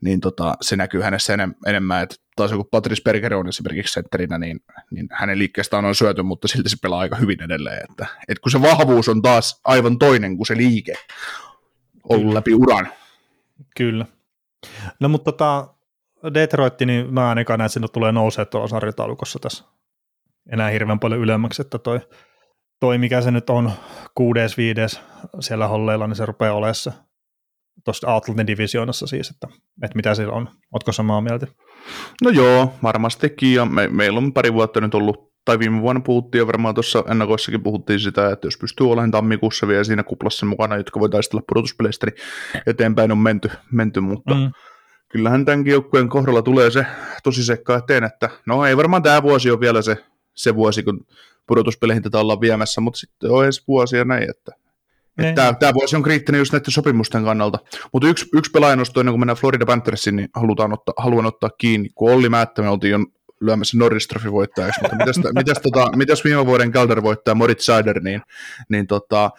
[0.00, 4.38] niin tota, se näkyy hänessä enem, enemmän, että taas joku Patrice Berger on esimerkiksi sentterinä,
[4.38, 4.60] niin,
[4.90, 8.52] niin hänen liikkeestään on syöty, mutta silti se pelaa aika hyvin edelleen, että, että kun
[8.52, 10.94] se vahvuus on taas aivan toinen kuin se liike
[12.08, 12.88] ollut läpi uran.
[13.76, 14.06] Kyllä.
[15.00, 15.74] No mutta tota,
[16.34, 19.64] Detroit, niin mä ainakaan näen, että sinne tulee nousee tuolla sarjataulukossa tässä
[20.52, 22.00] enää hirveän paljon ylemmäksi, että toi,
[22.80, 23.72] toi mikä se nyt on,
[24.14, 25.00] kuudes, viides
[25.40, 27.05] siellä holleilla, niin se rupeaa olemaan
[27.84, 29.48] tuossa Atlantin divisioonassa siis, että,
[29.82, 30.48] että mitä siellä on.
[30.72, 31.46] Ootko samaa mieltä?
[32.24, 36.40] No joo, varmastikin, ja me, meillä on pari vuotta nyt ollut, tai viime vuonna puhuttiin,
[36.40, 40.76] ja varmaan tuossa ennakoissakin puhuttiin sitä, että jos pystyy olemaan tammikuussa vielä siinä kuplassa mukana,
[40.76, 42.16] jotka voi taistella pudotuspeleistä, niin
[42.66, 44.52] eteenpäin on menty, menty mutta mm
[45.08, 46.86] kyllähän tämänkin joukkueen kohdalla tulee se
[47.22, 50.04] tosi sekka eteen, että no ei varmaan tämä vuosi ole vielä se,
[50.34, 51.06] se vuosi, kun
[51.46, 54.52] pudotuspeleihin tätä ollaan viemässä, mutta sitten on ensi vuosi ja näin, että
[55.34, 57.58] Tämä, tämä vuosi on kriittinen just näiden sopimusten kannalta.
[57.92, 61.88] Mutta yksi, yksi pelaajanosto ennen kuin mennään Florida Panthersiin, niin halutaan ottaa, haluan ottaa kiinni.
[61.94, 62.98] Kun Olli Määttä me oltiin jo
[63.40, 68.00] lyömässä Norris Trophy voittajaksi, mutta mitäs, mitäs, tota, mitäs viime vuoden Calder voittaja Moritz Seider,
[68.00, 68.22] niin,
[68.68, 69.30] niin tota,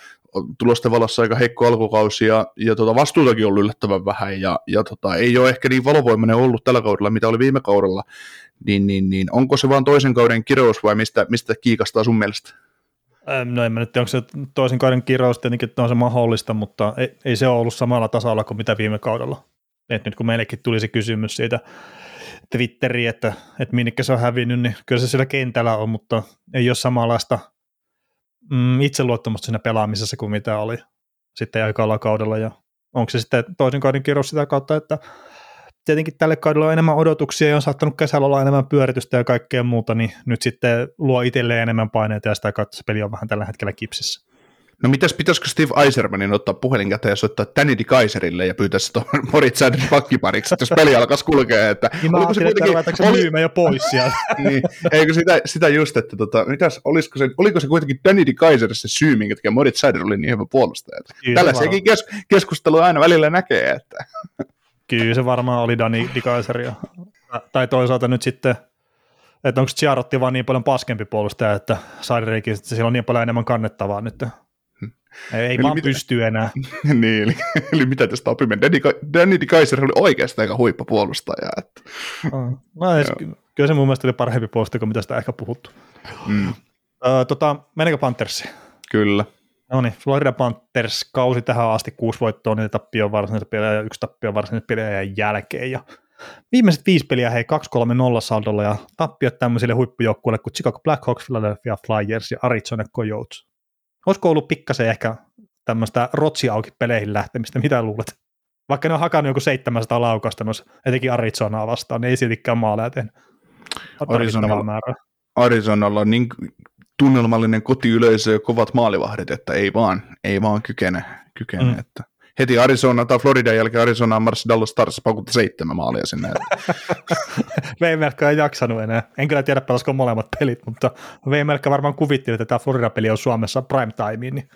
[0.58, 4.84] tulosten valossa aika heikko alkukausi ja, ja tota vastuutakin on ollut yllättävän vähän ja, ja
[4.84, 8.04] tota, ei ole ehkä niin valovoimainen ollut tällä kaudella, mitä oli viime kaudella,
[8.66, 12.67] niin, niin, niin onko se vaan toisen kauden kirous vai mistä, mistä kiikastaa sun mielestä?
[13.46, 14.22] No en mä nyt onko se
[14.56, 18.08] toisen kauden kirous tietenkin, että on se mahdollista, mutta ei, ei se ole ollut samalla
[18.08, 19.44] tasolla kuin mitä viime kaudella.
[19.90, 21.60] Et nyt kun meillekin tuli se kysymys siitä
[22.52, 26.24] Twitteriin, että, että minnekä se on hävinnyt, niin kyllä se siellä kentällä on, mutta
[26.54, 27.40] ei ole samanlaista–
[28.52, 30.78] mm, itseluottamusta siinä pelaamisessa kuin mitä oli
[31.36, 32.52] sitten aikalla kaudella ja
[32.94, 34.98] onko se sitten toisen kauden kierros sitä kautta, että
[35.88, 39.64] tietenkin tälle kaudelle on enemmän odotuksia ja on saattanut kesällä olla enemmän pyöritystä ja kaikkea
[39.64, 43.28] muuta, niin nyt sitten luo itselleen enemmän paineita ja sitä kautta se peli on vähän
[43.28, 44.28] tällä hetkellä kipsissä.
[44.84, 48.94] No mitäs, pitäisikö Steve Eisermanin ottaa puhelin käteen ja soittaa Danny Kaiserille ja pyytää se
[48.94, 51.70] tuohon Moritz Sanders pakkipariksi, jos peli alkaisi kulkea.
[51.70, 53.18] Että niin mä se kuitenkin, että oli...
[53.18, 54.16] myymään jo pois sieltä.
[54.50, 54.62] niin,
[54.92, 58.88] eikö sitä, sitä just, että tota, mitäs, olisiko, se, oliko se kuitenkin Danny Kaiser se
[58.88, 61.02] syy, minkä takia Moritz oli niin hyvä puolustaja.
[61.36, 63.72] Tällaisiakin kes, keskustelua aina välillä näkee.
[63.72, 64.06] Että.
[64.88, 66.72] Kyllä se varmaan oli Danny Kaiser.
[67.52, 68.56] Tai toisaalta nyt sitten
[69.44, 73.46] että onko Chiarotti vaan niin paljon paskempi puolustaja, että Saiderikin, sillä on niin paljon enemmän
[73.46, 74.24] kannettavaa nyt.
[75.34, 76.50] Ei eli vaan mitä, pysty enää.
[77.02, 77.36] niin, eli,
[77.74, 78.58] eli, mitä tästä opimme?
[78.62, 78.80] Danny,
[79.14, 81.50] Danny Kaiser oli oikeastaan aika huippupuolustaja.
[81.58, 81.82] Että.
[82.76, 83.08] no, edes,
[83.56, 85.70] kyllä se mun mielestä oli parempi puolustaja kuin mitä sitä ehkä puhuttu.
[86.28, 86.54] Mm.
[87.06, 88.50] Ö, tota, meneekö Panthersi?
[88.92, 89.26] Kyllä.
[89.72, 94.00] No niin, Florida Panthers kausi tähän asti kuusi voittoa, niin tappio varsinaisen pelejä ja yksi
[94.00, 95.72] tappio varsinaisen pelejä jälkeen.
[95.72, 95.80] Ja
[96.52, 102.32] viimeiset viisi peliä hei 2-3-0 saldolla ja tappiot tämmöisille huippujoukkueille kuin Chicago Blackhawks, Philadelphia Flyers
[102.32, 103.48] ja Arizona Coyotes.
[104.06, 105.16] Olisiko ollut pikkasen ehkä
[105.66, 108.20] tämmöistä rotsi auki peleihin lähtemistä, mitä luulet?
[108.70, 110.46] Vaikka ne on hakannut joku 700 laukasta,
[110.86, 113.14] etenkin Arizonaa vastaan, niin ei siltikään maaleja tehnyt.
[114.08, 114.80] Arizonalla,
[115.36, 116.28] Arizonalla on niin
[117.00, 121.06] tunnelmallinen kotiyleisö ja kovat maalivahdit, että ei vaan, ei vaan kykene.
[121.38, 121.80] kykene mm.
[121.80, 122.04] että
[122.40, 126.30] heti Arizona tai Floridan jälkeen Arizona marssi Dallas Stars pakutti seitsemän maalia sinne.
[127.82, 129.04] Veimelkka ei jaksanut enää.
[129.18, 130.92] En kyllä tiedä, pelasiko molemmat pelit, mutta
[131.30, 134.50] Veimelkka varmaan kuvitteli, että tämä Florida-peli on Suomessa prime timeen, niin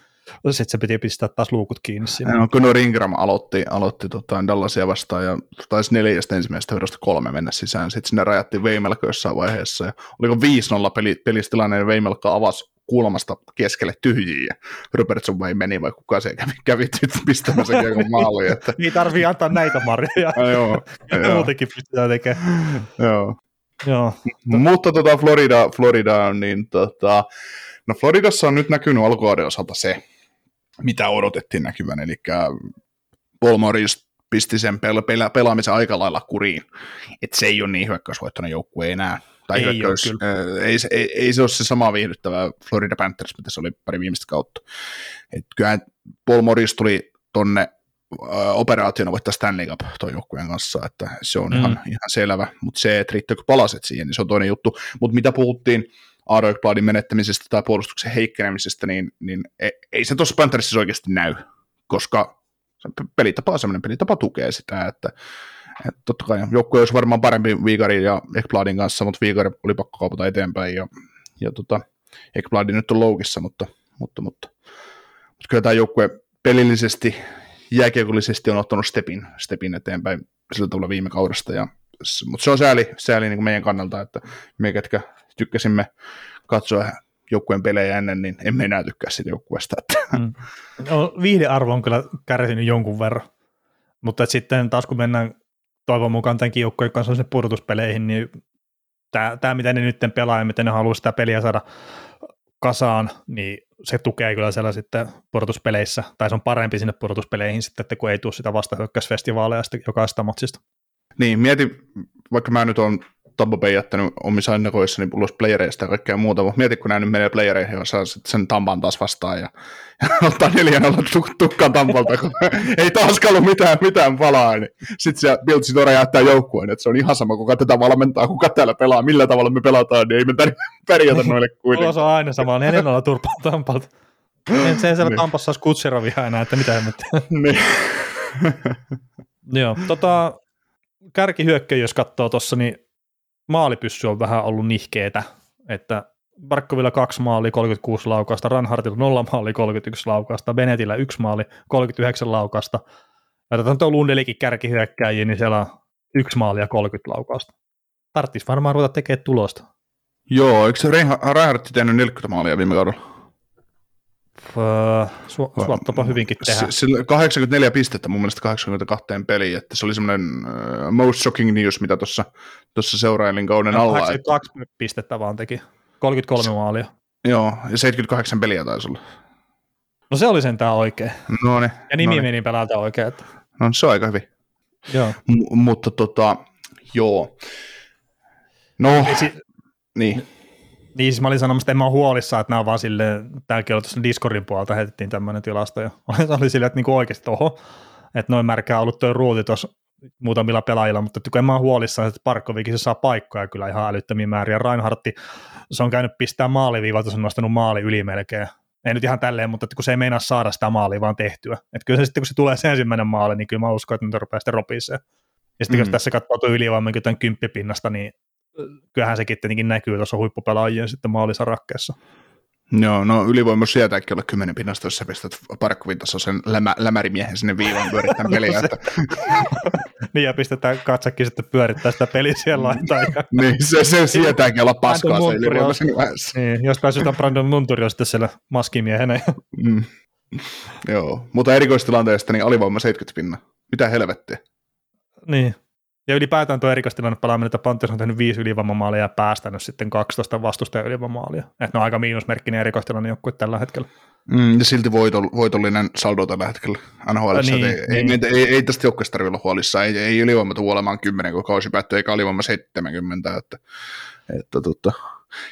[0.52, 2.38] Sitten se piti pistää taas luukut kiinni sinne.
[2.38, 5.38] No, Conor Ingram aloitti, aloitti tota, Dallasia vastaan ja
[5.70, 7.92] taisi neljästä ensimmäisestä verosta kolme mennä sisään.
[7.92, 9.86] Sitten sinne rajattiin Veimelka jossain vaiheessa.
[9.86, 10.38] Ja oliko 5-0
[10.96, 14.56] peli, pelistilanne ja Veimelka avasi kulmasta keskelle tyhjiä
[14.94, 16.88] Robertson vai meni vai kuka se kävi, kävi
[17.26, 18.52] pistämässä kiekon maaliin.
[18.52, 18.74] Että...
[18.80, 20.34] Ei tarvii antaa näitä marjoja.
[20.52, 21.34] Joo, joo.
[21.36, 22.88] Muutenkin pystytään tekemään.
[23.00, 23.36] joo.
[23.86, 24.14] Joo.
[24.46, 27.24] Mutta tota Florida, Florida, niin tota,
[27.88, 30.04] no Floridassa on nyt näkynyt alkuvuoden osalta se,
[30.82, 32.16] mitä odotettiin näkyvän, eli
[33.40, 36.62] Paul Morris pisti sen pel- pel- pelaamisen aika lailla kuriin,
[37.22, 39.20] että se ei ole niin hyökkäysvoittoinen joukkue enää.
[39.48, 42.96] Tai Ei hyökkäys, ole äh, ei, se- ei, ei, se ole se sama viihdyttävä Florida
[42.96, 44.62] Panthers, mitä se oli pari viimeistä kautta.
[45.34, 45.82] Et kyllähän
[46.26, 51.52] Paul Morris tuli tonne äh, operaationa voittaa Stanley Cup tuon joukkueen kanssa, että se on
[51.52, 51.60] mm.
[51.60, 54.78] ihan, ihan selvä, mutta se, että riittääkö palaset siihen, niin se on toinen juttu.
[55.02, 55.86] Mutta mitä puhuttiin
[56.30, 61.36] Aaro Ekbladin menettämisestä tai puolustuksen heikkenemisestä, niin, niin ei, ei se tuossa Panthersissa oikeasti näy,
[61.88, 62.44] koska
[62.78, 65.10] se pelitapa sellainen, pelitapa tukee sitä, että,
[65.88, 69.98] että totta kai joukkue olisi varmaan parempi Viikarin ja Ekbladin kanssa, mutta Viikari oli pakko
[69.98, 70.88] kaupata eteenpäin ja,
[71.42, 71.80] ja tota,
[72.36, 73.66] Ekbladi nyt on loukissa, mutta,
[74.00, 74.48] mutta, mutta,
[75.28, 76.10] mutta kyllä tämä joukkue
[76.44, 77.16] pelillisesti,
[77.72, 81.68] jääkiekollisesti on ottanut stepin, stepin eteenpäin sillä tavalla viime kaudesta, ja,
[82.26, 84.22] mutta se on sääli, sääli niin meidän kannalta, että
[84.58, 85.02] me, ketkä
[85.38, 85.86] tykkäsimme
[86.48, 86.86] katsoa
[87.32, 89.76] joukkueen pelejä ennen, niin emme enää tykkää siitä joukkueesta.
[90.20, 90.34] Mm.
[90.90, 93.30] No, viihdearvo on kyllä kärsinyt jonkun verran,
[94.02, 95.36] mutta sitten taas kun mennään
[95.86, 98.30] toivon mukaan tämänkin joukkojen kanssa sinne pudotuspeleihin, niin
[99.12, 101.62] tämä, tämä miten ne nyt pelaa ja miten ne haluaa sitä peliä saada
[102.60, 107.84] kasaan, niin se tukee kyllä siellä sitten pudotuspeleissä, tai se on parempi sinne pudotuspeleihin sitten,
[107.84, 110.60] että kun ei tule sitä vastahyökkäysfestivaaleja sitten jokaisesta matsista.
[111.20, 111.70] niin, mieti,
[112.32, 113.00] vaikka mä nyt on
[113.38, 117.12] Tampa Bay jättänyt omissa ennakoissani ulos playereista ja kaikkea muuta, mutta mieti, kun nämä nyt
[117.12, 119.50] menee playereihin ja saa sit sen Tampan taas vastaan ja,
[120.02, 122.32] ja ottaa neljän olla tuk- tukkaan Tampalta, kun
[122.78, 126.90] ei taaskaan ollut mitään, mitään palaa, niin sitten se Bill Sidora jättää joukkueen, että se
[126.90, 130.26] on ihan sama, kuka tätä valmentaa, kuka täällä pelaa, millä tavalla me pelataan, niin ei
[130.26, 130.56] me pär-
[130.88, 132.06] pärjätä noille Tulos kuitenkaan.
[132.06, 133.88] on aina sama, 4 0 turpaa Tampalta.
[134.50, 135.18] En sen siellä Niin.
[135.18, 137.10] Tampassa saisi Kutserovia enää, että mitä hemmettiä.
[137.30, 137.58] niin.
[139.54, 140.34] Joo, tota,
[141.14, 142.76] kärkihyökkäjä, jos katsoo tuossa, niin
[143.52, 145.24] maalipyssy on vähän ollut nihkeetä,
[145.70, 146.06] että
[146.48, 152.80] Barkkovilla kaksi maali, 36 laukausta, Ranhartilla nolla maali, 31 laukausta, Benetillä yksi maali, 39 laukausta.
[153.52, 155.66] Ja tätä on Lundelikin kärkihyökkäjiä, niin siellä on
[156.16, 157.54] yksi maali ja 30 laukausta.
[158.14, 159.64] Tarttis varmaan ruveta tekemään tulosta.
[160.30, 163.11] Joo, eikö Reinhardt tehnyt 40 maalia viime kaudella?
[164.58, 166.68] Öö, su- suottapa hyvinkin tehdä.
[166.70, 171.82] Sillä 84 pistettä mun mielestä 82 peliin, että se oli semmoinen uh, most shocking news,
[171.82, 172.26] mitä tuossa
[172.74, 173.98] tuossa seurailin kauden alla.
[173.98, 175.62] että- 82 pistettä vaan teki,
[176.00, 176.86] 33 maalia.
[177.28, 179.00] Joo, ja 78 peliä taisi olla.
[180.12, 181.12] No se oli sentään oikein.
[181.44, 183.08] No niin, Ja nimi no, meni pelältä oikein.
[183.08, 183.24] Että.
[183.60, 184.24] no, se on aika hyvin.
[184.94, 185.08] Joo.
[185.28, 186.36] M- mutta tota,
[186.94, 187.38] joo.
[188.80, 189.34] No, si-
[189.98, 190.28] niin.
[190.98, 193.30] Niin siis mä olin sanomassa, että en mä ole huolissaan, että nämä on vaan silleen,
[193.48, 195.90] tämäkin oli tuossa Discordin puolelta heitettiin tämmöinen tilasto, ja
[196.42, 197.60] oli silleen, että niinku oikeasti oho,
[198.16, 199.68] että noin märkää ollut tuo ruuti tuossa
[200.20, 203.90] muutamilla pelaajilla, mutta kun en mä ole huolissaan, että Parkkovikin se saa paikkoja kyllä ihan
[203.90, 204.58] älyttömiä määriä.
[204.58, 205.14] Reinhardti,
[205.72, 208.48] se on käynyt pistää maaliviivalta, se on nostanut maali yli melkein.
[208.86, 211.54] Ei nyt ihan tälleen, mutta että kun se ei meinaa saada sitä maalia vaan tehtyä.
[211.54, 214.06] Että kyllä se sitten, kun se tulee se ensimmäinen maali, niin kyllä mä uskon, että
[214.06, 215.00] nyt rupeaa sitten ropisee.
[215.60, 215.82] Ja sitten mm.
[215.82, 218.14] jos tässä katsoo tuo ylivoimankin tämän kymppipinnasta, niin
[218.94, 221.94] kyllähän sekin tietenkin näkyy tuossa huippupelaajien sitten maalisarakkeessa.
[222.72, 227.58] Joo, no ylivoimus sietääkin olla kymmenen pinnasta, jos sä pistät Parkkovin sen lämä, lämärimiehen sinne
[227.58, 228.60] viivaan pyörittämään peliä.
[228.60, 228.78] Että,
[230.14, 233.08] Niin ja pistetään katsakin sitten pyörittää sitä peliä siellä laitaan.
[233.16, 236.40] Ja, niin, se, se sietääkin olla paskaa se vaiheessa.
[236.40, 239.20] niin, jos pääsytään Brandon Munturi on sitten siellä maskimiehenä.
[239.58, 239.84] Mm.
[240.88, 243.38] Joo, mutta erikoistilanteesta niin alivoima 70 pinna.
[243.72, 244.38] Mitä helvettiä?
[245.28, 245.56] niin.
[246.08, 250.42] Ja ylipäätään tuo erikoistilanne pelaaminen, että Panthers on tehnyt viisi ylivoimamaalia ja päästänyt sitten 12
[250.42, 251.44] vastustajan ylivoimamaalia.
[251.50, 253.88] Että ne on aika miinusmerkkinen erikoistilanne joukkue tällä hetkellä.
[254.26, 256.78] Mm, ja silti voitol, voitollinen saldo tällä hetkellä
[257.14, 257.40] NHL.
[257.42, 258.26] Niin, niin, ei, niin.
[258.26, 259.86] ei, ei, ei, tästä joukkueesta tarvitse olla huolissaan.
[259.86, 263.38] Ei, ei ylivoima tule olemaan 10, kun kausi päättyy, eikä alivoima 70.
[263.38, 263.58] Että,
[264.40, 264.92] että, tota,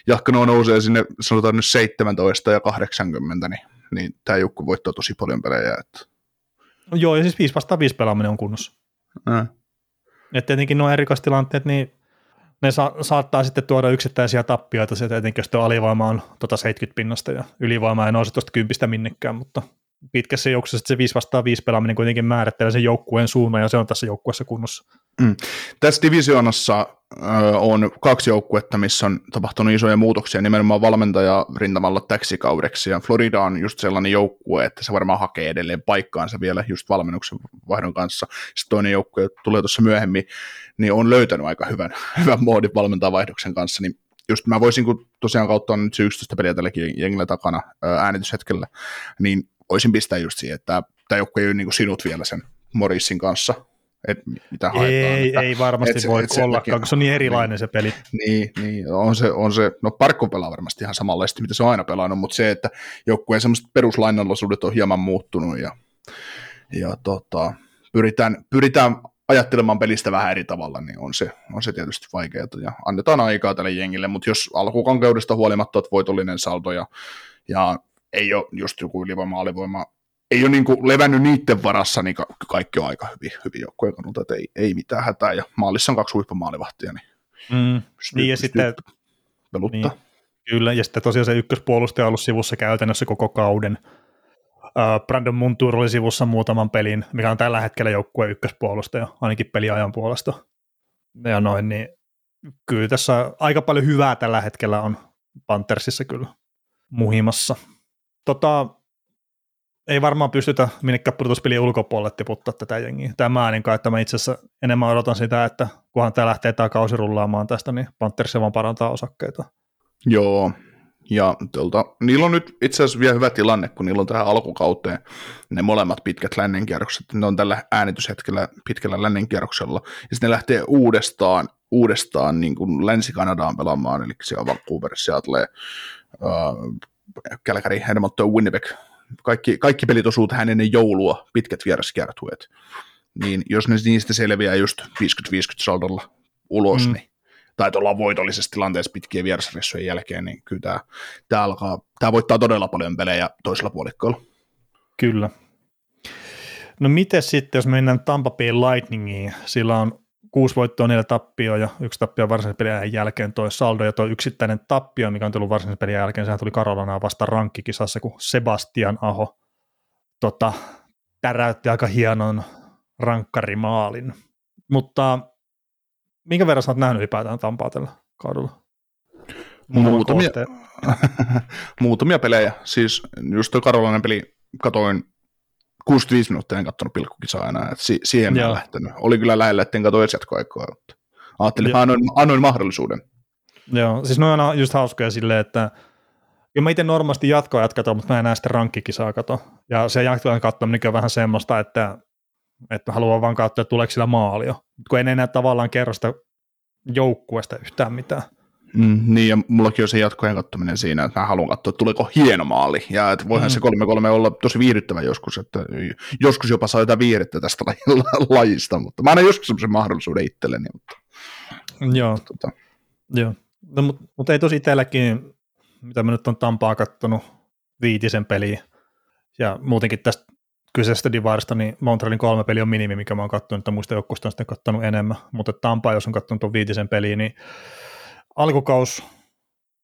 [0.07, 5.13] jahka nuo nousee sinne, sanotaan nyt 17 ja 80, niin, niin tämä joukku voittaa tosi
[5.13, 5.75] paljon pelejä.
[5.79, 6.09] Että,
[6.91, 8.71] No, joo, ja siis 5 vastaan 5 pelaaminen on kunnossa.
[9.29, 9.47] äh.
[10.33, 11.93] Et tietenkin nuo erikoistilanteet, niin
[12.61, 17.31] ne sa- saattaa sitten tuoda yksittäisiä tappioita, se etenkin jos alivoima on tota 70 pinnasta
[17.31, 19.61] ja ylivoima ei nouse tuosta kympistä minnekään, mutta
[20.11, 23.87] pitkässä juoksussa se 5 vastaan 5 pelaaminen kuitenkin määrittelee sen joukkueen suunnan ja se on
[23.87, 24.85] tässä joukkueessa kunnossa.
[25.79, 26.87] Tässä divisioonassa
[27.59, 30.41] on kaksi joukkuetta, missä on tapahtunut isoja muutoksia.
[30.41, 35.49] Nimenomaan valmentaja rintamalla täksi kaudeksi, ja Florida on just sellainen joukkue, että se varmaan hakee
[35.49, 37.39] edelleen paikkaansa vielä just valmennuksen
[37.69, 38.27] vaihdon kanssa.
[38.31, 40.23] Sitten toinen joukkue tulee tuossa myöhemmin,
[40.77, 43.99] niin on löytänyt aika hyvän, hyvän moodin valmentajavaihdoksen kanssa, niin
[44.29, 48.67] just mä voisin, kun tosiaan kautta on nyt se 11 peliä tälläkin jengillä takana äänityshetkellä,
[49.19, 52.43] niin voisin pistää just siihen, että tämä joukkue ei ole niin sinut vielä sen
[52.73, 53.53] Morissin kanssa,
[54.07, 54.91] että mitä haetaan.
[54.91, 57.67] Ei, että, ei varmasti että voi se, ollakaan, kun se on niin erilainen niin, se
[57.67, 57.93] peli.
[58.11, 61.69] Niin, niin on, se, on se, no Parkko pelaa varmasti ihan samanlaisesti, mitä se on
[61.69, 62.69] aina pelannut, mutta se, että
[63.07, 65.75] joukkueen semmoiset peruslainallisuudet on hieman muuttunut ja,
[66.73, 67.53] ja tota,
[67.93, 68.95] pyritään, pyritään
[69.27, 73.55] ajattelemaan pelistä vähän eri tavalla, niin on se, on se tietysti vaikeaa ja annetaan aikaa
[73.55, 76.87] tälle jengille, mutta jos alkukankeudesta huolimatta että voitollinen saldo ja,
[77.47, 77.79] ja
[78.13, 79.85] ei ole just joku ylivoima, alivoima,
[80.31, 83.95] ei ole niin kuin levännyt niiden varassa, niin ka- kaikki on aika hyvin, hyvin joukkojen
[83.95, 87.07] kannalta, että ei, ei mitään hätää, ja maalissa on kaksi huippumaalivahtia, niin,
[87.51, 87.81] mm.
[87.97, 88.73] pystyy, niin ja sitten,
[89.51, 89.91] peluttaa.
[89.91, 90.01] Niin,
[90.49, 93.77] kyllä, ja sitten tosiaan se ykköspuolustaja on ollut sivussa käytännössä koko kauden,
[95.07, 100.33] Brandon Montour oli sivussa muutaman pelin, mikä on tällä hetkellä joukkueen ykköspuolustaja, ainakin peliajan puolesta.
[101.23, 101.87] Ja noin, niin
[102.65, 104.97] kyllä tässä aika paljon hyvää tällä hetkellä on
[105.47, 106.27] Panthersissa kyllä
[106.91, 107.55] muhimassa.
[108.25, 108.67] Tota,
[109.89, 113.13] ei varmaan pystytä minnekään pudotuspelien ulkopuolelle tiputtaa tätä jengiä.
[113.17, 116.97] Tämä ainakaan, että mä itse asiassa enemmän odotan sitä, että kunhan tämä lähtee tämä kausi
[116.97, 119.43] rullaamaan tästä, niin Panthers vaan parantaa osakkeita.
[120.05, 120.51] Joo,
[121.09, 124.99] ja tuolta, niillä on nyt itse asiassa vielä hyvä tilanne, kun niillä on tähän alkukauteen
[125.49, 127.05] ne molemmat pitkät lännenkierrokset.
[127.13, 129.81] Ne on tällä äänityshetkellä pitkällä lännenkierroksella.
[129.85, 135.47] Ja sitten ne lähtee uudestaan, uudestaan niin kuin Länsi-Kanadaan pelaamaan, eli siellä on Vancouver, Seattle,
[136.25, 138.63] äh, Calgary, Edmonton, Winnipeg.
[139.23, 142.47] Kaikki, kaikki pelit osuu tähän ennen joulua, pitkät vieraskiertueet.
[143.23, 144.85] Niin jos ne niistä selviää just 50-50
[145.57, 146.09] saldolla
[146.49, 146.93] ulos, mm.
[146.93, 147.09] niin
[147.59, 150.79] tai ollaan voitollisessa tilanteessa pitkien vierasressujen jälkeen, niin kyllä tämä,
[151.29, 154.21] tämä, alkaa, tämä voittaa todella paljon pelejä toisella puolikkoilla.
[154.97, 155.29] Kyllä.
[156.79, 159.99] No miten sitten, jos mennään Tampa Bay Lightningiin, sillä on
[160.31, 164.59] kuusi voittoa, neljä tappioa ja yksi tappio varsinaisen pelin jälkeen toi saldo ja toi yksittäinen
[164.67, 169.39] tappio, mikä on tullut varsinaisen pelin jälkeen, sehän tuli Karolanaa vasta rankkikisassa, kun Sebastian Aho
[170.19, 170.53] tota,
[171.21, 172.43] täräytti aika hienon
[172.99, 174.13] rankkarimaalin.
[174.71, 175.19] Mutta
[176.23, 178.61] minkä verran sä oot nähnyt ylipäätään Tampaa tällä kaudella?
[179.67, 180.29] Muutamia,
[181.81, 182.51] muutamia pelejä.
[182.63, 183.01] Siis
[183.33, 185.03] just tuo Karolainen peli katoin
[185.89, 188.93] 65 minuuttia, en katsonut pilkkukisaa enää, että si- siihen en lähtenyt.
[188.99, 190.95] Oli kyllä lähellä, etten katso edes jatkoaikaa, mutta
[191.39, 193.01] ajattelin, että annoin, annoin mahdollisuuden.
[193.71, 195.71] Joo, siis noin on just hauskoja silleen, että
[196.55, 199.41] ja mä itse normaalisti jatkoa jatkataan, mutta mä en näe sitten rankkikisaa kato.
[199.69, 201.97] Ja se jatkoa katsominen on vähän semmoista, että,
[202.71, 204.63] että haluaa vaan katsoa, että tuleeko sillä maalio.
[204.89, 206.13] Kun en enää tavallaan kerro sitä
[206.85, 208.21] joukkueesta yhtään mitään.
[208.73, 212.09] Mm, niin, ja mullakin on se jatkojen katsominen siinä, että mä haluan katsoa, että tuleeko
[212.15, 213.53] hieno maali, ja että voihan mm.
[213.53, 215.65] se 3-3 olla tosi viihdyttävä joskus, että
[216.21, 217.63] joskus jopa saa jotain viihdettä tästä
[218.29, 220.65] lajista, mutta mä annan joskus semmoisen mahdollisuuden itselleni.
[220.73, 220.95] Mutta,
[221.97, 222.51] Joo, tota.
[223.13, 223.33] Joo.
[223.75, 225.35] No, mutta mut ei tosi itselläkin,
[225.81, 227.23] mitä mä nyt on Tampaa kattonut,
[227.81, 228.63] viitisen peliä,
[229.39, 230.25] ja muutenkin tästä
[230.73, 234.27] kyseisestä divarista, niin Montrealin kolme peli on minimi, mikä mä oon katsonut, että muista joukkueista
[234.27, 237.35] on sitten katsonut enemmän, mutta Tampa, jos on katsonut tuon viitisen peliä, niin
[238.39, 239.03] alkukaus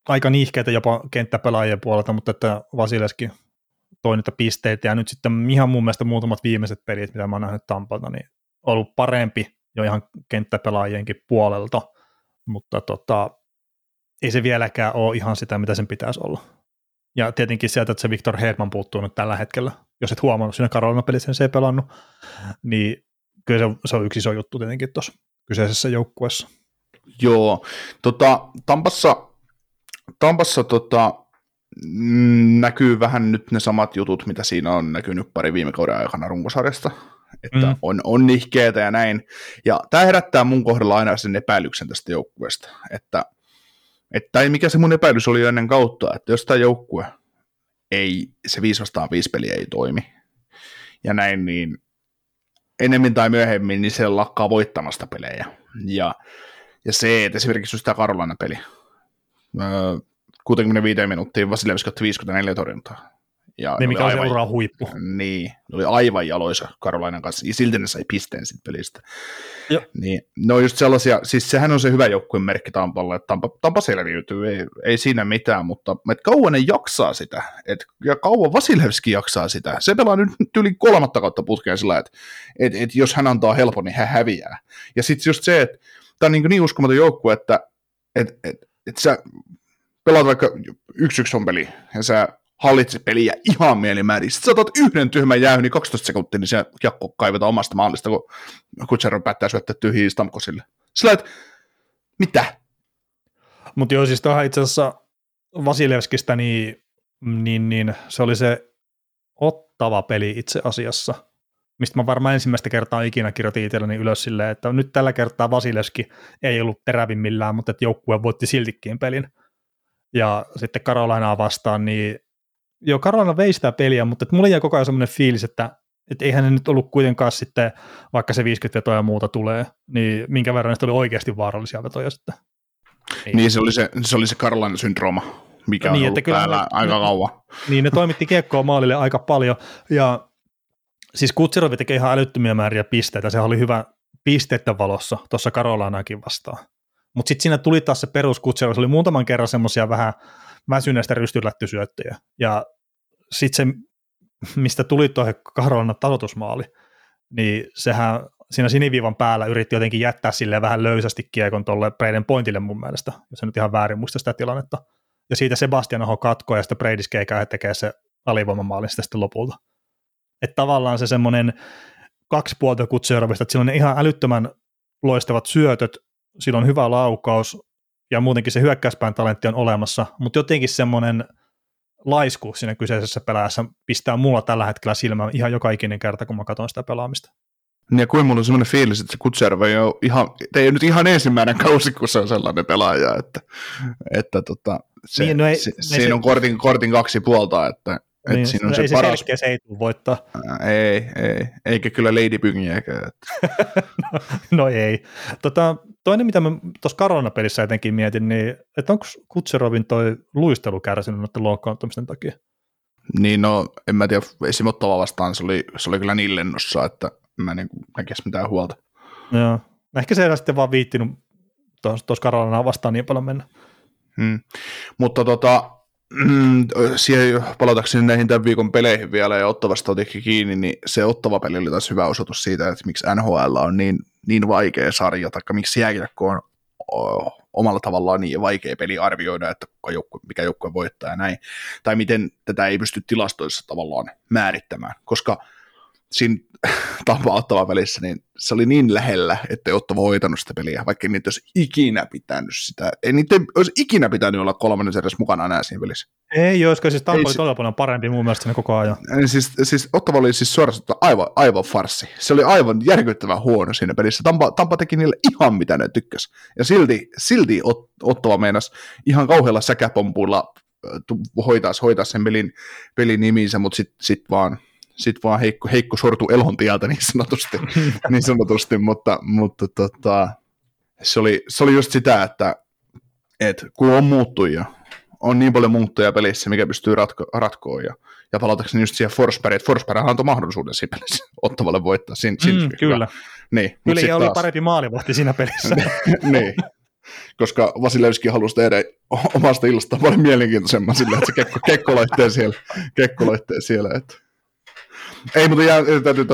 [0.10, 3.32] aika niihkeitä jopa kenttäpelaajien puolelta, mutta että Vasileskin
[4.02, 7.42] toi niitä pisteitä, ja nyt sitten ihan mun mielestä muutamat viimeiset pelit, mitä mä oon
[7.42, 8.30] nähnyt Tampalta, niin
[8.64, 11.82] on ollut parempi jo ihan kenttäpelaajienkin puolelta,
[12.48, 13.32] mutta tota,
[14.22, 16.42] ei se vieläkään ole ihan sitä, mitä sen pitäisi olla.
[17.16, 20.70] Ja tietenkin sieltä, että se Victor Hedman puuttuu nyt tällä hetkellä, jos et huomannut siinä
[20.70, 21.86] Karolina pelissä, se ei pelannut,
[22.64, 23.06] niin
[23.46, 25.14] kyllä se, se on yksi iso juttu tietenkin tuossa
[25.48, 26.48] kyseisessä joukkueessa.
[27.22, 27.66] Joo,
[28.02, 29.28] tota, Tampassa,
[30.20, 31.14] Tampassa tota,
[31.86, 36.28] mm, näkyy vähän nyt ne samat jutut, mitä siinä on näkynyt pari viime kauden aikana
[36.28, 36.92] runkosarjasta,
[37.44, 37.76] että mm.
[37.82, 39.24] on, on nihkeetä ja näin.
[39.66, 43.26] Ja tämä herättää mun kohdalla aina sen epäilyksen tästä joukkueesta, että,
[44.14, 47.06] että mikä se mun epäilys oli ennen kautta, että jos tämä joukkue
[47.92, 50.02] ei, se 5 vastaan 5 peli ei toimi,
[51.04, 51.78] ja näin, niin
[52.80, 55.46] enemmän tai myöhemmin, niin se lakkaa voittamasta pelejä.
[55.86, 56.16] Ja
[56.86, 58.60] ja se, että esimerkiksi just tämä Karolainen peli,
[60.44, 63.16] 65 minuuttia Vasilevski otti 54 torjuntaa.
[63.58, 64.90] Ja niin, mikä oli aivan, huippu.
[65.18, 69.02] Niin, ne oli aivan jaloisa Karolainen kanssa, ja silti ne sai pisteen siitä pelistä.
[69.70, 69.82] Jo.
[69.94, 73.50] Niin, ne on just sellaisia, siis sehän on se hyvä joukkueen merkki Tampalle, että Tampa,
[73.62, 78.54] Tampa selviytyy, ei, ei siinä mitään, mutta et kauan ne jaksaa sitä, et, ja kauan
[78.54, 79.76] Vasilevski jaksaa sitä.
[79.80, 82.12] Se pelaa nyt yli kolmatta kautta putkeen sillä, että
[82.60, 84.60] et, et jos hän antaa helpon, niin hän häviää.
[84.96, 85.78] Ja sitten just se, että
[86.20, 87.60] tämä on niin, niin uskomaton joukkue, että
[88.16, 88.56] et, et,
[88.88, 89.18] et sä
[90.04, 90.50] pelaat vaikka
[90.96, 94.32] yksi yksi on peli, ja sä hallitset peliä ihan mielimäärin.
[94.32, 98.10] Sitten sä otat yhden tyhmän jäyn, niin 12 sekuntia, niin se jakko kaivetaan omasta maalista,
[98.10, 98.24] kun
[98.90, 100.64] Kutserov päättää syöttää tyhjiä Stamkosille.
[100.96, 101.26] Sillä että
[102.20, 102.60] mitä?
[103.76, 104.94] Mutta joo, siis tuohon itse asiassa
[105.66, 106.84] Vasilevskistä, niin,
[107.22, 108.74] niin, niin se oli se
[109.36, 111.14] ottava peli itse asiassa,
[111.80, 116.10] mistä mä varmaan ensimmäistä kertaa ikinä kirjoitin itselleni ylös silleen, että nyt tällä kertaa Vasilevski
[116.44, 119.28] ei ollut terävimmillään, mutta että joukkue voitti siltikin pelin.
[120.14, 122.20] Ja sitten Karolainaa vastaan, niin
[122.82, 125.78] joo, Karolina vei sitä peliä, mutta että mulla jäi koko ajan semmoinen fiilis, että
[126.12, 127.72] että eihän ne nyt ollut kuitenkaan sitten,
[128.14, 132.10] vaikka se 50 vetoja ja muuta tulee, niin minkä verran ne oli oikeasti vaarallisia vetoja
[132.10, 132.36] sitten.
[133.26, 135.22] Niin, niin se oli se, se, oli se Karolainen syndrooma,
[135.68, 137.30] mikä niin, on ollut täällä ne, aika kauan.
[137.70, 139.56] Niin, ne toimitti kiekkoa maalille aika paljon,
[139.90, 140.28] ja
[141.16, 143.86] siis Kutserovi teki ihan älyttömiä määriä pisteitä, se oli hyvä
[144.24, 146.66] pisteiden valossa tuossa Karolaanakin vastaan.
[147.16, 150.14] Mutta sitten siinä tuli taas se perus se oli muutaman kerran semmoisia vähän
[150.70, 152.66] väsyneistä rystylättysyöttöjä, ja
[153.32, 153.74] sitten se,
[154.62, 156.64] mistä tuli tuo Karolana tasoitusmaali,
[157.32, 158.20] niin sehän
[158.52, 163.12] siinä siniviivan päällä yritti jotenkin jättää sille vähän löysästi kiekon tuolle Breiden pointille mun mielestä,
[163.32, 164.78] jos en nyt ihan väärin muista sitä tilannetta.
[165.30, 167.10] Ja siitä Sebastian Aho katkoi ja sitten Breidis
[167.50, 167.94] tekee se
[168.26, 169.56] alivoimamaalin sitten lopulta.
[170.42, 171.54] Että tavallaan se semmoinen
[172.28, 174.50] kaksi puolta Kutserovista, että sillä on ihan älyttömän
[175.04, 175.98] loistavat syötöt,
[176.40, 177.58] sillä on hyvä laukaus
[178.12, 181.26] ja muutenkin se hyökkäyspään talentti on olemassa, mutta jotenkin semmoinen
[182.06, 186.44] laisku siinä kyseisessä pelaajassa pistää mulla tällä hetkellä silmään ihan joka ikinen kerta, kun mä
[186.44, 187.32] katson sitä pelaamista.
[187.98, 191.08] Ja kuin mulla on semmoinen fiilis, että se Kutserva ei ole ihan, ei nyt ihan
[191.08, 193.40] ensimmäinen kausi, kun se on sellainen pelaaja, että,
[194.14, 197.68] että tota, se, niin, no ei, se, ei siinä se, on kortin, kortin kaksi puolta,
[197.68, 198.00] että,
[198.30, 199.24] niin, että siinä on se, se paras...
[199.28, 200.18] Se, se ei tule voittaa.
[200.68, 203.12] Ei, ei, eikä kyllä Lady Byngiäkään.
[204.12, 204.20] no,
[204.64, 205.04] no, ei.
[205.42, 206.52] Tota, toinen, mitä mä
[206.82, 212.32] tuossa Karolina-pelissä jotenkin mietin, niin että onko Kutserovin toi luistelu kärsinyt noiden loukkaantumisten takia?
[213.20, 217.12] Niin no, en mä tiedä, esimerkiksi vastaan se oli, se oli kyllä niin lennossa, että
[217.38, 217.68] mä niin
[217.98, 218.76] näkisi mitään huolta.
[219.32, 219.60] Joo.
[219.98, 221.10] Ehkä se ei sitten vaan viittinyt
[221.82, 223.48] tuossa Karolanaa vastaan niin paljon mennä.
[224.18, 224.40] Hmm.
[224.98, 225.72] Mutta tota,
[226.16, 231.40] mm, siihen palatakseni näihin tämän viikon peleihin vielä ja ottavasta otikin kiinni, niin se ottava
[231.40, 235.42] peli oli taas hyvä osoitus siitä, että miksi NHL on niin, niin vaikea sarja, tai
[235.54, 236.42] miksi jääkiekko on
[237.54, 239.68] omalla tavallaan niin vaikea peli arvioida, että
[240.28, 241.38] mikä joukkue voittaa ja näin,
[241.84, 245.38] tai miten tätä ei pysty tilastoissa tavallaan määrittämään, koska–
[246.16, 246.36] siinä
[247.06, 251.08] Tampa ottava välissä, niin se oli niin lähellä, että ei Ottava hoitanut sitä peliä, vaikka
[251.08, 252.92] niitä olisi ikinä pitänyt sitä.
[253.04, 256.10] Ei niitä olisi ikinä pitänyt olla kolmannen edes mukana enää siinä pelissä.
[256.36, 258.98] Ei, koska siis Tampa ei, oli todella paljon parempi mun mielestä koko ajan.
[259.26, 262.10] Siis, siis Ottava oli siis suorastaan aivan, aivan farsi.
[262.20, 264.24] Se oli aivan järkyttävän huono siinä pelissä.
[264.24, 266.30] Tampa, Tampa teki niille ihan mitä ne tykkäs.
[266.58, 268.72] Ja silti, silti Ot, Ottava meinas
[269.06, 270.54] ihan kauhealla säkäpompuilla
[271.46, 272.54] hoitaa, hoitaa sen pelin,
[272.96, 274.58] pelin niminsä, mutta sitten sit vaan
[274.96, 277.58] sitten vaan heikko, heikko sortu elon tieltä niin sanotusti,
[278.10, 280.30] niin sanotusti mutta, mutta tota,
[281.02, 282.56] se, oli, se oli just sitä, että
[283.40, 284.66] et, kun on muuttuja,
[285.20, 287.94] on niin paljon muuttuja pelissä, mikä pystyy ratko, ratkoon, ja,
[288.34, 292.16] ja palatakseni just siihen Forsberg, että Forsberg antoi mahdollisuuden siinä pelissä ottavalle voittaa.
[292.16, 293.08] Sin, mm, kyllä.
[293.52, 294.34] Niin, kyllä, oli taas...
[294.34, 295.76] parempi maalivahti siinä pelissä.
[296.32, 296.54] niin,
[297.38, 298.84] koska Vasilevski halusi tehdä
[299.34, 302.56] omasta illasta paljon mielenkiintoisemman sillä, että se kekko, kekko siellä,
[302.96, 304.25] kekko siellä että
[305.36, 306.26] ei, mutta jää, täytyy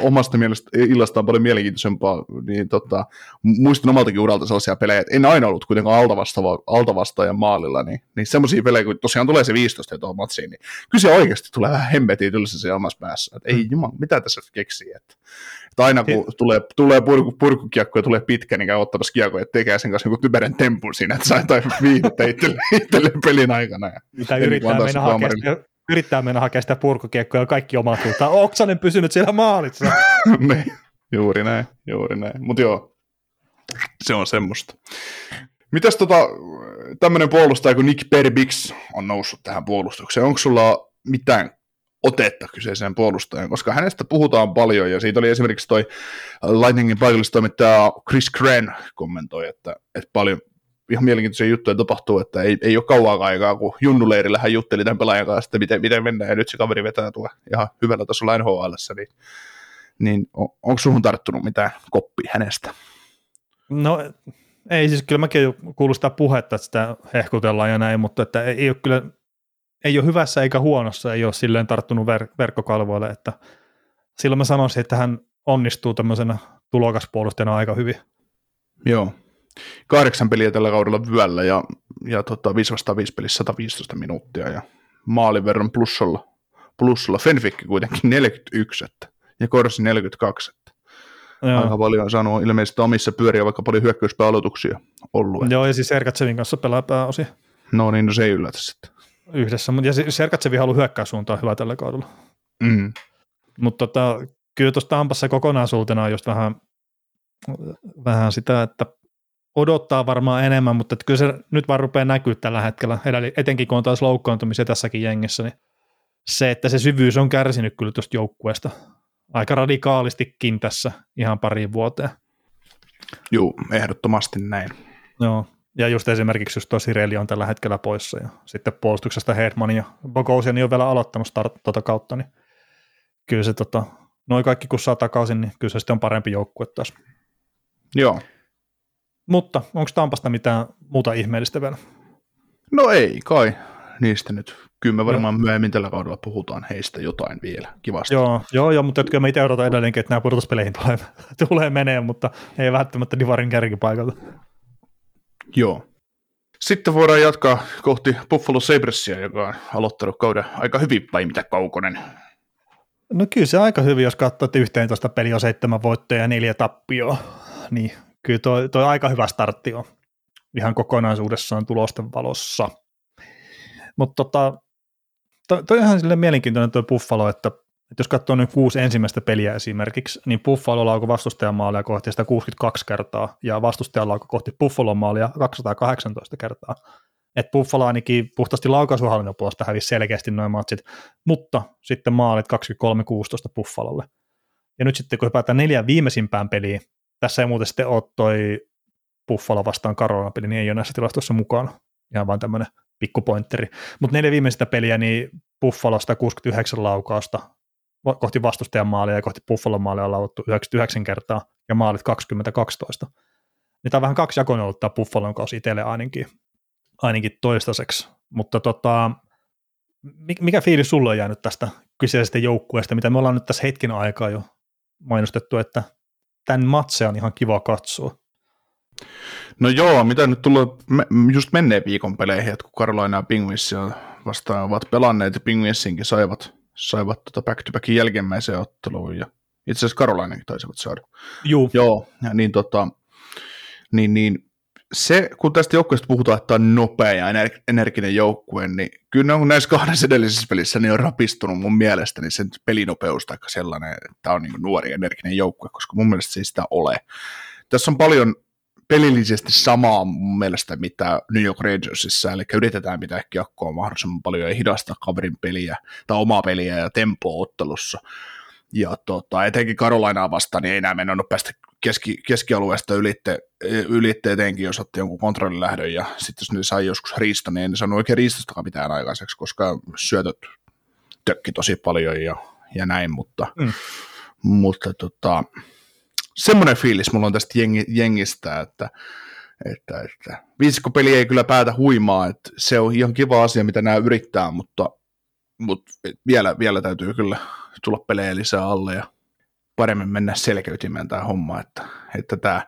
[0.00, 3.04] omasta mielestä illasta on paljon mielenkiintoisempaa, niin tota,
[3.42, 6.10] muistan omaltakin uralta sellaisia pelejä, että en aina ollut kuitenkaan
[6.66, 10.60] altavasta ja maalilla, niin, niin semmoisia pelejä, kun tosiaan tulee se 15 tuohon matsiin, niin
[10.90, 13.68] kyllä se oikeasti tulee vähän hemmetiin tylsä se omassa päässä, että ei mm.
[13.70, 15.14] jumala, mitä tässä keksii, että,
[15.70, 16.32] että aina kun He...
[16.38, 20.08] tulee, tulee purku, purkukiekko ja tulee pitkä, niin käy ottamassa kiekko ja tekee sen kanssa
[20.08, 23.86] joku typerän tempun siinä, että saa jotain viihdettä itselleen itselle pelin aikana.
[23.86, 25.28] Ja mitä yrittää mennä hakea
[25.88, 28.32] yrittää mennä hakemaan sitä purkukiekkoa ja kaikki omat suuntaan.
[28.32, 29.84] Oksanen pysynyt siellä maalissa.
[30.38, 30.64] ne,
[31.12, 32.46] juuri näin, juuri näin.
[32.46, 32.96] Mutta joo,
[34.04, 34.74] se on semmoista.
[35.72, 36.28] Mitäs tota,
[37.00, 40.26] tämmöinen puolustaja kuin Nick Perbix on noussut tähän puolustukseen?
[40.26, 41.50] Onko sulla mitään
[42.02, 45.86] otetta kyseiseen puolustajan, koska hänestä puhutaan paljon, ja siitä oli esimerkiksi toi
[46.42, 50.40] Lightningin paikallistoimittaja Chris Cran kommentoi, että, että paljon,
[50.90, 54.98] ihan mielenkiintoisia juttuja tapahtuu, että ei, ei ole kauan aikaa, kun Junnuleirillä hän jutteli tämän
[54.98, 58.38] pelaajan kanssa, että miten, miten mennään, ja nyt se kaveri vetää tuo ihan hyvällä tasolla
[58.38, 59.08] nhl niin,
[59.98, 62.74] niin on, onko suhun tarttunut mitään koppia hänestä?
[63.70, 64.12] No
[64.70, 68.68] ei siis kyllä mäkin kuullut sitä puhetta, että sitä hehkutellaan ja näin, mutta että ei
[68.68, 69.02] ole kyllä,
[69.84, 73.32] ei ole hyvässä eikä huonossa, ei ole silleen tarttunut ver- verkkokalvoille, että
[74.18, 76.38] silloin mä sanoisin, että hän onnistuu tämmöisenä
[76.70, 77.94] tulokaspuolustajana aika hyvin.
[78.86, 79.12] Joo,
[79.86, 81.64] kahdeksan peliä tällä kaudella vyöllä ja,
[82.04, 84.62] ja tota, 5 vastaan 5 pelissä 115 minuuttia ja
[85.06, 86.28] maalin verran plussalla.
[86.78, 87.18] plussalla.
[87.18, 89.08] Fenfikki kuitenkin 41 että,
[89.40, 90.50] ja Korsi 42.
[90.50, 90.78] Että.
[91.42, 91.62] Joo.
[91.62, 94.80] Aika paljon on saanut ilmeisesti omissa pyöriä, vaikka paljon hyökkäyspääaloituksia
[95.12, 95.42] ollut.
[95.42, 95.54] Että.
[95.54, 97.26] Joo, ja siis Sergatsevin kanssa pelaa pääosin.
[97.72, 98.90] No niin, no se ei yllätä sitten.
[99.32, 102.06] Yhdessä, ja Sergatsevi haluaa hyökkäyssuuntaan hyvä tällä kaudella.
[102.62, 102.92] Mm.
[103.60, 104.18] Mutta tota,
[104.54, 106.56] kyllä tuossa Tampassa kokonaisuutena on just vähän,
[108.04, 108.86] vähän sitä, että
[109.60, 112.98] odottaa varmaan enemmän, mutta että kyllä se nyt vaan rupeaa näkyä tällä hetkellä,
[113.36, 115.52] etenkin kun on taas loukkaantumisia tässäkin jengissä, niin
[116.26, 118.70] se, että se syvyys on kärsinyt kyllä tuosta joukkueesta
[119.32, 122.10] aika radikaalistikin tässä ihan pari vuoteen.
[123.30, 124.68] Joo, ehdottomasti näin.
[125.20, 125.46] Joo,
[125.78, 129.84] ja just esimerkiksi just tosi Sireli on tällä hetkellä poissa ja sitten puolustuksesta Hedman ja
[130.08, 132.26] Bogosian on vielä aloittanut start, tota kautta, niin
[133.26, 133.82] kyllä se tota,
[134.26, 136.94] noin kaikki kun saa takaisin, niin kyllä se sitten on parempi joukkue taas.
[137.94, 138.20] Joo.
[139.28, 141.76] Mutta onko Tampasta mitään muuta ihmeellistä vielä?
[142.72, 143.52] No ei kai
[144.00, 144.56] niistä nyt.
[144.80, 145.40] Kyllä me varmaan no.
[145.40, 148.14] myöhemmin tällä kaudella puhutaan heistä jotain vielä kivasti.
[148.14, 150.98] Joo, joo, joo mutta kyllä me itse odotan edelleenkin, että nämä pudotuspeleihin tulee,
[151.48, 154.16] tulee menee, mutta ei välttämättä Divarin kärkipaikalta.
[155.56, 155.86] Joo.
[156.60, 161.98] Sitten voidaan jatkaa kohti Buffalo Sabresia, joka on aloittanut kauden aika hyvin, vai mitä Kaukonen?
[163.12, 166.54] No kyllä se aika hyvin, jos katsoo, että 11 peli on seitsemän voittoja ja neljä
[166.54, 167.16] tappioa,
[167.70, 167.92] niin
[168.22, 169.84] kyllä toi, toi aika hyvä startti on
[170.56, 172.68] ihan kokonaisuudessaan tulosten valossa.
[173.96, 174.58] Mutta tota,
[175.48, 177.48] toi, toi on ihan silleen mielenkiintoinen tuo Buffalo, että,
[177.90, 182.24] että jos katsoo nyt kuusi ensimmäistä peliä esimerkiksi, niin Buffalo laukoi vastustajan maalia kohti sitä
[182.24, 186.74] 62 kertaa, ja vastustajan laukoi kohti Buffalo maalia 218 kertaa.
[187.36, 190.80] Että Buffalo ainakin puhtaasti laukaisuhallinnon puolesta hävisi selkeästi noin matsit,
[191.26, 194.04] mutta sitten maalit 23-16 Buffalolle.
[194.78, 196.80] Ja nyt sitten kun hypätään neljän viimeisimpään peliin,
[197.20, 198.60] tässä ei muuten sitten ole toi
[199.28, 201.80] Buffalo vastaan Karolina peli, niin ei ole näissä tilastoissa mukana.
[202.14, 202.66] Ihan vain tämmöinen
[202.98, 203.66] pikkupointteri.
[204.00, 207.38] Mutta neljä viimeistä peliä, niin Buffalosta 69 laukausta
[208.20, 213.06] kohti vastustajan maalia ja kohti Buffalon maalia on lauttu 99 kertaa ja maalit 2012.
[213.84, 216.26] Niin tämä on vähän kaksi jakoinen ollut tämä Buffalon kausi itselle ainakin,
[217.02, 218.08] ainakin toistaiseksi.
[218.30, 219.10] Mutta tota,
[220.40, 221.68] mikä fiilis sulla on jäänyt tästä
[222.00, 224.42] kyseisestä joukkueesta, mitä me ollaan nyt tässä hetken aikaa jo
[225.00, 225.82] mainostettu, että
[226.48, 228.18] tämän matse on ihan kiva katsoa.
[229.60, 230.66] No joo, mitä nyt tulee
[231.32, 233.90] just menneen viikon peleihin, että kun Carolina ja Penguinsia
[234.26, 239.26] vastaan ovat pelanneet ja Penguinsinkin saivat, saivat tota back-to-backin jälkimmäiseen otteluun ja
[239.66, 241.00] itse asiassa Carolinakin taisivat saada.
[241.44, 241.70] Juu.
[241.72, 242.88] Joo, ja niin, tota,
[243.92, 244.47] niin, niin
[244.92, 247.26] se, kun tästä joukkueesta puhutaan, että on nopea ja
[247.68, 252.48] energinen joukkue, niin kyllä on näissä kahdessa edellisessä pelissä niin on rapistunut mun mielestäni sen
[252.64, 256.64] pelinopeus tai sellainen, että on niin nuori energinen joukkue, koska mun mielestä se ei sitä
[256.70, 256.96] ole.
[257.68, 258.34] Tässä on paljon
[258.88, 264.54] pelillisesti samaa mun mielestä, mitä New York Rangersissa, eli yritetään pitää kiekkoa mahdollisimman paljon ja
[264.54, 265.76] hidastaa kaverin peliä
[266.06, 267.98] tai omaa peliä ja tempoa ottelussa.
[268.72, 271.50] Ja tota, etenkin Carolinaa vastaan, niin ei enää mennä päästä
[271.80, 273.38] keski, keskialueesta ylitte,
[273.88, 277.64] ylitte etenkin, jos otti jonkun kontrollin lähdön, ja sitten jos ne sai joskus riista, niin
[277.64, 280.36] en saanut oikein riistostakaan mitään aikaiseksi, koska syötöt
[281.24, 282.36] tökki tosi paljon ja,
[282.74, 283.72] ja näin, mutta, mm.
[284.42, 285.44] mutta tota,
[286.36, 288.90] semmoinen fiilis mulla on tästä jengi, jengistä, että,
[289.64, 293.96] että, että viisikkopeli ei kyllä päätä huimaa, että se on ihan kiva asia, mitä nämä
[293.96, 294.90] yrittää, mutta,
[295.58, 295.92] mutta
[296.26, 297.36] vielä, vielä täytyy kyllä
[297.84, 299.04] tulla pelejä lisää alle ja
[299.76, 301.84] paremmin mennä selkeytimään tämä homma, että,
[302.18, 302.66] että tämä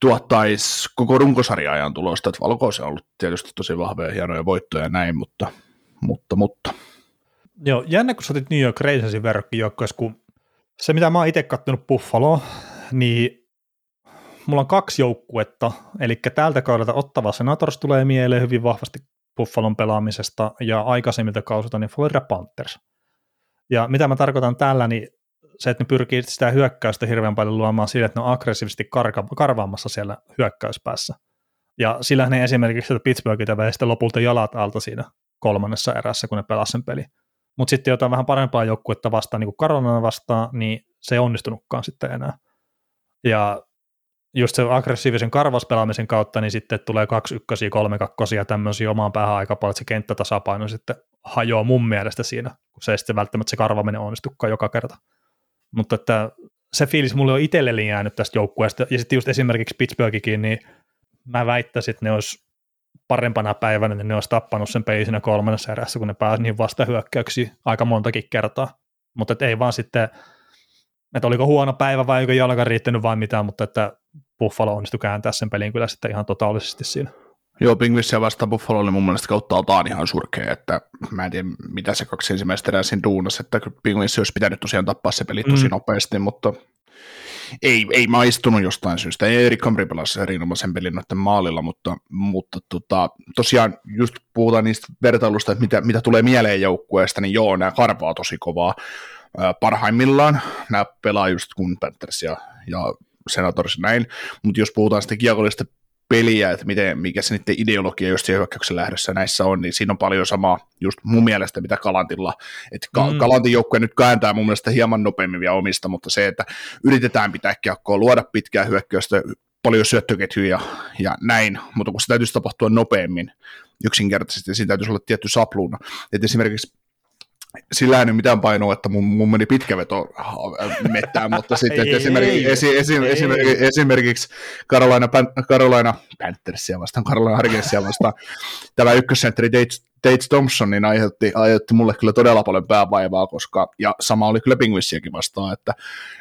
[0.00, 4.88] tuottaisi koko runkosarja-ajan tulosta, että Valkoisen on ollut tietysti tosi vahvoja ja hienoja voittoja ja
[4.88, 5.46] näin, mutta,
[6.00, 6.74] mutta, mutta.
[7.64, 10.22] Joo, jännä, kun sä otit New York Rangersin verrokkijoukkoissa, kun
[10.80, 12.42] se, mitä mä oon itse kattonut Buffalo,
[12.92, 13.48] niin
[14.46, 18.98] mulla on kaksi joukkuetta, eli tältä kaudelta Ottava Senators tulee mieleen hyvin vahvasti
[19.36, 22.78] Buffalon pelaamisesta, ja aikaisemmilta kausilta niin Florida Panthers.
[23.70, 25.08] Ja mitä mä tarkoitan tällä, niin
[25.58, 29.26] se, että ne pyrkii sitä hyökkäystä hirveän paljon luomaan sillä, että ne on aggressiivisesti karka-
[29.36, 31.14] karvaamassa siellä hyökkäyspäässä.
[31.78, 35.04] Ja sillä ne esimerkiksi että Pittsburghilta vei sitten lopulta jalat alta siinä
[35.38, 37.04] kolmannessa erässä, kun ne pelasivat sen peli.
[37.58, 41.84] Mutta sitten jotain vähän parempaa joukkuetta vastaan, niin kuin Karolana vastaan, niin se ei onnistunutkaan
[41.84, 42.38] sitten enää.
[43.24, 43.62] Ja
[44.34, 49.34] just se aggressiivisen karvaspelaamisen kautta, niin sitten tulee kaksi ykkösiä, kolme kakkosia, tämmöisiä omaan päähän
[49.34, 53.50] aika paljon, että se kenttätasapaino sitten hajoaa mun mielestä siinä, kun se ei sitten välttämättä
[53.50, 54.96] se karvaminen onnistukaan joka kerta.
[55.76, 56.30] Mutta että
[56.74, 60.58] se fiilis mulle on itselleni jäänyt tästä joukkueesta, ja sitten just esimerkiksi Pittsburghikin, niin
[61.28, 62.44] mä väittäisin, että ne olisi
[63.08, 66.58] parempana päivänä, niin ne olisi tappanut sen pelin siinä kolmannessa erässä, kun ne pääsi niin
[66.58, 68.68] vastahyökkäyksiin aika montakin kertaa.
[69.18, 70.08] Mutta ei vaan sitten
[71.14, 73.92] että oliko huono päivä vai eikö jalka riittänyt vai mitään, mutta että
[74.44, 77.10] Buffalo onnistui kääntää sen pelin kyllä sitten ihan totaalisesti siinä.
[77.60, 80.80] Joo, Pingvissiä vastaan Buffalo oli mun mielestä kautta altaan ihan surkea, että
[81.10, 84.84] mä en tiedä mitä se kaksi ensimmäistä erää siinä duunassa, että Pingvissi olisi pitänyt tosiaan
[84.84, 85.70] tappaa se peli tosi mm.
[85.70, 86.52] nopeasti, mutta
[87.62, 89.26] ei, ei maistunut jostain syystä.
[89.26, 94.86] Ei Erik Kamri pelasi erinomaisen pelin noiden maalilla, mutta, mutta tota, tosiaan just puhutaan niistä
[95.02, 98.74] vertailusta, että mitä, mitä tulee mieleen joukkueesta, niin joo, nämä karvaa tosi kovaa.
[99.60, 100.40] Parhaimmillaan
[100.70, 102.36] nämä pelaa just kun Panthers ja,
[102.66, 102.78] ja
[103.30, 104.06] Senators näin,
[104.42, 105.64] mutta jos puhutaan sitten kiekollista
[106.08, 109.92] peliä, että miten, mikä se niiden ideologia just siellä hyökkäyksen lähdössä näissä on, niin siinä
[109.92, 112.34] on paljon samaa just mun mielestä, mitä Kalantilla.
[112.72, 113.18] Että ka- mm.
[113.18, 116.44] Kalantin joukkue nyt kääntää mun mielestä hieman nopeammin vielä omista, mutta se, että
[116.84, 119.22] yritetään pitää kiekkoa, luoda pitkää hyökkäystä,
[119.62, 120.60] paljon syöttöketjuja
[120.98, 123.32] ja näin, mutta kun se täytyisi tapahtua nopeammin
[123.84, 125.78] yksinkertaisesti, siinä täytyisi olla tietty sapluuna.
[126.12, 126.72] Että esimerkiksi
[127.72, 131.94] sillä ei mitään painoa, että mun, mun meni pitkä veto äh, mettään, mutta sitten ei,
[131.94, 134.28] esimerkiksi, ei, esi, esi, ei, esimerkiksi, esimerkiksi
[134.68, 135.08] Carolina,
[135.48, 138.12] Carolina Panthersia vastaan, Carolina Hurricanesia vastaan,
[138.76, 139.50] tämä ykkössentteri
[140.02, 144.56] Tate Thompson niin aiheutti, aiheutti mulle kyllä todella paljon päävaivaa, koska, ja sama oli kyllä
[144.56, 145.72] Penguinsiakin vastaan, että,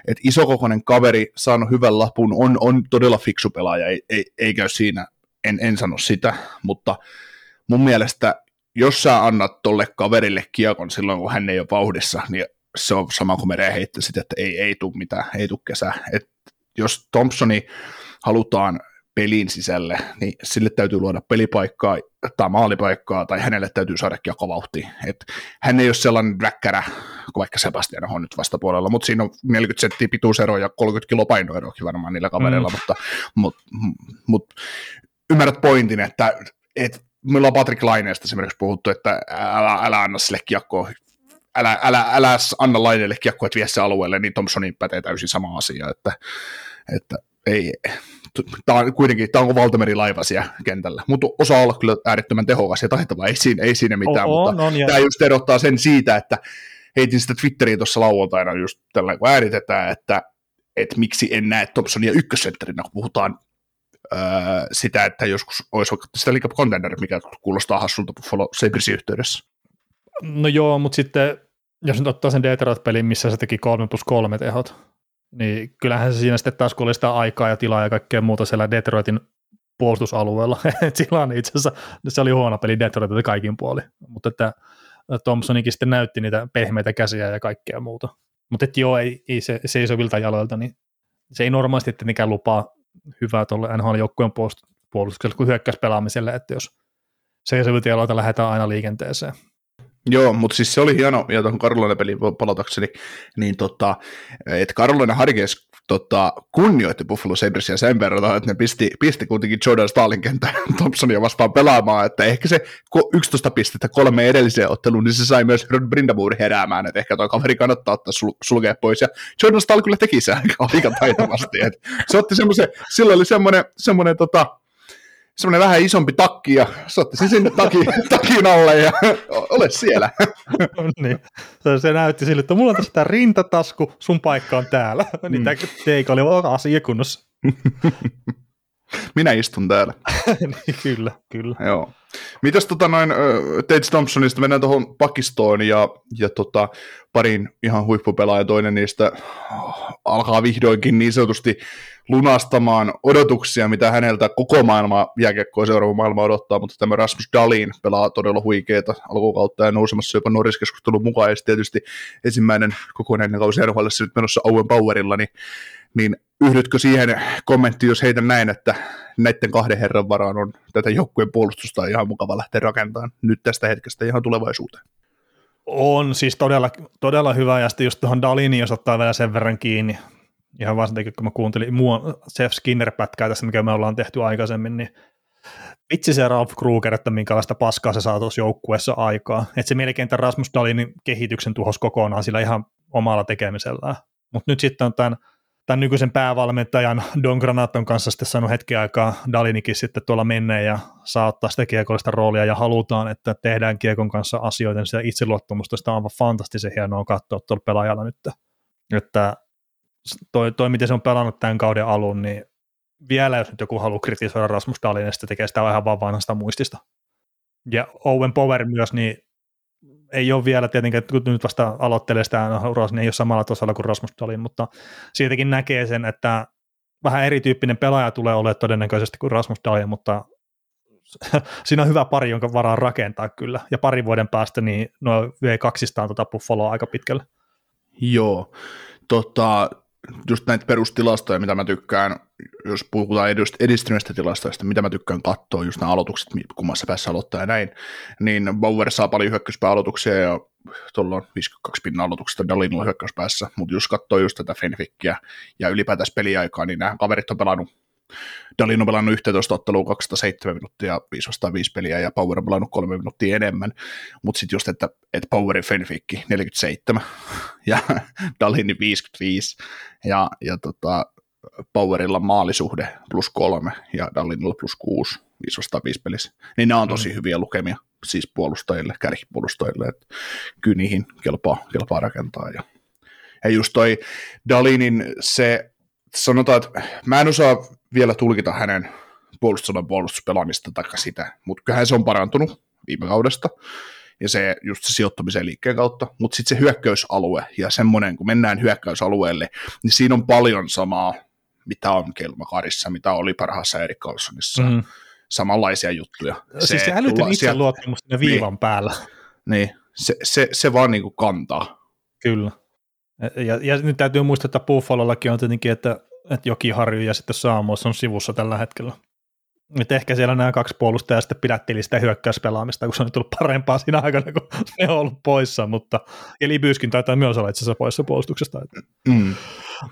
[0.08, 4.70] että isokokoinen kaveri saanut hyvän lapun, on, on todella fiksu pelaaja, ei, ei, ei käy
[4.70, 5.08] siinä,
[5.44, 6.96] en, en sano sitä, mutta
[7.68, 8.43] mun mielestä
[8.76, 12.46] jos sä annat tolle kaverille kiekon silloin, kun hän ei ole vauhdissa, niin
[12.78, 15.94] se on sama kuin mereen heittäisit, että ei, ei tule mitään, ei tule kesää.
[16.14, 16.30] Et
[16.78, 17.68] jos Thompsoni
[18.26, 18.80] halutaan
[19.16, 21.98] pelin sisälle, niin sille täytyy luoda pelipaikkaa
[22.38, 24.18] tai maalipaikkaa, tai hänelle täytyy saada
[24.48, 24.90] vauhtia.
[25.08, 25.26] Et
[25.62, 26.84] hän ei ole sellainen räkkärä,
[27.34, 31.26] kuin vaikka Sebastian on nyt vastapuolella, mutta siinä on 40 senttiä pituusero ja 30 kilo
[31.26, 32.74] painoerokin varmaan niillä kavereilla, mm.
[32.74, 32.96] mutta,
[33.36, 33.64] mutta,
[34.28, 34.56] mutta
[35.30, 36.34] ymmärrät pointin, että,
[36.76, 40.92] että meillä on Patrick Laineesta esimerkiksi puhuttu, että älä, älä anna sille kiekkoa,
[41.56, 45.58] älä, älä, älä anna Laineelle kiekkoa, että vie se alueelle, niin Thompsonin pätee täysin sama
[45.58, 46.12] asia, että,
[46.96, 47.16] että
[47.48, 47.74] ei,
[48.66, 52.82] tämä on kuitenkin, tämä on valtameri laiva siellä kentällä, mutta osaa olla kyllä äärettömän tehokas
[52.82, 56.16] ja taitava, ei siinä, ei siinä mitään, on, mutta on, tämä just erottaa sen siitä,
[56.16, 56.38] että
[56.96, 60.22] heitin sitä Twitteriin tuossa lauantaina just tällä kun ääritetään, että,
[60.76, 63.40] että miksi en näe Thompsonia ykkössentterinä, kun puhutaan
[64.72, 69.44] sitä, että joskus olisi vaikka sitä liikaa contender, mikä kuulostaa hassulta Buffalo Sabresin yhteydessä.
[70.22, 71.38] No joo, mutta sitten
[71.84, 74.76] jos nyt ottaa sen Detroit-pelin, missä se teki 3 plus 3 tehot,
[75.32, 78.46] niin kyllähän se siinä sitten taas kun oli sitä aikaa ja tilaa ja kaikkea muuta
[78.46, 79.20] siellä Detroitin
[79.78, 80.60] puolustusalueella.
[80.94, 84.54] Silloin itse asiassa se oli huono peli Detroitilta kaikin puoli, mutta että
[85.24, 88.10] Thompsonikin sitten näytti niitä pehmeitä käsiä ja kaikkea muuta.
[88.52, 90.76] Mutta joo, ei, ei se seisovilta jaloilta, niin
[91.32, 92.74] se ei normaalisti tietenkään lupaa
[93.22, 94.32] hyvää tuolle NHL-joukkueen
[94.92, 96.70] puolustukselle kuin hyökkäyspelaamiselle, että jos
[97.46, 99.34] seisovitialoita lähdetään aina liikenteeseen.
[100.10, 102.88] Joo, mutta siis se oli hieno, ja tuohon Karolainen peliin palatakseni,
[103.38, 103.96] niin tota,
[104.46, 109.90] että Karolainen Harkes tota, kunnioitti Buffalo Sabresia sen verran, että ne pisti, pisti kuitenkin Jordan
[109.90, 112.62] Stalin kentän Thompsonia vastaan pelaamaan, että ehkä se
[113.14, 117.30] 11 pistettä kolme edelliseen otteluun, niin se sai myös Rod Brindamuri heräämään, että ehkä tuo
[117.30, 119.08] kaveri kannattaa ottaa sul, sulkea pois, ja
[119.44, 124.18] Jordan Stahl kyllä teki se aika taitavasti, että se otti semmoisen, silloin oli semmoinen, semmoinen
[124.18, 124.46] tota,
[125.38, 127.78] semmoinen vähän isompi takki ja sotti sen sinne taki,
[128.10, 128.92] takin alle ja
[129.30, 130.10] ole siellä.
[131.02, 131.20] niin.
[131.82, 135.06] Se näytti sille, että mulla on tässä tämä rintatasku, sun paikka on täällä.
[135.30, 135.44] niin mm.
[135.44, 135.56] tämä
[135.86, 136.22] teika oli
[136.54, 137.28] asia kunnossa.
[139.16, 139.94] Minä istun täällä.
[140.40, 141.56] niin, kyllä, kyllä.
[141.66, 141.92] Joo.
[142.42, 143.10] Mitäs tota noin,
[143.68, 145.90] Tate Thompsonista mennään tuohon pakistoon ja,
[146.20, 146.70] ja tota,
[147.14, 149.12] parin ihan huippupelaaja, toinen niistä
[150.06, 151.58] alkaa vihdoinkin niin sanotusti
[152.10, 158.10] lunastamaan odotuksia, mitä häneltä koko maailma jääkiekkoa seuraava maailma odottaa, mutta tämä Rasmus Dalin pelaa
[158.10, 161.80] todella huikeita alkukautta ja nousemassa jopa Norris-keskustelun mukaan, ja tietysti
[162.26, 165.30] ensimmäinen kokonainen kausi NHL nyt menossa Owen Powerilla, niin,
[165.94, 166.18] niin
[166.50, 168.76] yhdytkö siihen kommenttiin, jos heitä näin, että
[169.18, 174.06] näiden kahden herran varaan on tätä joukkueen puolustusta ihan mukava lähteä rakentamaan nyt tästä hetkestä
[174.06, 174.84] ihan tulevaisuuteen?
[175.66, 176.70] On siis todella,
[177.00, 179.98] todella hyvä, ja sitten just tuohon Dalini, jos ottaa vielä sen verran kiinni,
[180.60, 182.02] ihan vaan sen kun mä kuuntelin muun
[182.40, 184.90] Jeff Skinner-pätkää tässä, mikä me ollaan tehty aikaisemmin, niin
[185.94, 189.46] vitsi se Ralph Kruger, että minkälaista paskaa se saa tuossa joukkueessa aikaa.
[189.58, 193.96] Että se melkein tämän Rasmus Dalinin kehityksen tuhos kokonaan sillä ihan omalla tekemisellään.
[194.34, 195.18] Mutta nyt sitten on tämän,
[195.66, 200.80] tämän nykyisen päävalmentajan Don Granaton kanssa sitten saanut hetken aikaa Dalinikin sitten tuolla menneen ja
[201.04, 205.78] saa ottaa sitä kiekollista roolia ja halutaan, että tehdään kiekon kanssa asioita, niin sitä itseluottamusta,
[205.78, 208.16] sitä on aivan fantastisen hienoa katsoa tuolla pelaajalla nyt.
[208.94, 209.34] Että
[210.32, 212.46] toi, toi, miten se on pelannut tämän kauden alun, niin
[213.10, 216.78] vielä jos nyt joku haluaa kritisoida Rasmus Dahlin, niin tekee sitä ihan vaan vanhasta muistista.
[217.72, 219.18] Ja Owen Power myös, niin
[220.14, 223.74] ei ole vielä tietenkään, kun nyt vasta aloittelee sitä uraa, niin ei ole samalla tasolla
[223.74, 224.68] kuin Rasmus Dahlin, mutta
[225.14, 226.48] siitäkin näkee sen, että
[227.04, 230.26] vähän erityyppinen pelaaja tulee olemaan todennäköisesti kuin Rasmus Dahlin, mutta
[231.66, 233.60] siinä on hyvä pari, jonka varaa rakentaa kyllä.
[233.72, 236.26] Ja parin vuoden päästä niin no vei 200 tuota
[236.72, 237.26] aika pitkälle.
[238.02, 238.52] Joo,
[239.08, 239.70] tota,
[240.30, 242.16] just näitä perustilastoja, mitä mä tykkään,
[242.66, 243.30] jos puhutaan
[243.60, 247.70] edistyneistä tilastoista, mitä mä tykkään katsoa, just nämä aloitukset, kummassa päässä aloittaa ja näin,
[248.20, 250.40] niin Bauer saa paljon hyökkäyspääaloituksia ja
[250.94, 255.18] tuolla on 52 pinnan aloituksesta Dalinilla hyökkäyspäässä, mutta jos katsoo just tätä Fenfickiä
[255.60, 257.83] ja ylipäätään peliaikaa, niin nämä kaverit on pelannut
[258.60, 262.72] Dalin on pelannut 11 ottelua 207 minuuttia, 5 vastaan 5 peliä, ja Power on pelannut
[262.72, 263.72] 3 minuuttia enemmän,
[264.22, 267.04] mutta sitten just, että, että Powerin Fenfikki 47,
[267.66, 267.80] ja
[268.40, 269.58] Dalin 55,
[270.06, 271.06] ja, ja tota,
[271.74, 276.88] Powerilla maalisuhde plus kolme, ja Dalinilla plus kuusi, 5 vastaan 5 pelissä, niin nämä on
[276.88, 277.16] tosi mm.
[277.16, 277.76] hyviä lukemia,
[278.06, 280.16] siis puolustajille, kärkipuolustajille, että
[280.62, 282.64] kyllä niihin kelpaa, kelpaa rakentaa, ja,
[283.44, 283.98] ja just toi
[284.50, 285.73] Dalinin se
[286.16, 287.58] sanotaan, että mä en osaa
[287.94, 288.90] vielä tulkita hänen
[289.40, 293.50] puolustusodan puolustuspelaamista tai sitä, mutta kyllähän se on parantunut viime kaudesta,
[294.20, 298.62] ja se just se sijoittamisen liikkeen kautta, mutta sitten se hyökkäysalue, ja semmoinen, kun mennään
[298.62, 299.50] hyökkäysalueelle,
[299.84, 301.14] niin siinä on paljon samaa,
[301.66, 304.84] mitä on Kelmakarissa, mitä oli parhaassa Erik Carlsonissa, mm.
[305.30, 306.44] samanlaisia juttuja.
[306.60, 308.94] Se, siis se älytön itseluottamus sinne viivan niin, päällä.
[309.46, 311.90] Niin, se, se, se vaan niinku kantaa.
[312.22, 312.52] Kyllä.
[313.22, 316.00] Ja, ja nyt täytyy muistaa, että Buffalollakin on tietenkin, että,
[316.30, 318.92] että Jokiharju ja sitten Saamos on sivussa tällä hetkellä.
[319.80, 323.78] Et ehkä siellä nämä kaksi puolustajaa sitten pidätteli sitä hyökkäyspelaamista, kun se on tullut parempaa
[323.78, 324.48] siinä aikana, kun
[324.80, 326.00] ne on ollut poissa, mutta
[326.42, 328.62] ja Libyskin taitaa myös olla itse asiassa poissa puolustuksesta.
[329.08, 329.36] Mm.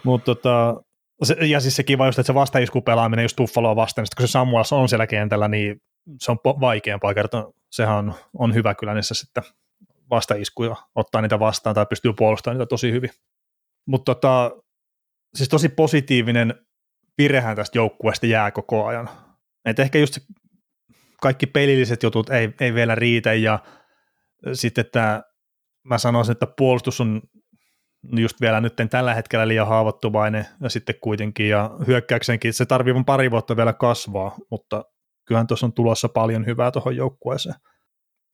[0.03, 0.84] Mutta tota,
[1.24, 4.74] se, ja siis se kiva just, että se vastaiskupelaaminen just Buffaloa vastaan, kun se Samuels
[4.74, 5.82] on siellä kentällä, niin
[6.19, 7.51] se on vaikeampaa kertoa.
[7.72, 9.43] Sehän on, on hyvä kyllä niissä sitten
[10.12, 13.09] vastaiskuja, ottaa niitä vastaan tai pystyy puolustamaan niitä tosi hyvin.
[13.88, 14.51] Mutta tota,
[15.36, 16.55] siis tosi positiivinen
[17.18, 19.09] virehän tästä joukkueesta jää koko ajan.
[19.66, 20.18] Et ehkä just
[21.22, 23.59] kaikki pelilliset jutut ei, ei vielä riitä ja
[24.53, 25.24] sitten että
[25.84, 27.22] mä sanoisin, että puolustus on
[28.18, 33.32] just vielä nyt tällä hetkellä liian haavoittuvainen ja sitten kuitenkin ja hyökkäyksenkin se tarvii pari
[33.32, 34.84] vuotta vielä kasvaa, mutta
[35.28, 37.55] kyllähän tuossa on tulossa paljon hyvää tuohon joukkueeseen.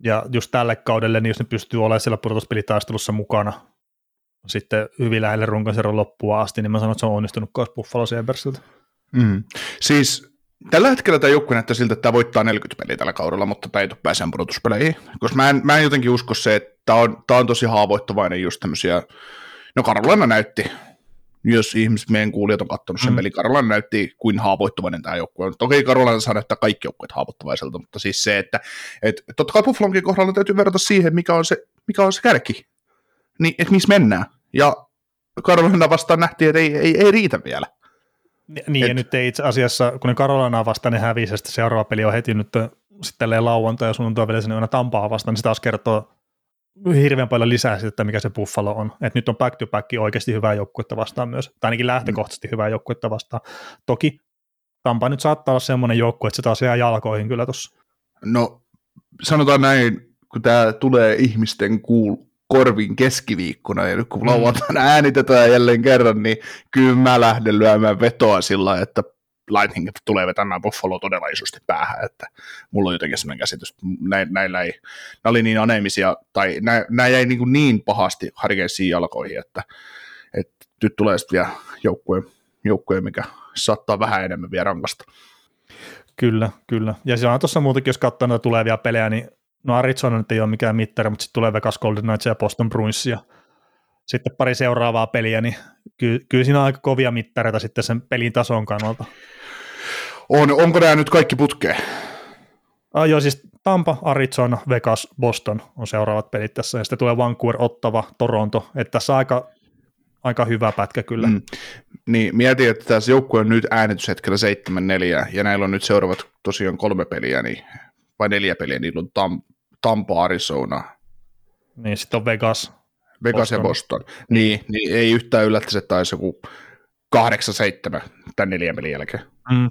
[0.04, 3.54] Ja just tälle kaudelle, niin jos ne pystyy olemaan siellä pudotuspelitaistelussa mukana
[4.48, 8.06] sitten hyvin lähelle runkoseron loppua asti, niin mä sanon, että se on onnistunut myös Buffalo
[8.06, 8.62] Sabresilta.
[9.12, 9.44] Mm.
[9.82, 10.34] Siis
[10.70, 13.82] tällä hetkellä tämä joukkue näyttää siltä, että tämä voittaa 40 peliä tällä kaudella, mutta tämä
[13.82, 14.96] ei tule pääseen pudotuspeleihin.
[15.20, 18.42] Koska mä en, mä en jotenkin usko se, että tämä on, tämä on tosi haavoittuvainen
[18.42, 19.04] just tämmöisiä,
[19.76, 20.72] no Karolina näytti
[21.54, 23.16] jos ihmiset, meidän kuulijat on katsonut sen mm.
[23.16, 25.54] peli, Karolan näytti kuin haavoittuvainen tämä joukkue on.
[25.60, 28.60] Toki Karolan saa näyttää kaikki joukkueet haavoittuvaiselta, mutta siis se, että
[29.02, 32.68] et, totta kai Buffalonkin kohdalla täytyy verrata siihen, mikä on se, mikä on se kärki,
[33.40, 34.26] niin, että missä mennään.
[34.54, 34.76] Ja
[35.44, 37.68] Karolina vastaan nähtiin, että ei, ei, ei riitä vielä.
[38.48, 42.06] Niin, et, ja nyt ei itse asiassa, kun ne Karolinaa vastaan ne hävisi, seuraava peli
[42.06, 42.50] on heti nyt
[43.04, 46.17] sitten lauantai ja sunnuntai vielä sinne Tampaa vastaan, niin se taas kertoo
[46.96, 48.92] hirveän paljon lisää sitä, mikä se Buffalo on.
[49.02, 52.70] Et nyt on back to back oikeasti hyvää joukkuetta vastaan myös, tai ainakin lähtökohtaisesti hyvää
[52.70, 53.42] joukkuetta vastaan.
[53.86, 54.20] Toki
[54.84, 57.78] Tampa nyt saattaa olla semmoinen joukkue, että se taas jää jalkoihin kyllä tuossa.
[58.26, 58.62] No
[59.24, 62.16] sanotaan näin, kun tämä tulee ihmisten kuul
[62.48, 64.28] korviin keskiviikkona, ja nyt kun mm.
[64.28, 66.38] lauantaina äänitetään jälleen kerran, niin
[66.72, 69.04] kyllä mä lähden lyömään vetoa sillä, että
[69.50, 72.28] Lightning tulee vetämään Buffalo todella isosti päähän, että
[72.72, 74.74] mulla on jotenkin sellainen käsitys, että näillä ei,
[75.24, 79.64] nämä oli niin anemisia, tai nämä, nämä jäi niin, niin pahasti Hurricanesiin jalkoihin, että,
[80.38, 81.50] että nyt tulee sitten vielä
[81.84, 82.24] joukkue,
[82.64, 83.24] joukkue, mikä
[83.56, 85.06] saattaa vähän enemmän vielä rankasta.
[86.16, 86.96] Kyllä, kyllä.
[87.06, 89.28] Ja se on tuossa muutenkin, jos katsoo näitä tulevia pelejä, niin
[89.64, 92.70] no Arizona nyt ei ole mikään mittari, mutta sitten tulee Vegas Golden Knights ja Boston
[92.70, 93.20] Bruins ja
[94.06, 95.56] sitten pari seuraavaa peliä, niin
[95.98, 99.06] ky- kyllä siinä on aika kovia mittareita sitten sen pelin tason kannalta.
[100.30, 101.78] On, onko nämä nyt kaikki putkeen?
[102.94, 107.56] Ah, joo, siis Tampa, Arizona, Vegas, Boston on seuraavat pelit tässä, ja sitten tulee Vancouver,
[107.60, 109.50] Ottava, Toronto, että tässä aika,
[110.24, 111.28] aika hyvä pätkä kyllä.
[111.28, 111.42] Mm.
[112.08, 114.38] Niin, mietin, että tässä joukkue on nyt äänityshetkellä
[115.26, 117.64] 7-4, ja näillä on nyt seuraavat tosiaan kolme peliä, niin,
[118.20, 119.42] vai neljä peliä, niillä on Tam,
[119.82, 120.84] Tampa, Arizona.
[121.76, 122.74] Niin, sitten on Vegas.
[123.24, 123.60] Vegas Boston.
[123.60, 124.04] ja Boston.
[124.30, 126.42] Niin, niin ei yhtään yllättäisi, että taisi joku
[127.16, 127.20] 8-7
[128.36, 129.24] tämän neljän pelin jälkeen.
[129.52, 129.70] Mm.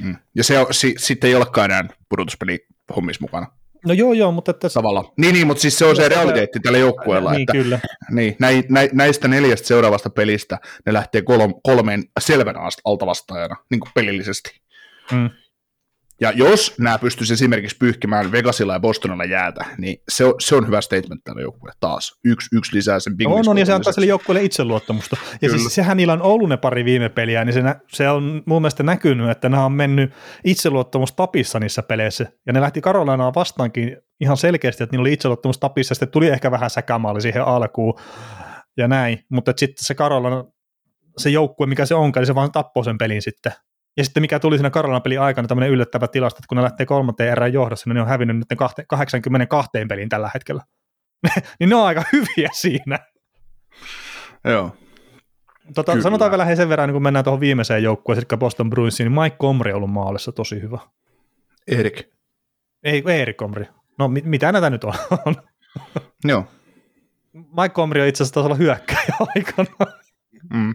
[0.00, 0.16] Mm.
[0.36, 2.66] Ja se on, si, sitten ei olekaan enää pudotuspeli
[2.96, 3.46] hommis mukana.
[3.86, 4.68] No joo, joo, mutta että...
[4.68, 5.04] Tavallaan.
[5.16, 7.32] Niin, niin, mutta siis se on se realiteetti tällä joukkueella.
[7.32, 7.78] Niin, että, kyllä.
[8.10, 13.90] Niin, nä, nä, näistä neljästä seuraavasta pelistä ne lähtee kolm, kolmeen selvänä altavastaajana, niin kuin
[13.94, 14.60] pelillisesti.
[15.12, 15.30] Mm.
[16.22, 20.66] Ja jos nämä pystyisi esimerkiksi pyyhkimään Vegasilla ja Bostonilla jäätä, niin se on, se on
[20.66, 22.18] hyvä statement tälle joukkueelle taas.
[22.24, 25.16] Yksi, yksi lisää sen On, on, ja se antaa sille joukkueelle itseluottamusta.
[25.32, 25.58] Ja Kyllä.
[25.58, 28.62] siis sehän niillä on ollut ne pari viime peliä, niin se, nä- se on mun
[28.62, 30.12] mielestä näkynyt, että nämä on mennyt
[30.44, 32.26] itseluottamus tapissa niissä peleissä.
[32.46, 36.50] Ja ne lähti Karolinaa vastaankin ihan selkeästi, että niillä oli itseluottamus tapissa, sitten tuli ehkä
[36.50, 37.94] vähän säkämaali siihen alkuun
[38.76, 40.44] ja näin, mutta sitten se Karolana,
[41.18, 43.52] se joukkue, mikä se onkaan, niin se vaan tappoi sen pelin sitten.
[43.96, 46.86] Ja sitten mikä tuli siinä Karolanan pelin aikana, tämmöinen yllättävä tilasto, että kun ne lähtee
[46.86, 48.58] kolmanteen erään johdossa, niin ne on hävinnyt nyt
[48.88, 50.62] 82 pelin tällä hetkellä.
[51.60, 52.98] niin ne on aika hyviä siinä.
[54.44, 54.76] Joo.
[55.74, 59.22] Tota, sanotaan vielä sen verran, niin kun mennään tuohon viimeiseen joukkueeseen, eli Boston Bruinsiin, niin
[59.22, 60.78] Mike Comri on ollut maalissa tosi hyvä.
[61.66, 62.02] Erik.
[62.82, 63.64] Ei, Erik Comri.
[63.98, 64.94] No mit, mitä näitä nyt on?
[66.24, 66.46] Joo.
[67.32, 69.92] Mike Comri on itse asiassa taas olla hyökkäjä aikana.
[70.52, 70.74] Mm.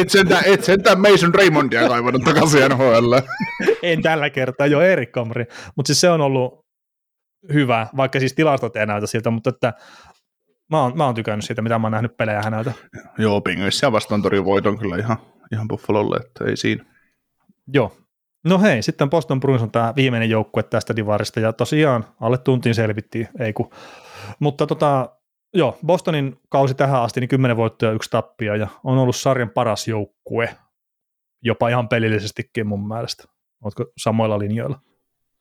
[0.00, 3.14] Et, sentään, et sentään Mason Raymondia kaivannut takaisin NHL.
[3.82, 5.44] en tällä kertaa, jo Erik Comri.
[5.76, 6.66] Mutta siis se on ollut
[7.52, 9.72] hyvä, vaikka siis tilastot ei näytä siltä, mutta että
[10.70, 12.72] mä oon, mä oon tykännyt siitä, mitä mä oon nähnyt pelejä häneltä.
[13.18, 15.16] Joo, Pingissä vastaan torjun voiton kyllä ihan,
[15.52, 16.84] ihan Buffalolle, että ei siinä.
[17.72, 17.96] Joo.
[18.44, 22.74] No hei, sitten Boston Bruins on tämä viimeinen joukkue tästä divarista, ja tosiaan alle tuntiin
[22.74, 23.70] selvittiin, ei kun.
[24.38, 25.19] Mutta tota,
[25.54, 29.50] joo, Bostonin kausi tähän asti, niin 10 voittoa ja yksi tappia, ja on ollut sarjan
[29.50, 30.56] paras joukkue,
[31.42, 33.24] jopa ihan pelillisestikin mun mielestä.
[33.64, 34.80] Oletko samoilla linjoilla?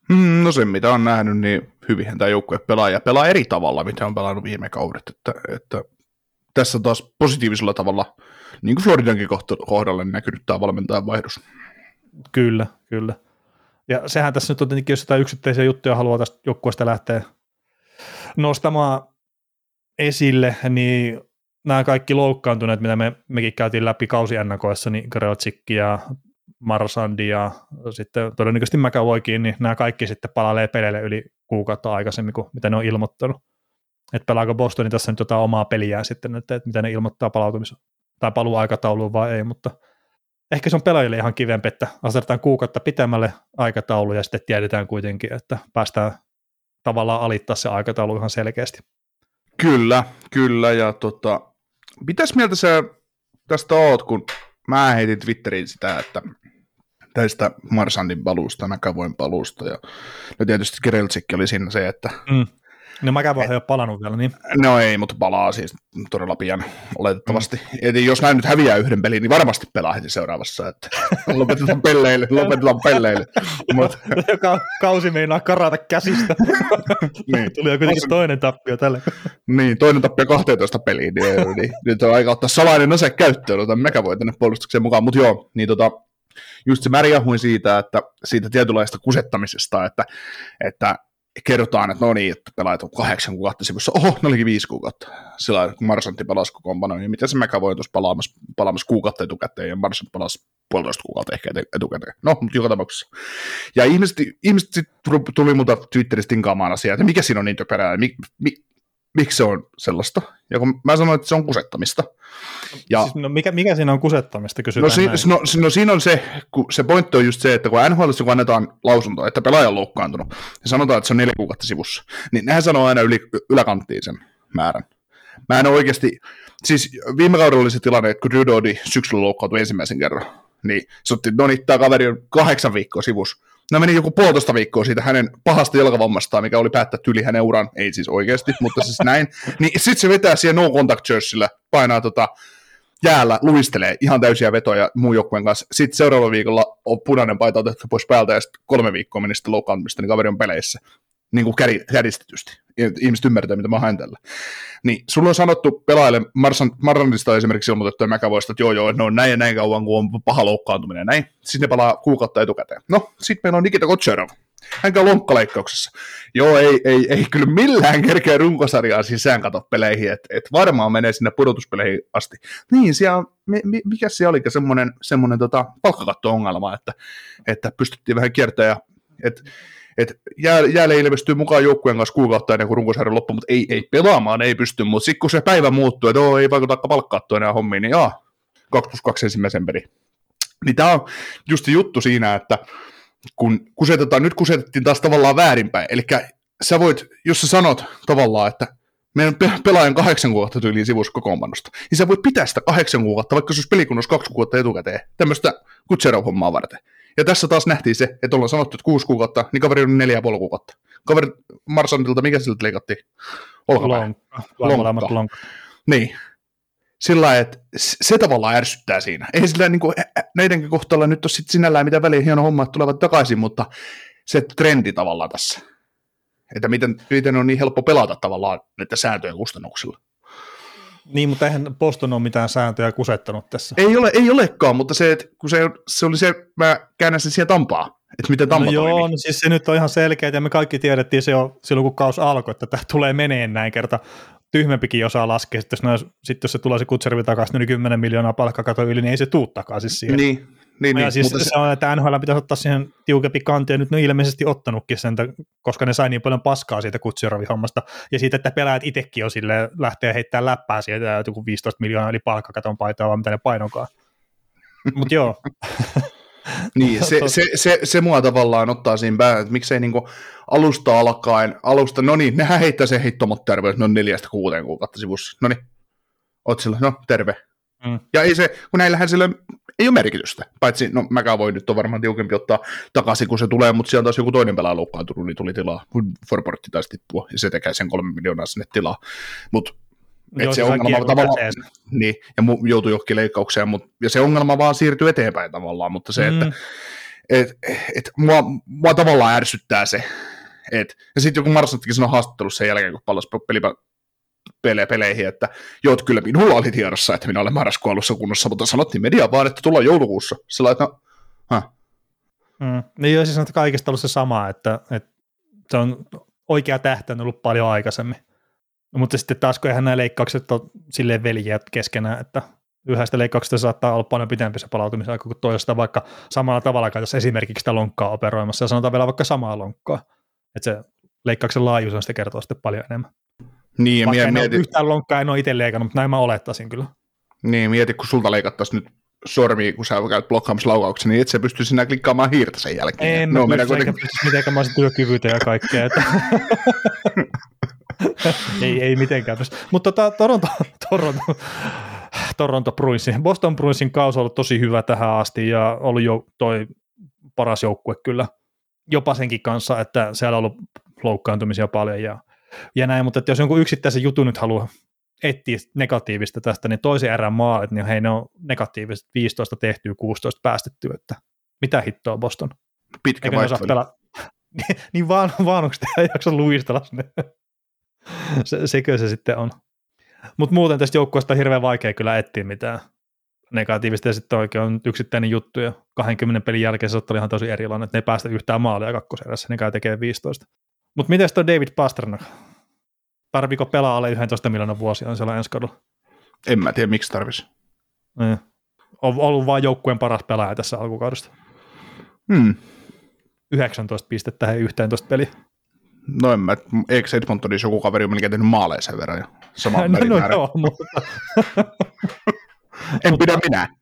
[0.10, 3.84] Mm, no sen mitä on nähnyt, niin hyvinhän tämä joukkue pelaa ja pelaa eri tavalla,
[3.84, 5.04] mitä on pelannut viime kaudet.
[5.10, 5.82] Että, että
[6.54, 8.16] tässä taas positiivisella tavalla,
[8.62, 9.28] niin kuin Floridankin
[9.68, 11.40] kohdalla, niin näkynyt tämä valmentajan vaihdos.
[12.32, 13.16] Kyllä, kyllä.
[13.88, 17.22] Ja sehän tässä nyt on tietenkin, jos jotain yksittäisiä juttuja haluaa tästä joukkueesta lähteä
[18.38, 19.02] nostamaan
[20.00, 21.22] esille, niin
[21.66, 26.00] nämä kaikki loukkaantuneet, mitä me, mekin käytiin läpi kausiennakoissa, niin Grelchik ja
[26.60, 27.52] Marsandi ja
[27.90, 32.78] sitten todennäköisesti McAvoykin, niin nämä kaikki sitten palailee peleille yli kuukautta aikaisemmin kuin mitä ne
[32.78, 33.38] on ilmoittanut.
[34.14, 37.78] Että pelaako Bostonin tässä nyt jotain omaa peliään sitten, että mitä ne ilmoittaa palautumis-
[38.20, 39.72] tai paluuaikatauluun vai ei, mutta
[40.52, 45.34] ehkä se on pelaajille ihan kivempi, että asetetaan kuukautta pitemmälle aikataulu ja sitten tiedetään kuitenkin,
[45.34, 46.12] että päästään
[46.84, 48.80] tavallaan alittaa se aikataulu ihan selkeästi.
[49.62, 51.42] Kyllä, kyllä, ja tota,
[52.08, 52.84] mitäs mieltä sä
[53.48, 54.26] tästä oot, kun
[54.68, 56.22] mä heitin Twitteriin sitä, että
[57.14, 59.80] tästä Marsandin paluusta, McAvoyn paluusta, ja
[60.40, 62.48] no tietysti Gereltsikki oli siinä se, että mm.
[63.02, 64.32] No mä käyn ole palannut vielä, niin.
[64.62, 65.74] No ei, mutta palaa siis
[66.10, 66.64] todella pian,
[66.98, 67.56] oletettavasti.
[67.56, 67.80] Mm.
[67.82, 70.90] Eli jos näin nyt häviää yhden pelin, niin varmasti pelaa heti seuraavassa, että
[71.40, 73.26] lopetetaan pelleille, lopetetaan pelleille.
[73.74, 73.98] Mut.
[74.32, 76.36] Joka kausi meinaa karata käsistä.
[77.36, 77.54] niin.
[77.56, 79.02] Tuli jo kuitenkin toinen tappio tälle.
[79.48, 83.80] niin, toinen tappio 12 peliin, niin, niin, nyt on aika ottaa salainen ase käyttöön, otan
[83.80, 85.92] mekä voi tänne puolustukseen mukaan, mutta joo, niin tota,
[86.66, 87.02] just se mä
[87.38, 90.06] siitä, että siitä tietynlaista kusettamisesta, että,
[90.66, 90.96] että
[91.46, 93.92] kerrotaan, että no niin, että pelaajat on kahdeksan kuukautta sivussa.
[93.96, 95.08] Oho, ne olikin viisi kuukautta.
[95.38, 99.70] Sillä kun Marsantti pelasi kokoonpano, niin miten se mäkä voi tuossa palaamassa, palaamassa kuukautta etukäteen,
[99.70, 102.14] ja Marsantti pelasi puolitoista kuukautta ehkä etukäteen.
[102.24, 103.10] No, mutta joka tapauksessa.
[103.76, 104.86] Ja ihmiset, ihmiset sit
[105.36, 108.52] tuli multa Twitteristä tinkaamaan asiaa, että mikä siinä on niin töperää, mi, mi,
[109.20, 110.22] miksi se on sellaista.
[110.50, 112.04] Ja kun mä sanoin, että se on kusettamista.
[112.90, 116.02] Ja, siis, no mikä, mikä siinä on kusettamista, kysytään no, si, no, no, siinä on
[116.02, 119.68] se, kun se pointti on just se, että kun NHL kun annetaan lausunto, että pelaaja
[119.68, 120.28] on loukkaantunut,
[120.64, 123.20] ja sanotaan, että se on neljä kuukautta sivussa, niin nehän sanoo aina yli,
[123.50, 124.16] yläkanttiin sen
[124.54, 124.84] määrän.
[125.50, 126.20] Mä en oikeasti,
[126.64, 130.26] siis viime kaudella oli se tilanne, että kun Rydodi syksyllä loukkaantui ensimmäisen kerran,
[130.64, 134.54] niin se otti, no niin, tämä kaveri on kahdeksan viikkoa sivussa, No meni joku puolitoista
[134.54, 138.82] viikkoa siitä hänen pahasta jalkavammastaan, mikä oli päättää yli hänen uran, ei siis oikeasti, mutta
[138.82, 139.28] siis näin.
[139.60, 142.28] Niin sitten se vetää siihen no contact jerseyllä, painaa tota
[143.04, 145.66] jäällä, luistelee ihan täysiä vetoja muun joukkueen kanssa.
[145.72, 149.52] Sitten seuraavalla viikolla on punainen paita otettu pois päältä ja sitten kolme viikkoa meni sitten
[149.52, 150.80] loukkaantumista, niin kaveri on peleissä
[151.32, 151.56] niin kuin
[151.92, 152.52] käristetysti.
[153.02, 154.18] Ihmiset ymmärtää, mitä mä haen tällä.
[154.84, 156.22] Niin, sulla on sanottu pelaajille,
[156.82, 160.24] Marrandista esimerkiksi ilmoitettu ja Mäkävoista, että joo joo, no näin ja näin kauan, kun on
[160.26, 161.26] paha loukkaantuminen näin.
[161.42, 162.82] Sitten ne palaa kuukautta etukäteen.
[162.90, 164.30] No, sitten meillä on Nikita Kotcherov.
[164.82, 165.92] Hän käy lonkkaleikkauksessa.
[166.36, 171.14] Joo, ei, ei, ei kyllä millään kerkeä runkosarjaa sisään kato peleihin, että et varmaan menee
[171.14, 172.38] sinne pudotuspeleihin asti.
[172.72, 176.94] Niin, siellä, mi, mikä se oli semmoinen, semmoinen tota, palkkakatto-ongelma, että,
[177.48, 178.82] että pystyttiin vähän kiertämään ja
[179.24, 179.42] että
[180.00, 183.82] että jää, jäälle ilmestyy mukaan joukkueen kanssa kuukautta ennen kuin runkosarjan loppu, mutta ei, ei
[183.92, 187.82] pelaamaan, ei pysty, mutta sitten kun se päivä muuttuu, että ei vaikuta palkkaa enää hommiin,
[187.82, 188.24] niin jaa,
[188.72, 189.84] 2 plus 2 ensimmäisen peli.
[190.66, 191.06] Niin tämä on
[191.50, 192.58] just juttu siinä, että
[193.36, 196.02] kun kusetetaan, nyt kusetettiin taas tavallaan väärinpäin, eli
[196.64, 198.68] sä voit, jos sä sanot tavallaan, että
[199.16, 203.54] meidän pelaajan kahdeksan kuukautta tyyliin sivussa kokoonpanosta, niin sä voit pitää sitä kahdeksan kuukautta, vaikka
[203.54, 205.54] se olisi pelikunnossa kaksi kuukautta etukäteen, tämmöistä
[205.88, 206.80] kutserau-hommaa varten.
[207.18, 210.18] Ja tässä taas nähtiin se, että ollaan sanottu, että kuusi kuukautta, niin kaveri on neljä
[210.18, 210.78] ja puoli kuukautta.
[211.08, 211.28] Kaveri
[211.70, 212.98] Marsandilta, mikä siltä leikattiin?
[213.68, 214.00] Olkapää.
[214.00, 214.44] Lonkka.
[214.60, 215.14] Lonkka.
[215.14, 215.38] Lonkka.
[215.88, 216.16] Niin.
[217.00, 219.28] Sillä että se tavallaan ärsyttää siinä.
[219.34, 219.94] Ei sillä niin kuin,
[220.36, 223.66] näidenkin kohtalla nyt ole sit sinällään mitään väliä, hieno homma, että tulevat takaisin, mutta
[224.26, 225.60] se trendi tavallaan tässä.
[226.56, 230.00] Että miten, miten on niin helppo pelata tavallaan näiden sääntöjen kustannuksilla.
[231.14, 233.76] Niin, mutta eihän Boston ole mitään sääntöjä kusettanut tässä.
[233.78, 237.32] Ei, ole, ei olekaan, mutta se, että kun se, se oli se, mä käännän sen
[237.32, 239.12] siihen Tampaa, että miten Tampa no joo, toimii.
[239.12, 241.96] no siis se nyt on ihan selkeä, ja me kaikki tiedettiin se jo silloin, kun
[241.96, 244.00] kaus alkoi, että tämä tulee meneen näin kerta.
[244.52, 248.00] Tyhmempikin osaa laskea, sitten jos, ne, sitten jos se tulee se kutservi takaisin, niin 10
[248.00, 250.18] miljoonaa palkkakato yli, niin ei se tuu takaisin siihen.
[250.18, 250.48] Niin,
[250.80, 253.78] niin, ja niin siis mutta se, on, että NHL pitäisi ottaa siihen tiukempi kanti, ja
[253.78, 255.16] nyt ne on ilmeisesti ottanutkin sen,
[255.62, 257.82] koska ne sai niin paljon paskaa siitä Kutserovi-hommasta,
[258.12, 262.20] ja siitä, että pelaajat itsekin on sille lähtee heittämään läppää sieltä, joku 15 miljoonaa yli
[262.20, 263.88] palkkakaton paitaa, vaan mitä ne painokaa.
[264.96, 265.36] Mutta joo,
[266.76, 270.10] Niin, se, se, se, se mua tavallaan ottaa siinä päähän, että miksei niinku
[270.52, 275.38] alusta alkaen, alusta, no niin, nehän heittää sen heittomot terveys, no neljästä kuuteen kuukautta sivussa,
[275.42, 275.60] no niin,
[276.46, 277.36] oot sillä, no terve.
[277.86, 278.00] Mm.
[278.14, 279.30] Ja ei se, kun näillähän sillä
[279.80, 282.60] ei ole merkitystä, paitsi, no mäkään voi nyt on varmaan tiukempi ottaa
[282.94, 285.86] takaisin, kun se tulee, mutta siellä on taas joku toinen pelaaja loukkaantunut, niin tuli tilaa,
[285.90, 288.98] kun Forportti taisi tippua, ja se tekee sen kolme miljoonaa sinne tilaa,
[289.52, 289.72] mutta
[290.40, 291.54] joo, et se sai ongelma tavallaan,
[291.92, 296.14] niin, ja mu- joutui johonkin leikkaukseen, mut, ja se ongelma vaan siirtyy eteenpäin tavallaan, mutta
[296.14, 296.52] se, että Mm.
[297.30, 297.58] et,
[297.96, 300.04] et mua, mua tavallaan ärsyttää se.
[300.72, 303.74] Et, ja sitten joku Marsanttikin sanoi haastattelussa sen jälkeen, kun palasi pelipä,
[304.62, 305.50] pele, peleihin, että
[305.84, 309.48] joo, kyllä minulla oli tiedossa, että minä olen marraskuun alussa kunnossa, mutta sanottiin media vaan,
[309.48, 310.36] että tullaan joulukuussa.
[310.48, 311.00] Sillä että no,
[311.52, 311.70] häh,
[312.60, 312.84] Mm.
[313.00, 315.10] Niin joo, siis on kaikista ollut se sama, että, että
[315.72, 316.06] se on
[316.48, 318.16] oikea tähtä on ollut paljon aikaisemmin.
[318.92, 322.42] No, mutta sitten taas, kun eihän nämä leikkaukset ole silleen veljiä keskenään, että
[322.88, 327.62] yhdestä leikkauksesta saattaa olla paljon pitempi se palautumisaika kuin toisesta, vaikka samalla tavalla käytäisiin esimerkiksi
[327.62, 330.02] sitä lonkkaa operoimassa, ja sanotaan vielä vaikka samaa lonkkaa.
[330.56, 330.84] Että se
[331.26, 333.12] leikkauksen laajuus on sitten kertoo sitten paljon enemmän.
[333.80, 336.70] Niin, Vaikka en ole mieti, yhtään lonkkaa en ole itse leikannut, mutta näin mä olettaisin
[336.70, 336.86] kyllä.
[337.44, 338.94] niin, mieti, kun sulta leikattaisiin nyt
[339.26, 343.22] sormi, kun sä käyt blokkaamassa laukauksen, niin et sä pysty sinä klikkaamaan hiirtä sen jälkeen.
[343.22, 345.86] En no, mä pysty, eikä pystyisi mitenkään, mä olisin työkyvytä ja kaikkea.
[345.86, 346.04] Että.
[348.62, 349.56] ei, ei mitenkään pysty.
[349.72, 350.48] Mutta tota, Toronto,
[350.90, 351.22] Toronto,
[352.38, 356.68] Toronto Bruinsin, Boston Bruinsin kausi on ollut tosi hyvä tähän asti ja ollut jo toi
[357.36, 358.28] paras joukkue kyllä
[358.92, 360.58] jopa senkin kanssa, että siellä on ollut
[361.04, 362.20] loukkaantumisia paljon ja,
[362.76, 364.68] ja näin, mutta että jos jonkun yksittäisen jutun nyt haluaa
[365.24, 370.40] etsiä negatiivista tästä, niin toisen erän maalit, niin hei ne on negatiiviset 15 tehtyä, 16
[370.44, 371.16] päästettyä, että
[371.62, 372.50] mitä hittoa Boston?
[373.04, 373.98] pitkä vaihtoehto.
[374.94, 377.04] niin vaan, vaan onko ei jaksa luistella sinne?
[378.46, 379.52] se, sekö se sitten on?
[380.38, 382.80] Mutta muuten tästä joukkueesta on hirveän vaikea kyllä etsiä mitään
[383.52, 387.50] negatiivista, ja sitten oikein on yksittäinen juttu, ja 20 pelin jälkeen se oli ihan tosi
[387.50, 390.46] erilainen, että ne ei päästä yhtään maalia kakkoserässä, ne käy tekee 15.
[390.96, 392.22] Mutta miten tuo David Pasternak?
[393.32, 395.82] Tarviiko pelaa alle 11 miljoonan vuosia on siellä ensi kaudella?
[396.48, 397.46] En mä tiedä, miksi tarvisi.
[398.20, 398.38] Niin.
[399.02, 401.30] On ollut vain joukkueen paras pelaaja tässä alkukaudesta.
[402.34, 402.56] Hmm.
[403.52, 405.28] 19 pistettä ja 11 peliä.
[406.22, 406.58] No en mä,
[406.90, 409.28] eikö Edmontonissa joku kaveri on melkein tehnyt maaleja sen verran?
[409.54, 410.84] Sama No, no joo, mutta
[413.06, 413.68] En pidä minä.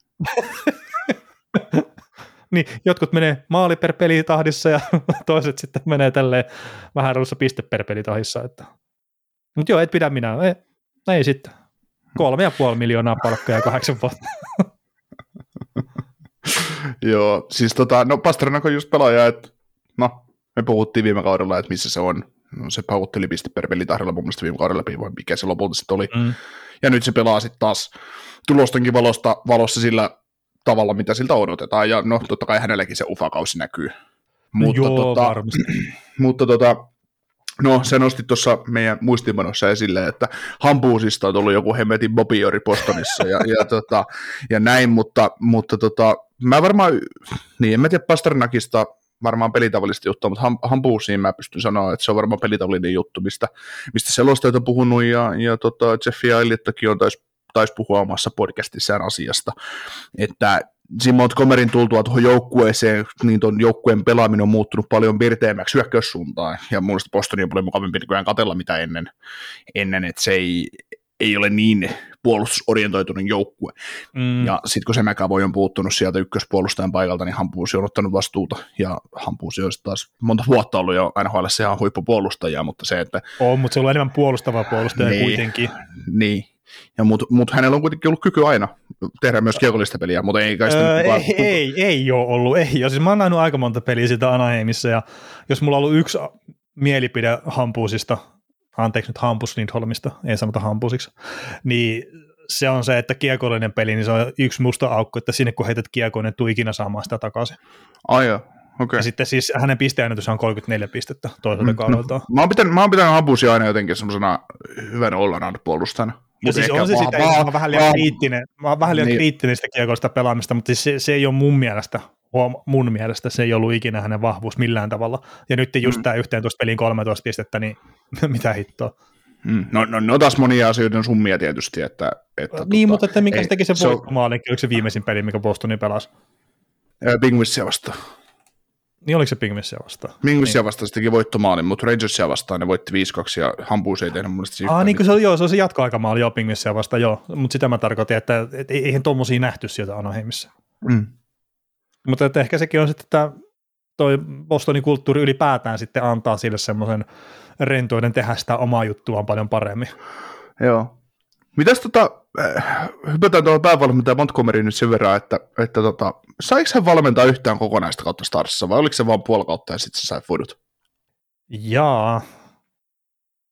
[2.51, 4.79] niin, jotkut menee maali per peli tahdissa ja
[5.25, 6.45] toiset sitten menee tälleen
[6.95, 8.43] vähän reilussa piste per peli tahdissa.
[8.43, 8.65] Että.
[9.55, 10.37] Mutta joo, et pidä minä.
[10.43, 10.55] Ei,
[11.15, 11.53] ei sitten.
[12.17, 14.25] Kolme ja puoli miljoonaa palkkaa kahdeksan vuotta.
[17.01, 19.49] Joo, siis tota, no Pasternak on just pelaaja, että
[19.97, 20.25] no,
[20.55, 22.23] me puhuttiin viime kaudella, että missä se on.
[22.55, 25.95] No, se paukutteli piste per pelitahdilla mun mielestä viime kaudella vai mikä se lopulta sitten
[25.95, 26.07] oli.
[26.15, 26.33] Mm.
[26.81, 27.91] Ja nyt se pelaa sitten taas
[28.47, 30.17] tulostenkin valosta, valossa sillä
[30.67, 31.89] tavalla, mitä siltä odotetaan.
[31.89, 33.89] Ja no, totta kai hänelläkin se ufakausi näkyy.
[34.51, 35.63] Mutta, joo, tota, varmasti.
[36.19, 36.75] mutta tota,
[37.63, 40.27] no se nosti tuossa meidän muistimanossa esille, että
[40.59, 44.05] Hampuusista on tullut joku hemmetin bobiori Bostonissa ja, ja, tota,
[44.49, 46.93] ja näin, mutta, mutta tota, mä varmaan,
[47.59, 48.85] niin en mä tiedä Pasternakista
[49.23, 53.21] varmaan pelitavallista juttua, mutta Ham- Hampuusiin mä pystyn sanoa, että se on varmaan pelitavallinen juttu,
[53.21, 53.47] mistä,
[53.93, 57.26] mistä selostajat on puhunut ja, ja tota, Jeffi Ailiettakin on taisi
[57.59, 59.51] tais puhua omassa podcastissaan asiasta,
[60.17, 60.61] että
[61.01, 66.81] siinä Montgomeryn tultua tuohon joukkueeseen, niin tuon joukkueen pelaaminen on muuttunut paljon pirteämmäksi hyökkäyssuuntaan, ja
[66.81, 69.09] mun mielestä Bostonin on paljon mukavampi nykyään katella mitä ennen,
[69.75, 70.67] ennen että se ei,
[71.19, 71.89] ei ole niin
[72.23, 73.71] puolustusorientoitunut joukkue.
[74.15, 74.45] Mm.
[74.45, 78.55] Ja sitten kun se McAvoy on puuttunut sieltä ykköspuolustajan paikalta, niin Hampuusi on ottanut vastuuta,
[78.79, 83.59] ja Hampuusi on taas monta vuotta ollut jo NHL ihan huippupuolustaja, mutta se, että On,
[83.59, 85.23] mutta se on enemmän puolustava puolustaja Niin.
[85.23, 85.69] kuitenkin.
[86.11, 86.43] niin,
[86.97, 88.67] Ja mutta mut hänellä on kuitenkin ollut kyky aina
[89.21, 92.57] tehdä myös kiekollista peliä, mutta ei kai sitä Öö, kukaan- ei, ei, ei ole ollut,
[92.57, 92.89] ei ole.
[92.89, 95.01] Siis mä oon nähnyt aika monta peliä sitä Anaheimissa, ja
[95.49, 96.17] jos mulla on ollut yksi
[96.75, 98.17] mielipide Hampusista,
[98.77, 101.11] anteeksi nyt Hampus Lindholmista, ei sanota Hampusiksi,
[101.63, 102.03] niin
[102.49, 105.65] se on se, että kiekollinen peli, niin se on yksi musta aukko, että sinne kun
[105.65, 107.57] heität kiekkoon, niin tuu ikinä saamaan sitä takaisin.
[108.07, 108.39] Ai joo,
[108.79, 108.97] okei.
[108.99, 112.21] Ja sitten siis hänen pisteennätys on 34 pistettä toiselta Mm, kaudelta.
[112.35, 114.39] Mä oon pitänyt, mä oon pitänyt Hampusia aina jotenkin semmoisena
[114.91, 116.13] hyvän all puolustajana.
[116.45, 119.17] Ja siis on se sitä, mä oon vähän liian kriittinen, mä oon vähän liian Niin.
[119.17, 121.99] kriittinen sitä kiekollista pelaamista, mutta siis se, se ei ole mun mielestä,
[122.33, 125.21] huom, mun mielestä se ei ollut ikinä hänen vahvuus millään tavalla.
[125.49, 125.99] Ja nyt just Mm.
[125.99, 126.03] mm.
[126.03, 127.77] tämä 11 peliin 13 pistettä, niin
[128.27, 128.95] mitä hittoa.
[129.45, 129.65] Mm.
[129.71, 132.11] No, no, no taas monia asioita on summia tietysti, että...
[132.37, 134.69] että niin, tota, mutta että minkä ei, se teki se se on- voittomaalin, oliko se
[134.69, 136.09] viimeisin peli, mikä Bostonin pelasi?
[137.21, 137.97] Penguinsia vastaan.
[139.07, 140.13] Niin oliko se Pingvissiä vastaan?
[140.25, 140.65] Penguinsia Niin.
[140.65, 142.95] vastaan se teki voittomaalin, mutta Rangersia vastaan ne voitti 5-2
[143.41, 145.55] ja Hampus ei tehnyt mun mielestä siitä Ah, niin kuin se, joo, se on se
[145.55, 147.23] jatkoaikamaali jo Pingvissiä vastaan, joo.
[147.35, 150.51] Mutta sitä mä tarkoitin, että et, eihän tuommoisia nähty sieltä Anaheimissa.
[150.89, 151.07] Mm.
[152.07, 153.31] Mutta että ehkä sekin on sitten, että
[153.97, 154.17] toi
[154.47, 157.05] Bostonin kulttuuri ylipäätään sitten antaa sille semmoisen
[157.59, 159.89] rentoiden tehdä sitä omaa juttuaan paljon paremmin.
[160.59, 160.97] Joo.
[161.57, 162.11] Mitäs tota,
[163.11, 168.03] hypätään tuolla päävalmentaja Montgomery nyt sen verran, että, että tota, saiko hän valmentaa yhtään kokonaista
[168.03, 170.59] kautta Starsissa vai oliko se vaan puoli kautta ja sitten se sai fudut?
[171.49, 172.21] Jaa,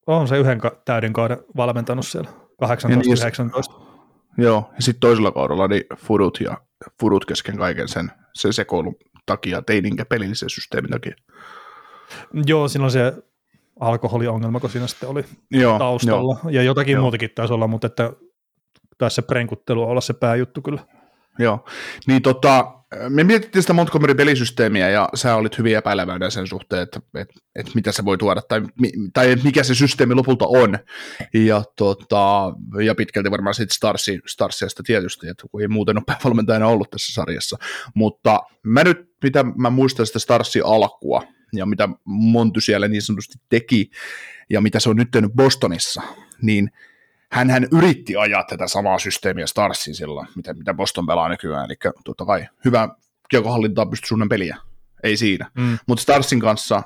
[0.07, 2.29] on se yhden ka- täyden kauden valmentanut siellä,
[2.61, 3.85] Ja niin, jos- 18-19.
[4.37, 6.57] Joo, ja sitten toisella kaudella niin fudut ja
[6.99, 8.95] fudut kesken kaiken sen, sen sekoilun
[9.25, 11.15] takia, ei niinkään pelillisen systeemin takia.
[12.45, 13.13] Joo, siinä on se
[13.79, 17.01] alkoholiongelma, kun siinä sitten oli Joo, taustalla, ja jotakin Joo.
[17.01, 18.13] muutakin taisi olla, mutta että
[18.97, 20.85] taisi se prenkuttelu olla se pääjuttu kyllä.
[21.39, 21.65] Joo,
[22.07, 22.71] niin tota,
[23.09, 27.91] me mietittiin sitä Montgomery-pelisysteemiä ja sä olit hyvin epäileväinen sen suhteen, että, että, että mitä
[27.91, 28.61] se voi tuoda tai,
[29.13, 30.79] tai mikä se systeemi lopulta on.
[31.33, 32.53] Ja, tota,
[32.85, 37.13] ja pitkälti varmaan sitten Starsi, Starsiasta tietysti, että kun ei muuten ole päävalmentajana ollut tässä
[37.13, 37.57] sarjassa.
[37.93, 41.23] Mutta mä nyt, mitä mä muistan sitä Starsi alkua
[41.53, 43.89] ja mitä Monty siellä niin sanotusti teki
[44.49, 46.01] ja mitä se on nyt tehnyt Bostonissa,
[46.41, 46.69] niin
[47.35, 51.75] hän hän yritti ajaa tätä samaa systeemiä Starsin silloin, mitä, mitä Boston pelaa nykyään, eli
[52.05, 52.89] totta kai hyvä
[53.29, 54.57] kiekohallintaa pystyy suunnan peliä,
[55.03, 55.51] ei siinä.
[55.57, 55.77] Mm.
[55.87, 56.83] Mutta Starsin kanssa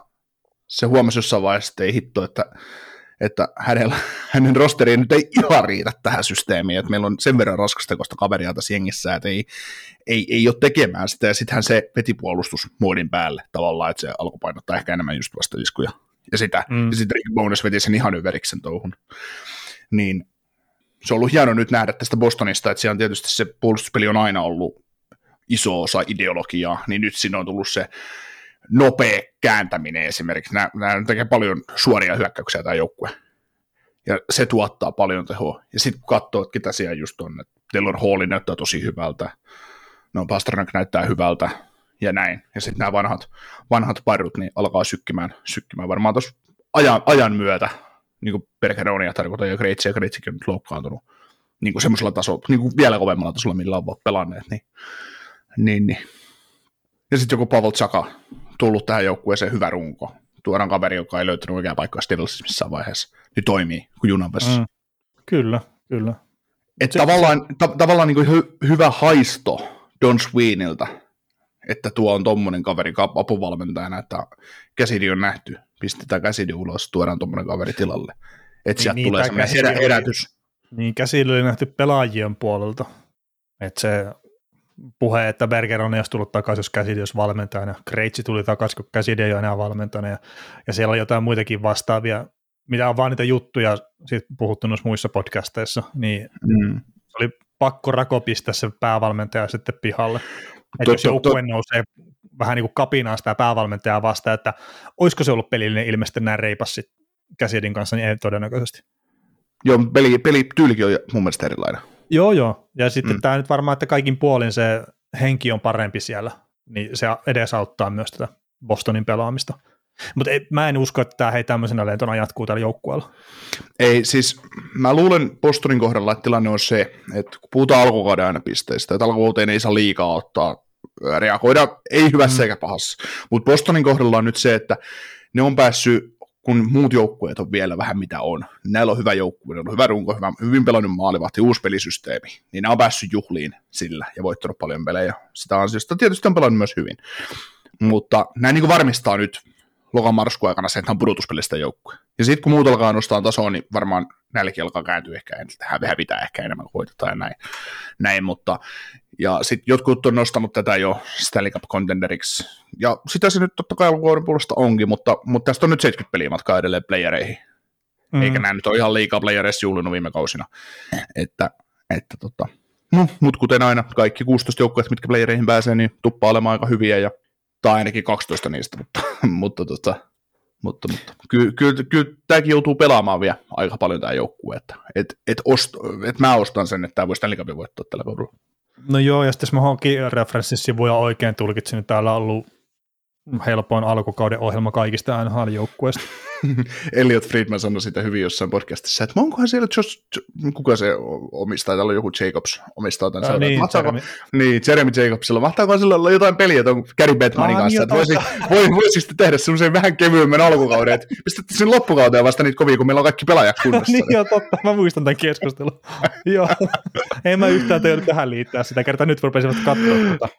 [0.68, 2.46] se huomasi jossain vaiheessa, että ei hitto, että,
[3.22, 3.96] että hänellä,
[4.34, 8.54] hänen rosteriin nyt ei ihan riitä tähän systeemiin, että meillä on sen verran raskastekosta kaveria
[8.54, 9.46] tässä jengissä, että ei,
[10.08, 14.38] ei, ei ole tekemään sitä, ja sittenhän se veti puolustusmuodin päälle tavallaan, että se alkoi
[14.42, 15.92] painottaa ehkä enemmän just vastaiskuja
[16.32, 16.90] ja sitä, Mm.
[16.90, 18.94] ja sitten Rick Bones veti sen ihan yveriksen touhun.
[19.92, 20.29] Niin
[21.02, 24.18] se on ollut hieno nyt nähdä tästä Bostonista, että siellä on tietysti se puolustuspeli on
[24.18, 24.86] aina ollut
[25.50, 27.90] iso osa ideologiaa, niin nyt siinä on tullut se
[28.70, 30.54] nopea kääntäminen esimerkiksi.
[30.54, 33.10] Nämä, nämä tekee paljon suoria hyökkäyksiä tämä joukkue.
[34.06, 35.64] Ja se tuottaa paljon tehoa.
[35.74, 39.30] Ja sitten kun katsoo, että ketä siellä just on, että Taylor Hall näyttää tosi hyvältä,
[40.14, 41.50] no Pasternak näyttää hyvältä,
[42.02, 42.44] ja näin.
[42.56, 43.30] Ja sitten nämä vanhat,
[43.70, 46.36] vanhat parrut niin alkaa sykkimään, sykkimään varmaan tuossa
[46.74, 47.70] ajan, ajan myötä,
[48.22, 51.04] niin kuin Bergeronia tarkoitan, ja Kreitsi ja Kreitsikin on nyt loukkaantunut
[51.62, 54.62] niin kuin semmoisella tasolla, niin kuin vielä kovemmalla tasolla, millä ovat pelanneet, niin,
[55.58, 56.00] niin, niin.
[57.12, 58.12] Ja sitten joku Pavel Tsaka
[58.60, 60.16] tullut tähän joukkueeseen hyvä runko.
[60.44, 63.18] Tuodaan kaveri, joka ei löytänyt oikeaa paikkaa Stivalsissa missään vaiheessa.
[63.36, 64.60] Nyt toimii kuin junan vessa.
[64.60, 64.66] Mm.
[65.26, 66.14] Kyllä, kyllä.
[66.82, 69.70] Et Se- tavallaan, ta- tavallaan niin kuin hy- hyvä haisto
[70.02, 70.88] Don Sweeniltä,
[71.70, 74.28] että tuo on tommonen kaveri apuvalmentajana, että
[74.76, 78.14] käsidi on nähty, pistetään käsidi ulos, tuodaan tommonen kaveri tilalle.
[78.66, 80.38] Että sieltä niin, tulee semmoinen herä- herätys.
[80.72, 82.86] Niin käsillä oli nähty pelaajien puolelta.
[83.62, 84.06] Että se
[85.00, 87.76] puhe, että Berger on jos tullut takaisin, jos käsidi olisi valmentajana.
[87.90, 90.08] Kreitsi tuli takaisin, kun käsidi ei ole enää valmentajana.
[90.08, 90.18] Ja,
[90.68, 92.26] ja siellä on jotain muitakin vastaavia,
[92.70, 96.82] mitä on vaan niitä juttuja sit puhuttu noissa muissa podcasteissa, niin Mm.
[97.20, 97.30] oli
[97.60, 100.20] pakko rako pistää se päävalmentaja sitten pihalle.
[100.80, 101.84] Että jos joukkue nousee
[102.40, 104.54] vähän niin kuin kapinaa sitä päävalmentajaa vastaan, että
[104.98, 106.86] olisiko se ollut pelillinen ilmeisesti näin reipas sit
[107.40, 108.80] käsidin kanssa, niin ei todennäköisesti.
[109.66, 111.82] Joo, peli, pelityylikin on mun mielestä erilainen.
[112.10, 112.70] Joo, joo.
[112.78, 113.18] Ja sitten Mm.
[113.18, 113.22] mm.
[113.22, 114.84] tämä nyt varmaan, että kaikin puolin se
[115.22, 116.32] henki on parempi siellä,
[116.70, 118.28] niin se edesauttaa myös tätä
[118.68, 119.54] Bostonin pelaamista.
[120.16, 123.12] Mutta mä en usko, että tämä hei tämmöisenä lentona jatkuu tällä joukkueella.
[123.80, 124.42] Ei, siis
[124.74, 126.82] mä luulen Bostonin kohdalla, että tilanne on se,
[127.16, 130.58] että kun puhutaan alkukauden aina pisteistä, että alkukauteen ei saa liikaa ottaa,
[131.20, 132.44] reagoida ei hyvässä Mm.
[132.44, 133.04] eikä pahassa.
[133.30, 134.78] Mutta Bostonin kohdalla on nyt se, että
[135.34, 139.56] ne on päässyt, kun muut joukkueet on vielä vähän mitä on, näillä on hyvä joukkue,
[139.56, 143.56] ne on hyvä runko, hyvä, hyvin pelannut maalivahti, uusi pelisysteemi, niin ne on päässyt juhliin
[143.72, 145.14] sillä ja voittanut paljon pelejä.
[145.34, 146.98] Sitä ansiosta tietysti on pelannut myös hyvin.
[147.82, 149.42] Mutta näin niin varmistaa nyt
[149.94, 151.96] lokan marskuun aikana se, että on pudotuspelistä joukkue.
[152.18, 155.36] Ja sitten kun muut alkaa nostaa tasoa, niin varmaan nälki alkaa kääntyä ehkä,
[155.88, 157.36] hävitää ehkä enemmän kuin voitetaan ja näin,
[158.00, 158.60] näin mutta
[159.20, 162.44] ja sitten jotkut on nostanut tätä jo Stanley Cup contenderiksi,
[162.80, 166.12] ja sitä se nyt totta kai alkuvuoden puolesta onkin, mutta, mutta tästä on nyt 70
[166.12, 167.38] peliä matkaa edelleen playereihin,
[168.12, 168.22] mm.
[168.22, 170.46] eikä nämä nyt ole ihan liikaa playereissa juhlinut viime kausina,
[171.16, 171.52] että,
[171.90, 172.48] että tota,
[172.92, 176.98] no, mutta kuten aina, kaikki 16 joukkueet, mitkä playereihin pääsee, niin tuppaa olemaan aika hyviä,
[176.98, 177.12] ja,
[177.62, 179.96] tai ainakin 12 niistä, mutta, mutta tota,
[180.64, 185.20] mutta, mutta kyllä, kyllä, kyllä tämäkin joutuu pelaamaan vielä aika paljon tämä joukkue, että et,
[185.28, 185.74] et ost,
[186.06, 188.49] et mä ostan sen, että tämä voisi Stanley Cupin voittaa tällä kaudella.
[188.90, 192.48] No joo, ja sitten jos mä hankin referenssisivuja oikein tulkitsin, niin täällä on ollut
[193.46, 196.29] helpoin alkukauden ohjelma kaikista NHL-joukkueista.
[196.94, 200.02] Elliot Friedman sanoi sitä hyvin jossain podcastissa, että onkohan siellä Josh,
[200.54, 200.96] kuka se
[201.32, 203.32] omistaa, täällä on joku Jacobs omistaa tämän.
[203.32, 204.02] Äh, niin, mahtaako, Jeremy.
[204.34, 205.40] niin, Jeremy Jacobsilla.
[205.40, 208.14] Mahtaako sillä olla jotain peliä tuon Gary Bettmanin ah, kanssa, niin, että voisi,
[208.56, 212.78] voi, voisi sitten tehdä semmoisen vähän kevyemmän alkukauden, että pistätte sen loppukauteen vasta niitä kovia,
[212.78, 213.92] kun meillä on kaikki pelaajat kunnossa.
[213.92, 215.82] niin joo, totta, mä muistan tämän keskustelun.
[216.26, 216.50] joo,
[217.26, 220.30] en mä yhtään teille tähän liittää sitä, kertaa nyt rupesivat katsoa tota.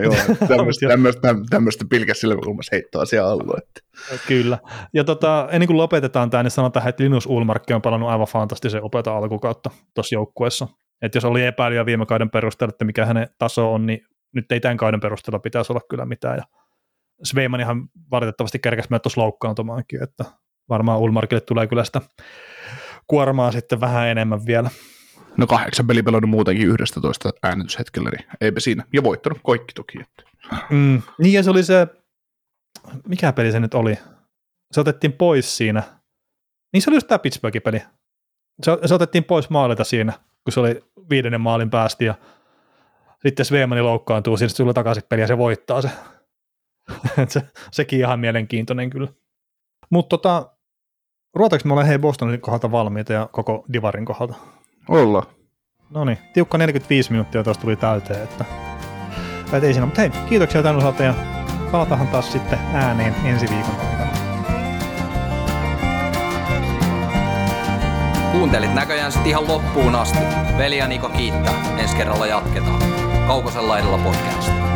[0.04, 0.14] joo,
[0.48, 3.54] tämmöistä, tämmöistä, tämmöistä pilkäs silmäkulmassa heittoa siellä.
[3.58, 3.80] Että.
[4.28, 4.58] Kyllä.
[4.94, 8.82] Ja tota, ennen kuin lopetetaan tämä, niin sanotaan, että Linus Ulmarkki on palannut aivan fantastisen
[8.82, 10.68] opeta alkukautta tuossa joukkueessa.
[11.02, 14.00] Että jos oli epäilyä viime kauden perusteella, että mikä hänen taso on, niin
[14.34, 16.36] nyt ei tämän kauden perusteella pitäisi olla kyllä mitään.
[16.36, 16.44] Ja
[17.22, 20.24] Sveiman ihan valitettavasti kerkäsi mennä tuossa loukkaantumaankin, että
[20.68, 22.00] varmaan Ulmarkille tulee kyllä sitä
[23.06, 24.70] kuormaa sitten vähän enemmän vielä.
[25.38, 28.84] No kahdeksan peli pelannut muutenkin 11 äänityshetkellä, niin eipä siinä.
[28.92, 29.98] Ja voittanut kaikki toki.
[30.70, 31.86] Mm, niin ja se oli se,
[33.08, 33.98] mikä peli se nyt oli?
[34.72, 35.82] Se otettiin pois siinä.
[36.72, 37.82] Niin se oli just tämä Pittsburghin peli.
[38.62, 40.12] Se, se otettiin pois maalilta siinä,
[40.44, 42.14] kun se oli viidennen maalin päästi ja
[43.26, 45.90] sitten Sveemani loukkaantuu, siinä tulee takaisin peli ja se voittaa se.
[47.28, 47.42] se
[47.72, 49.08] sekin ihan mielenkiintoinen kyllä.
[49.90, 50.50] Mutta tota,
[51.34, 54.34] ruotaanko me ollaan hei Bostonin kohdalta valmiita ja koko Divarin kohdalta?
[54.88, 55.22] Olla.
[55.90, 58.44] No niin, tiukka 45 minuuttia tuosta tuli täyteen, että,
[59.44, 59.86] että ei siinä.
[59.86, 61.14] Mutta hei, kiitoksia tämän osalta ja
[61.72, 64.06] palataan taas sitten ääneen ensi viikon aikana.
[68.32, 70.18] Kuuntelit näköjään sitten ihan loppuun asti.
[70.58, 71.78] Veli ja Niko kiittää.
[71.78, 72.82] Ensi kerralla jatketaan.
[73.26, 74.75] Kaukosella edellä podcast.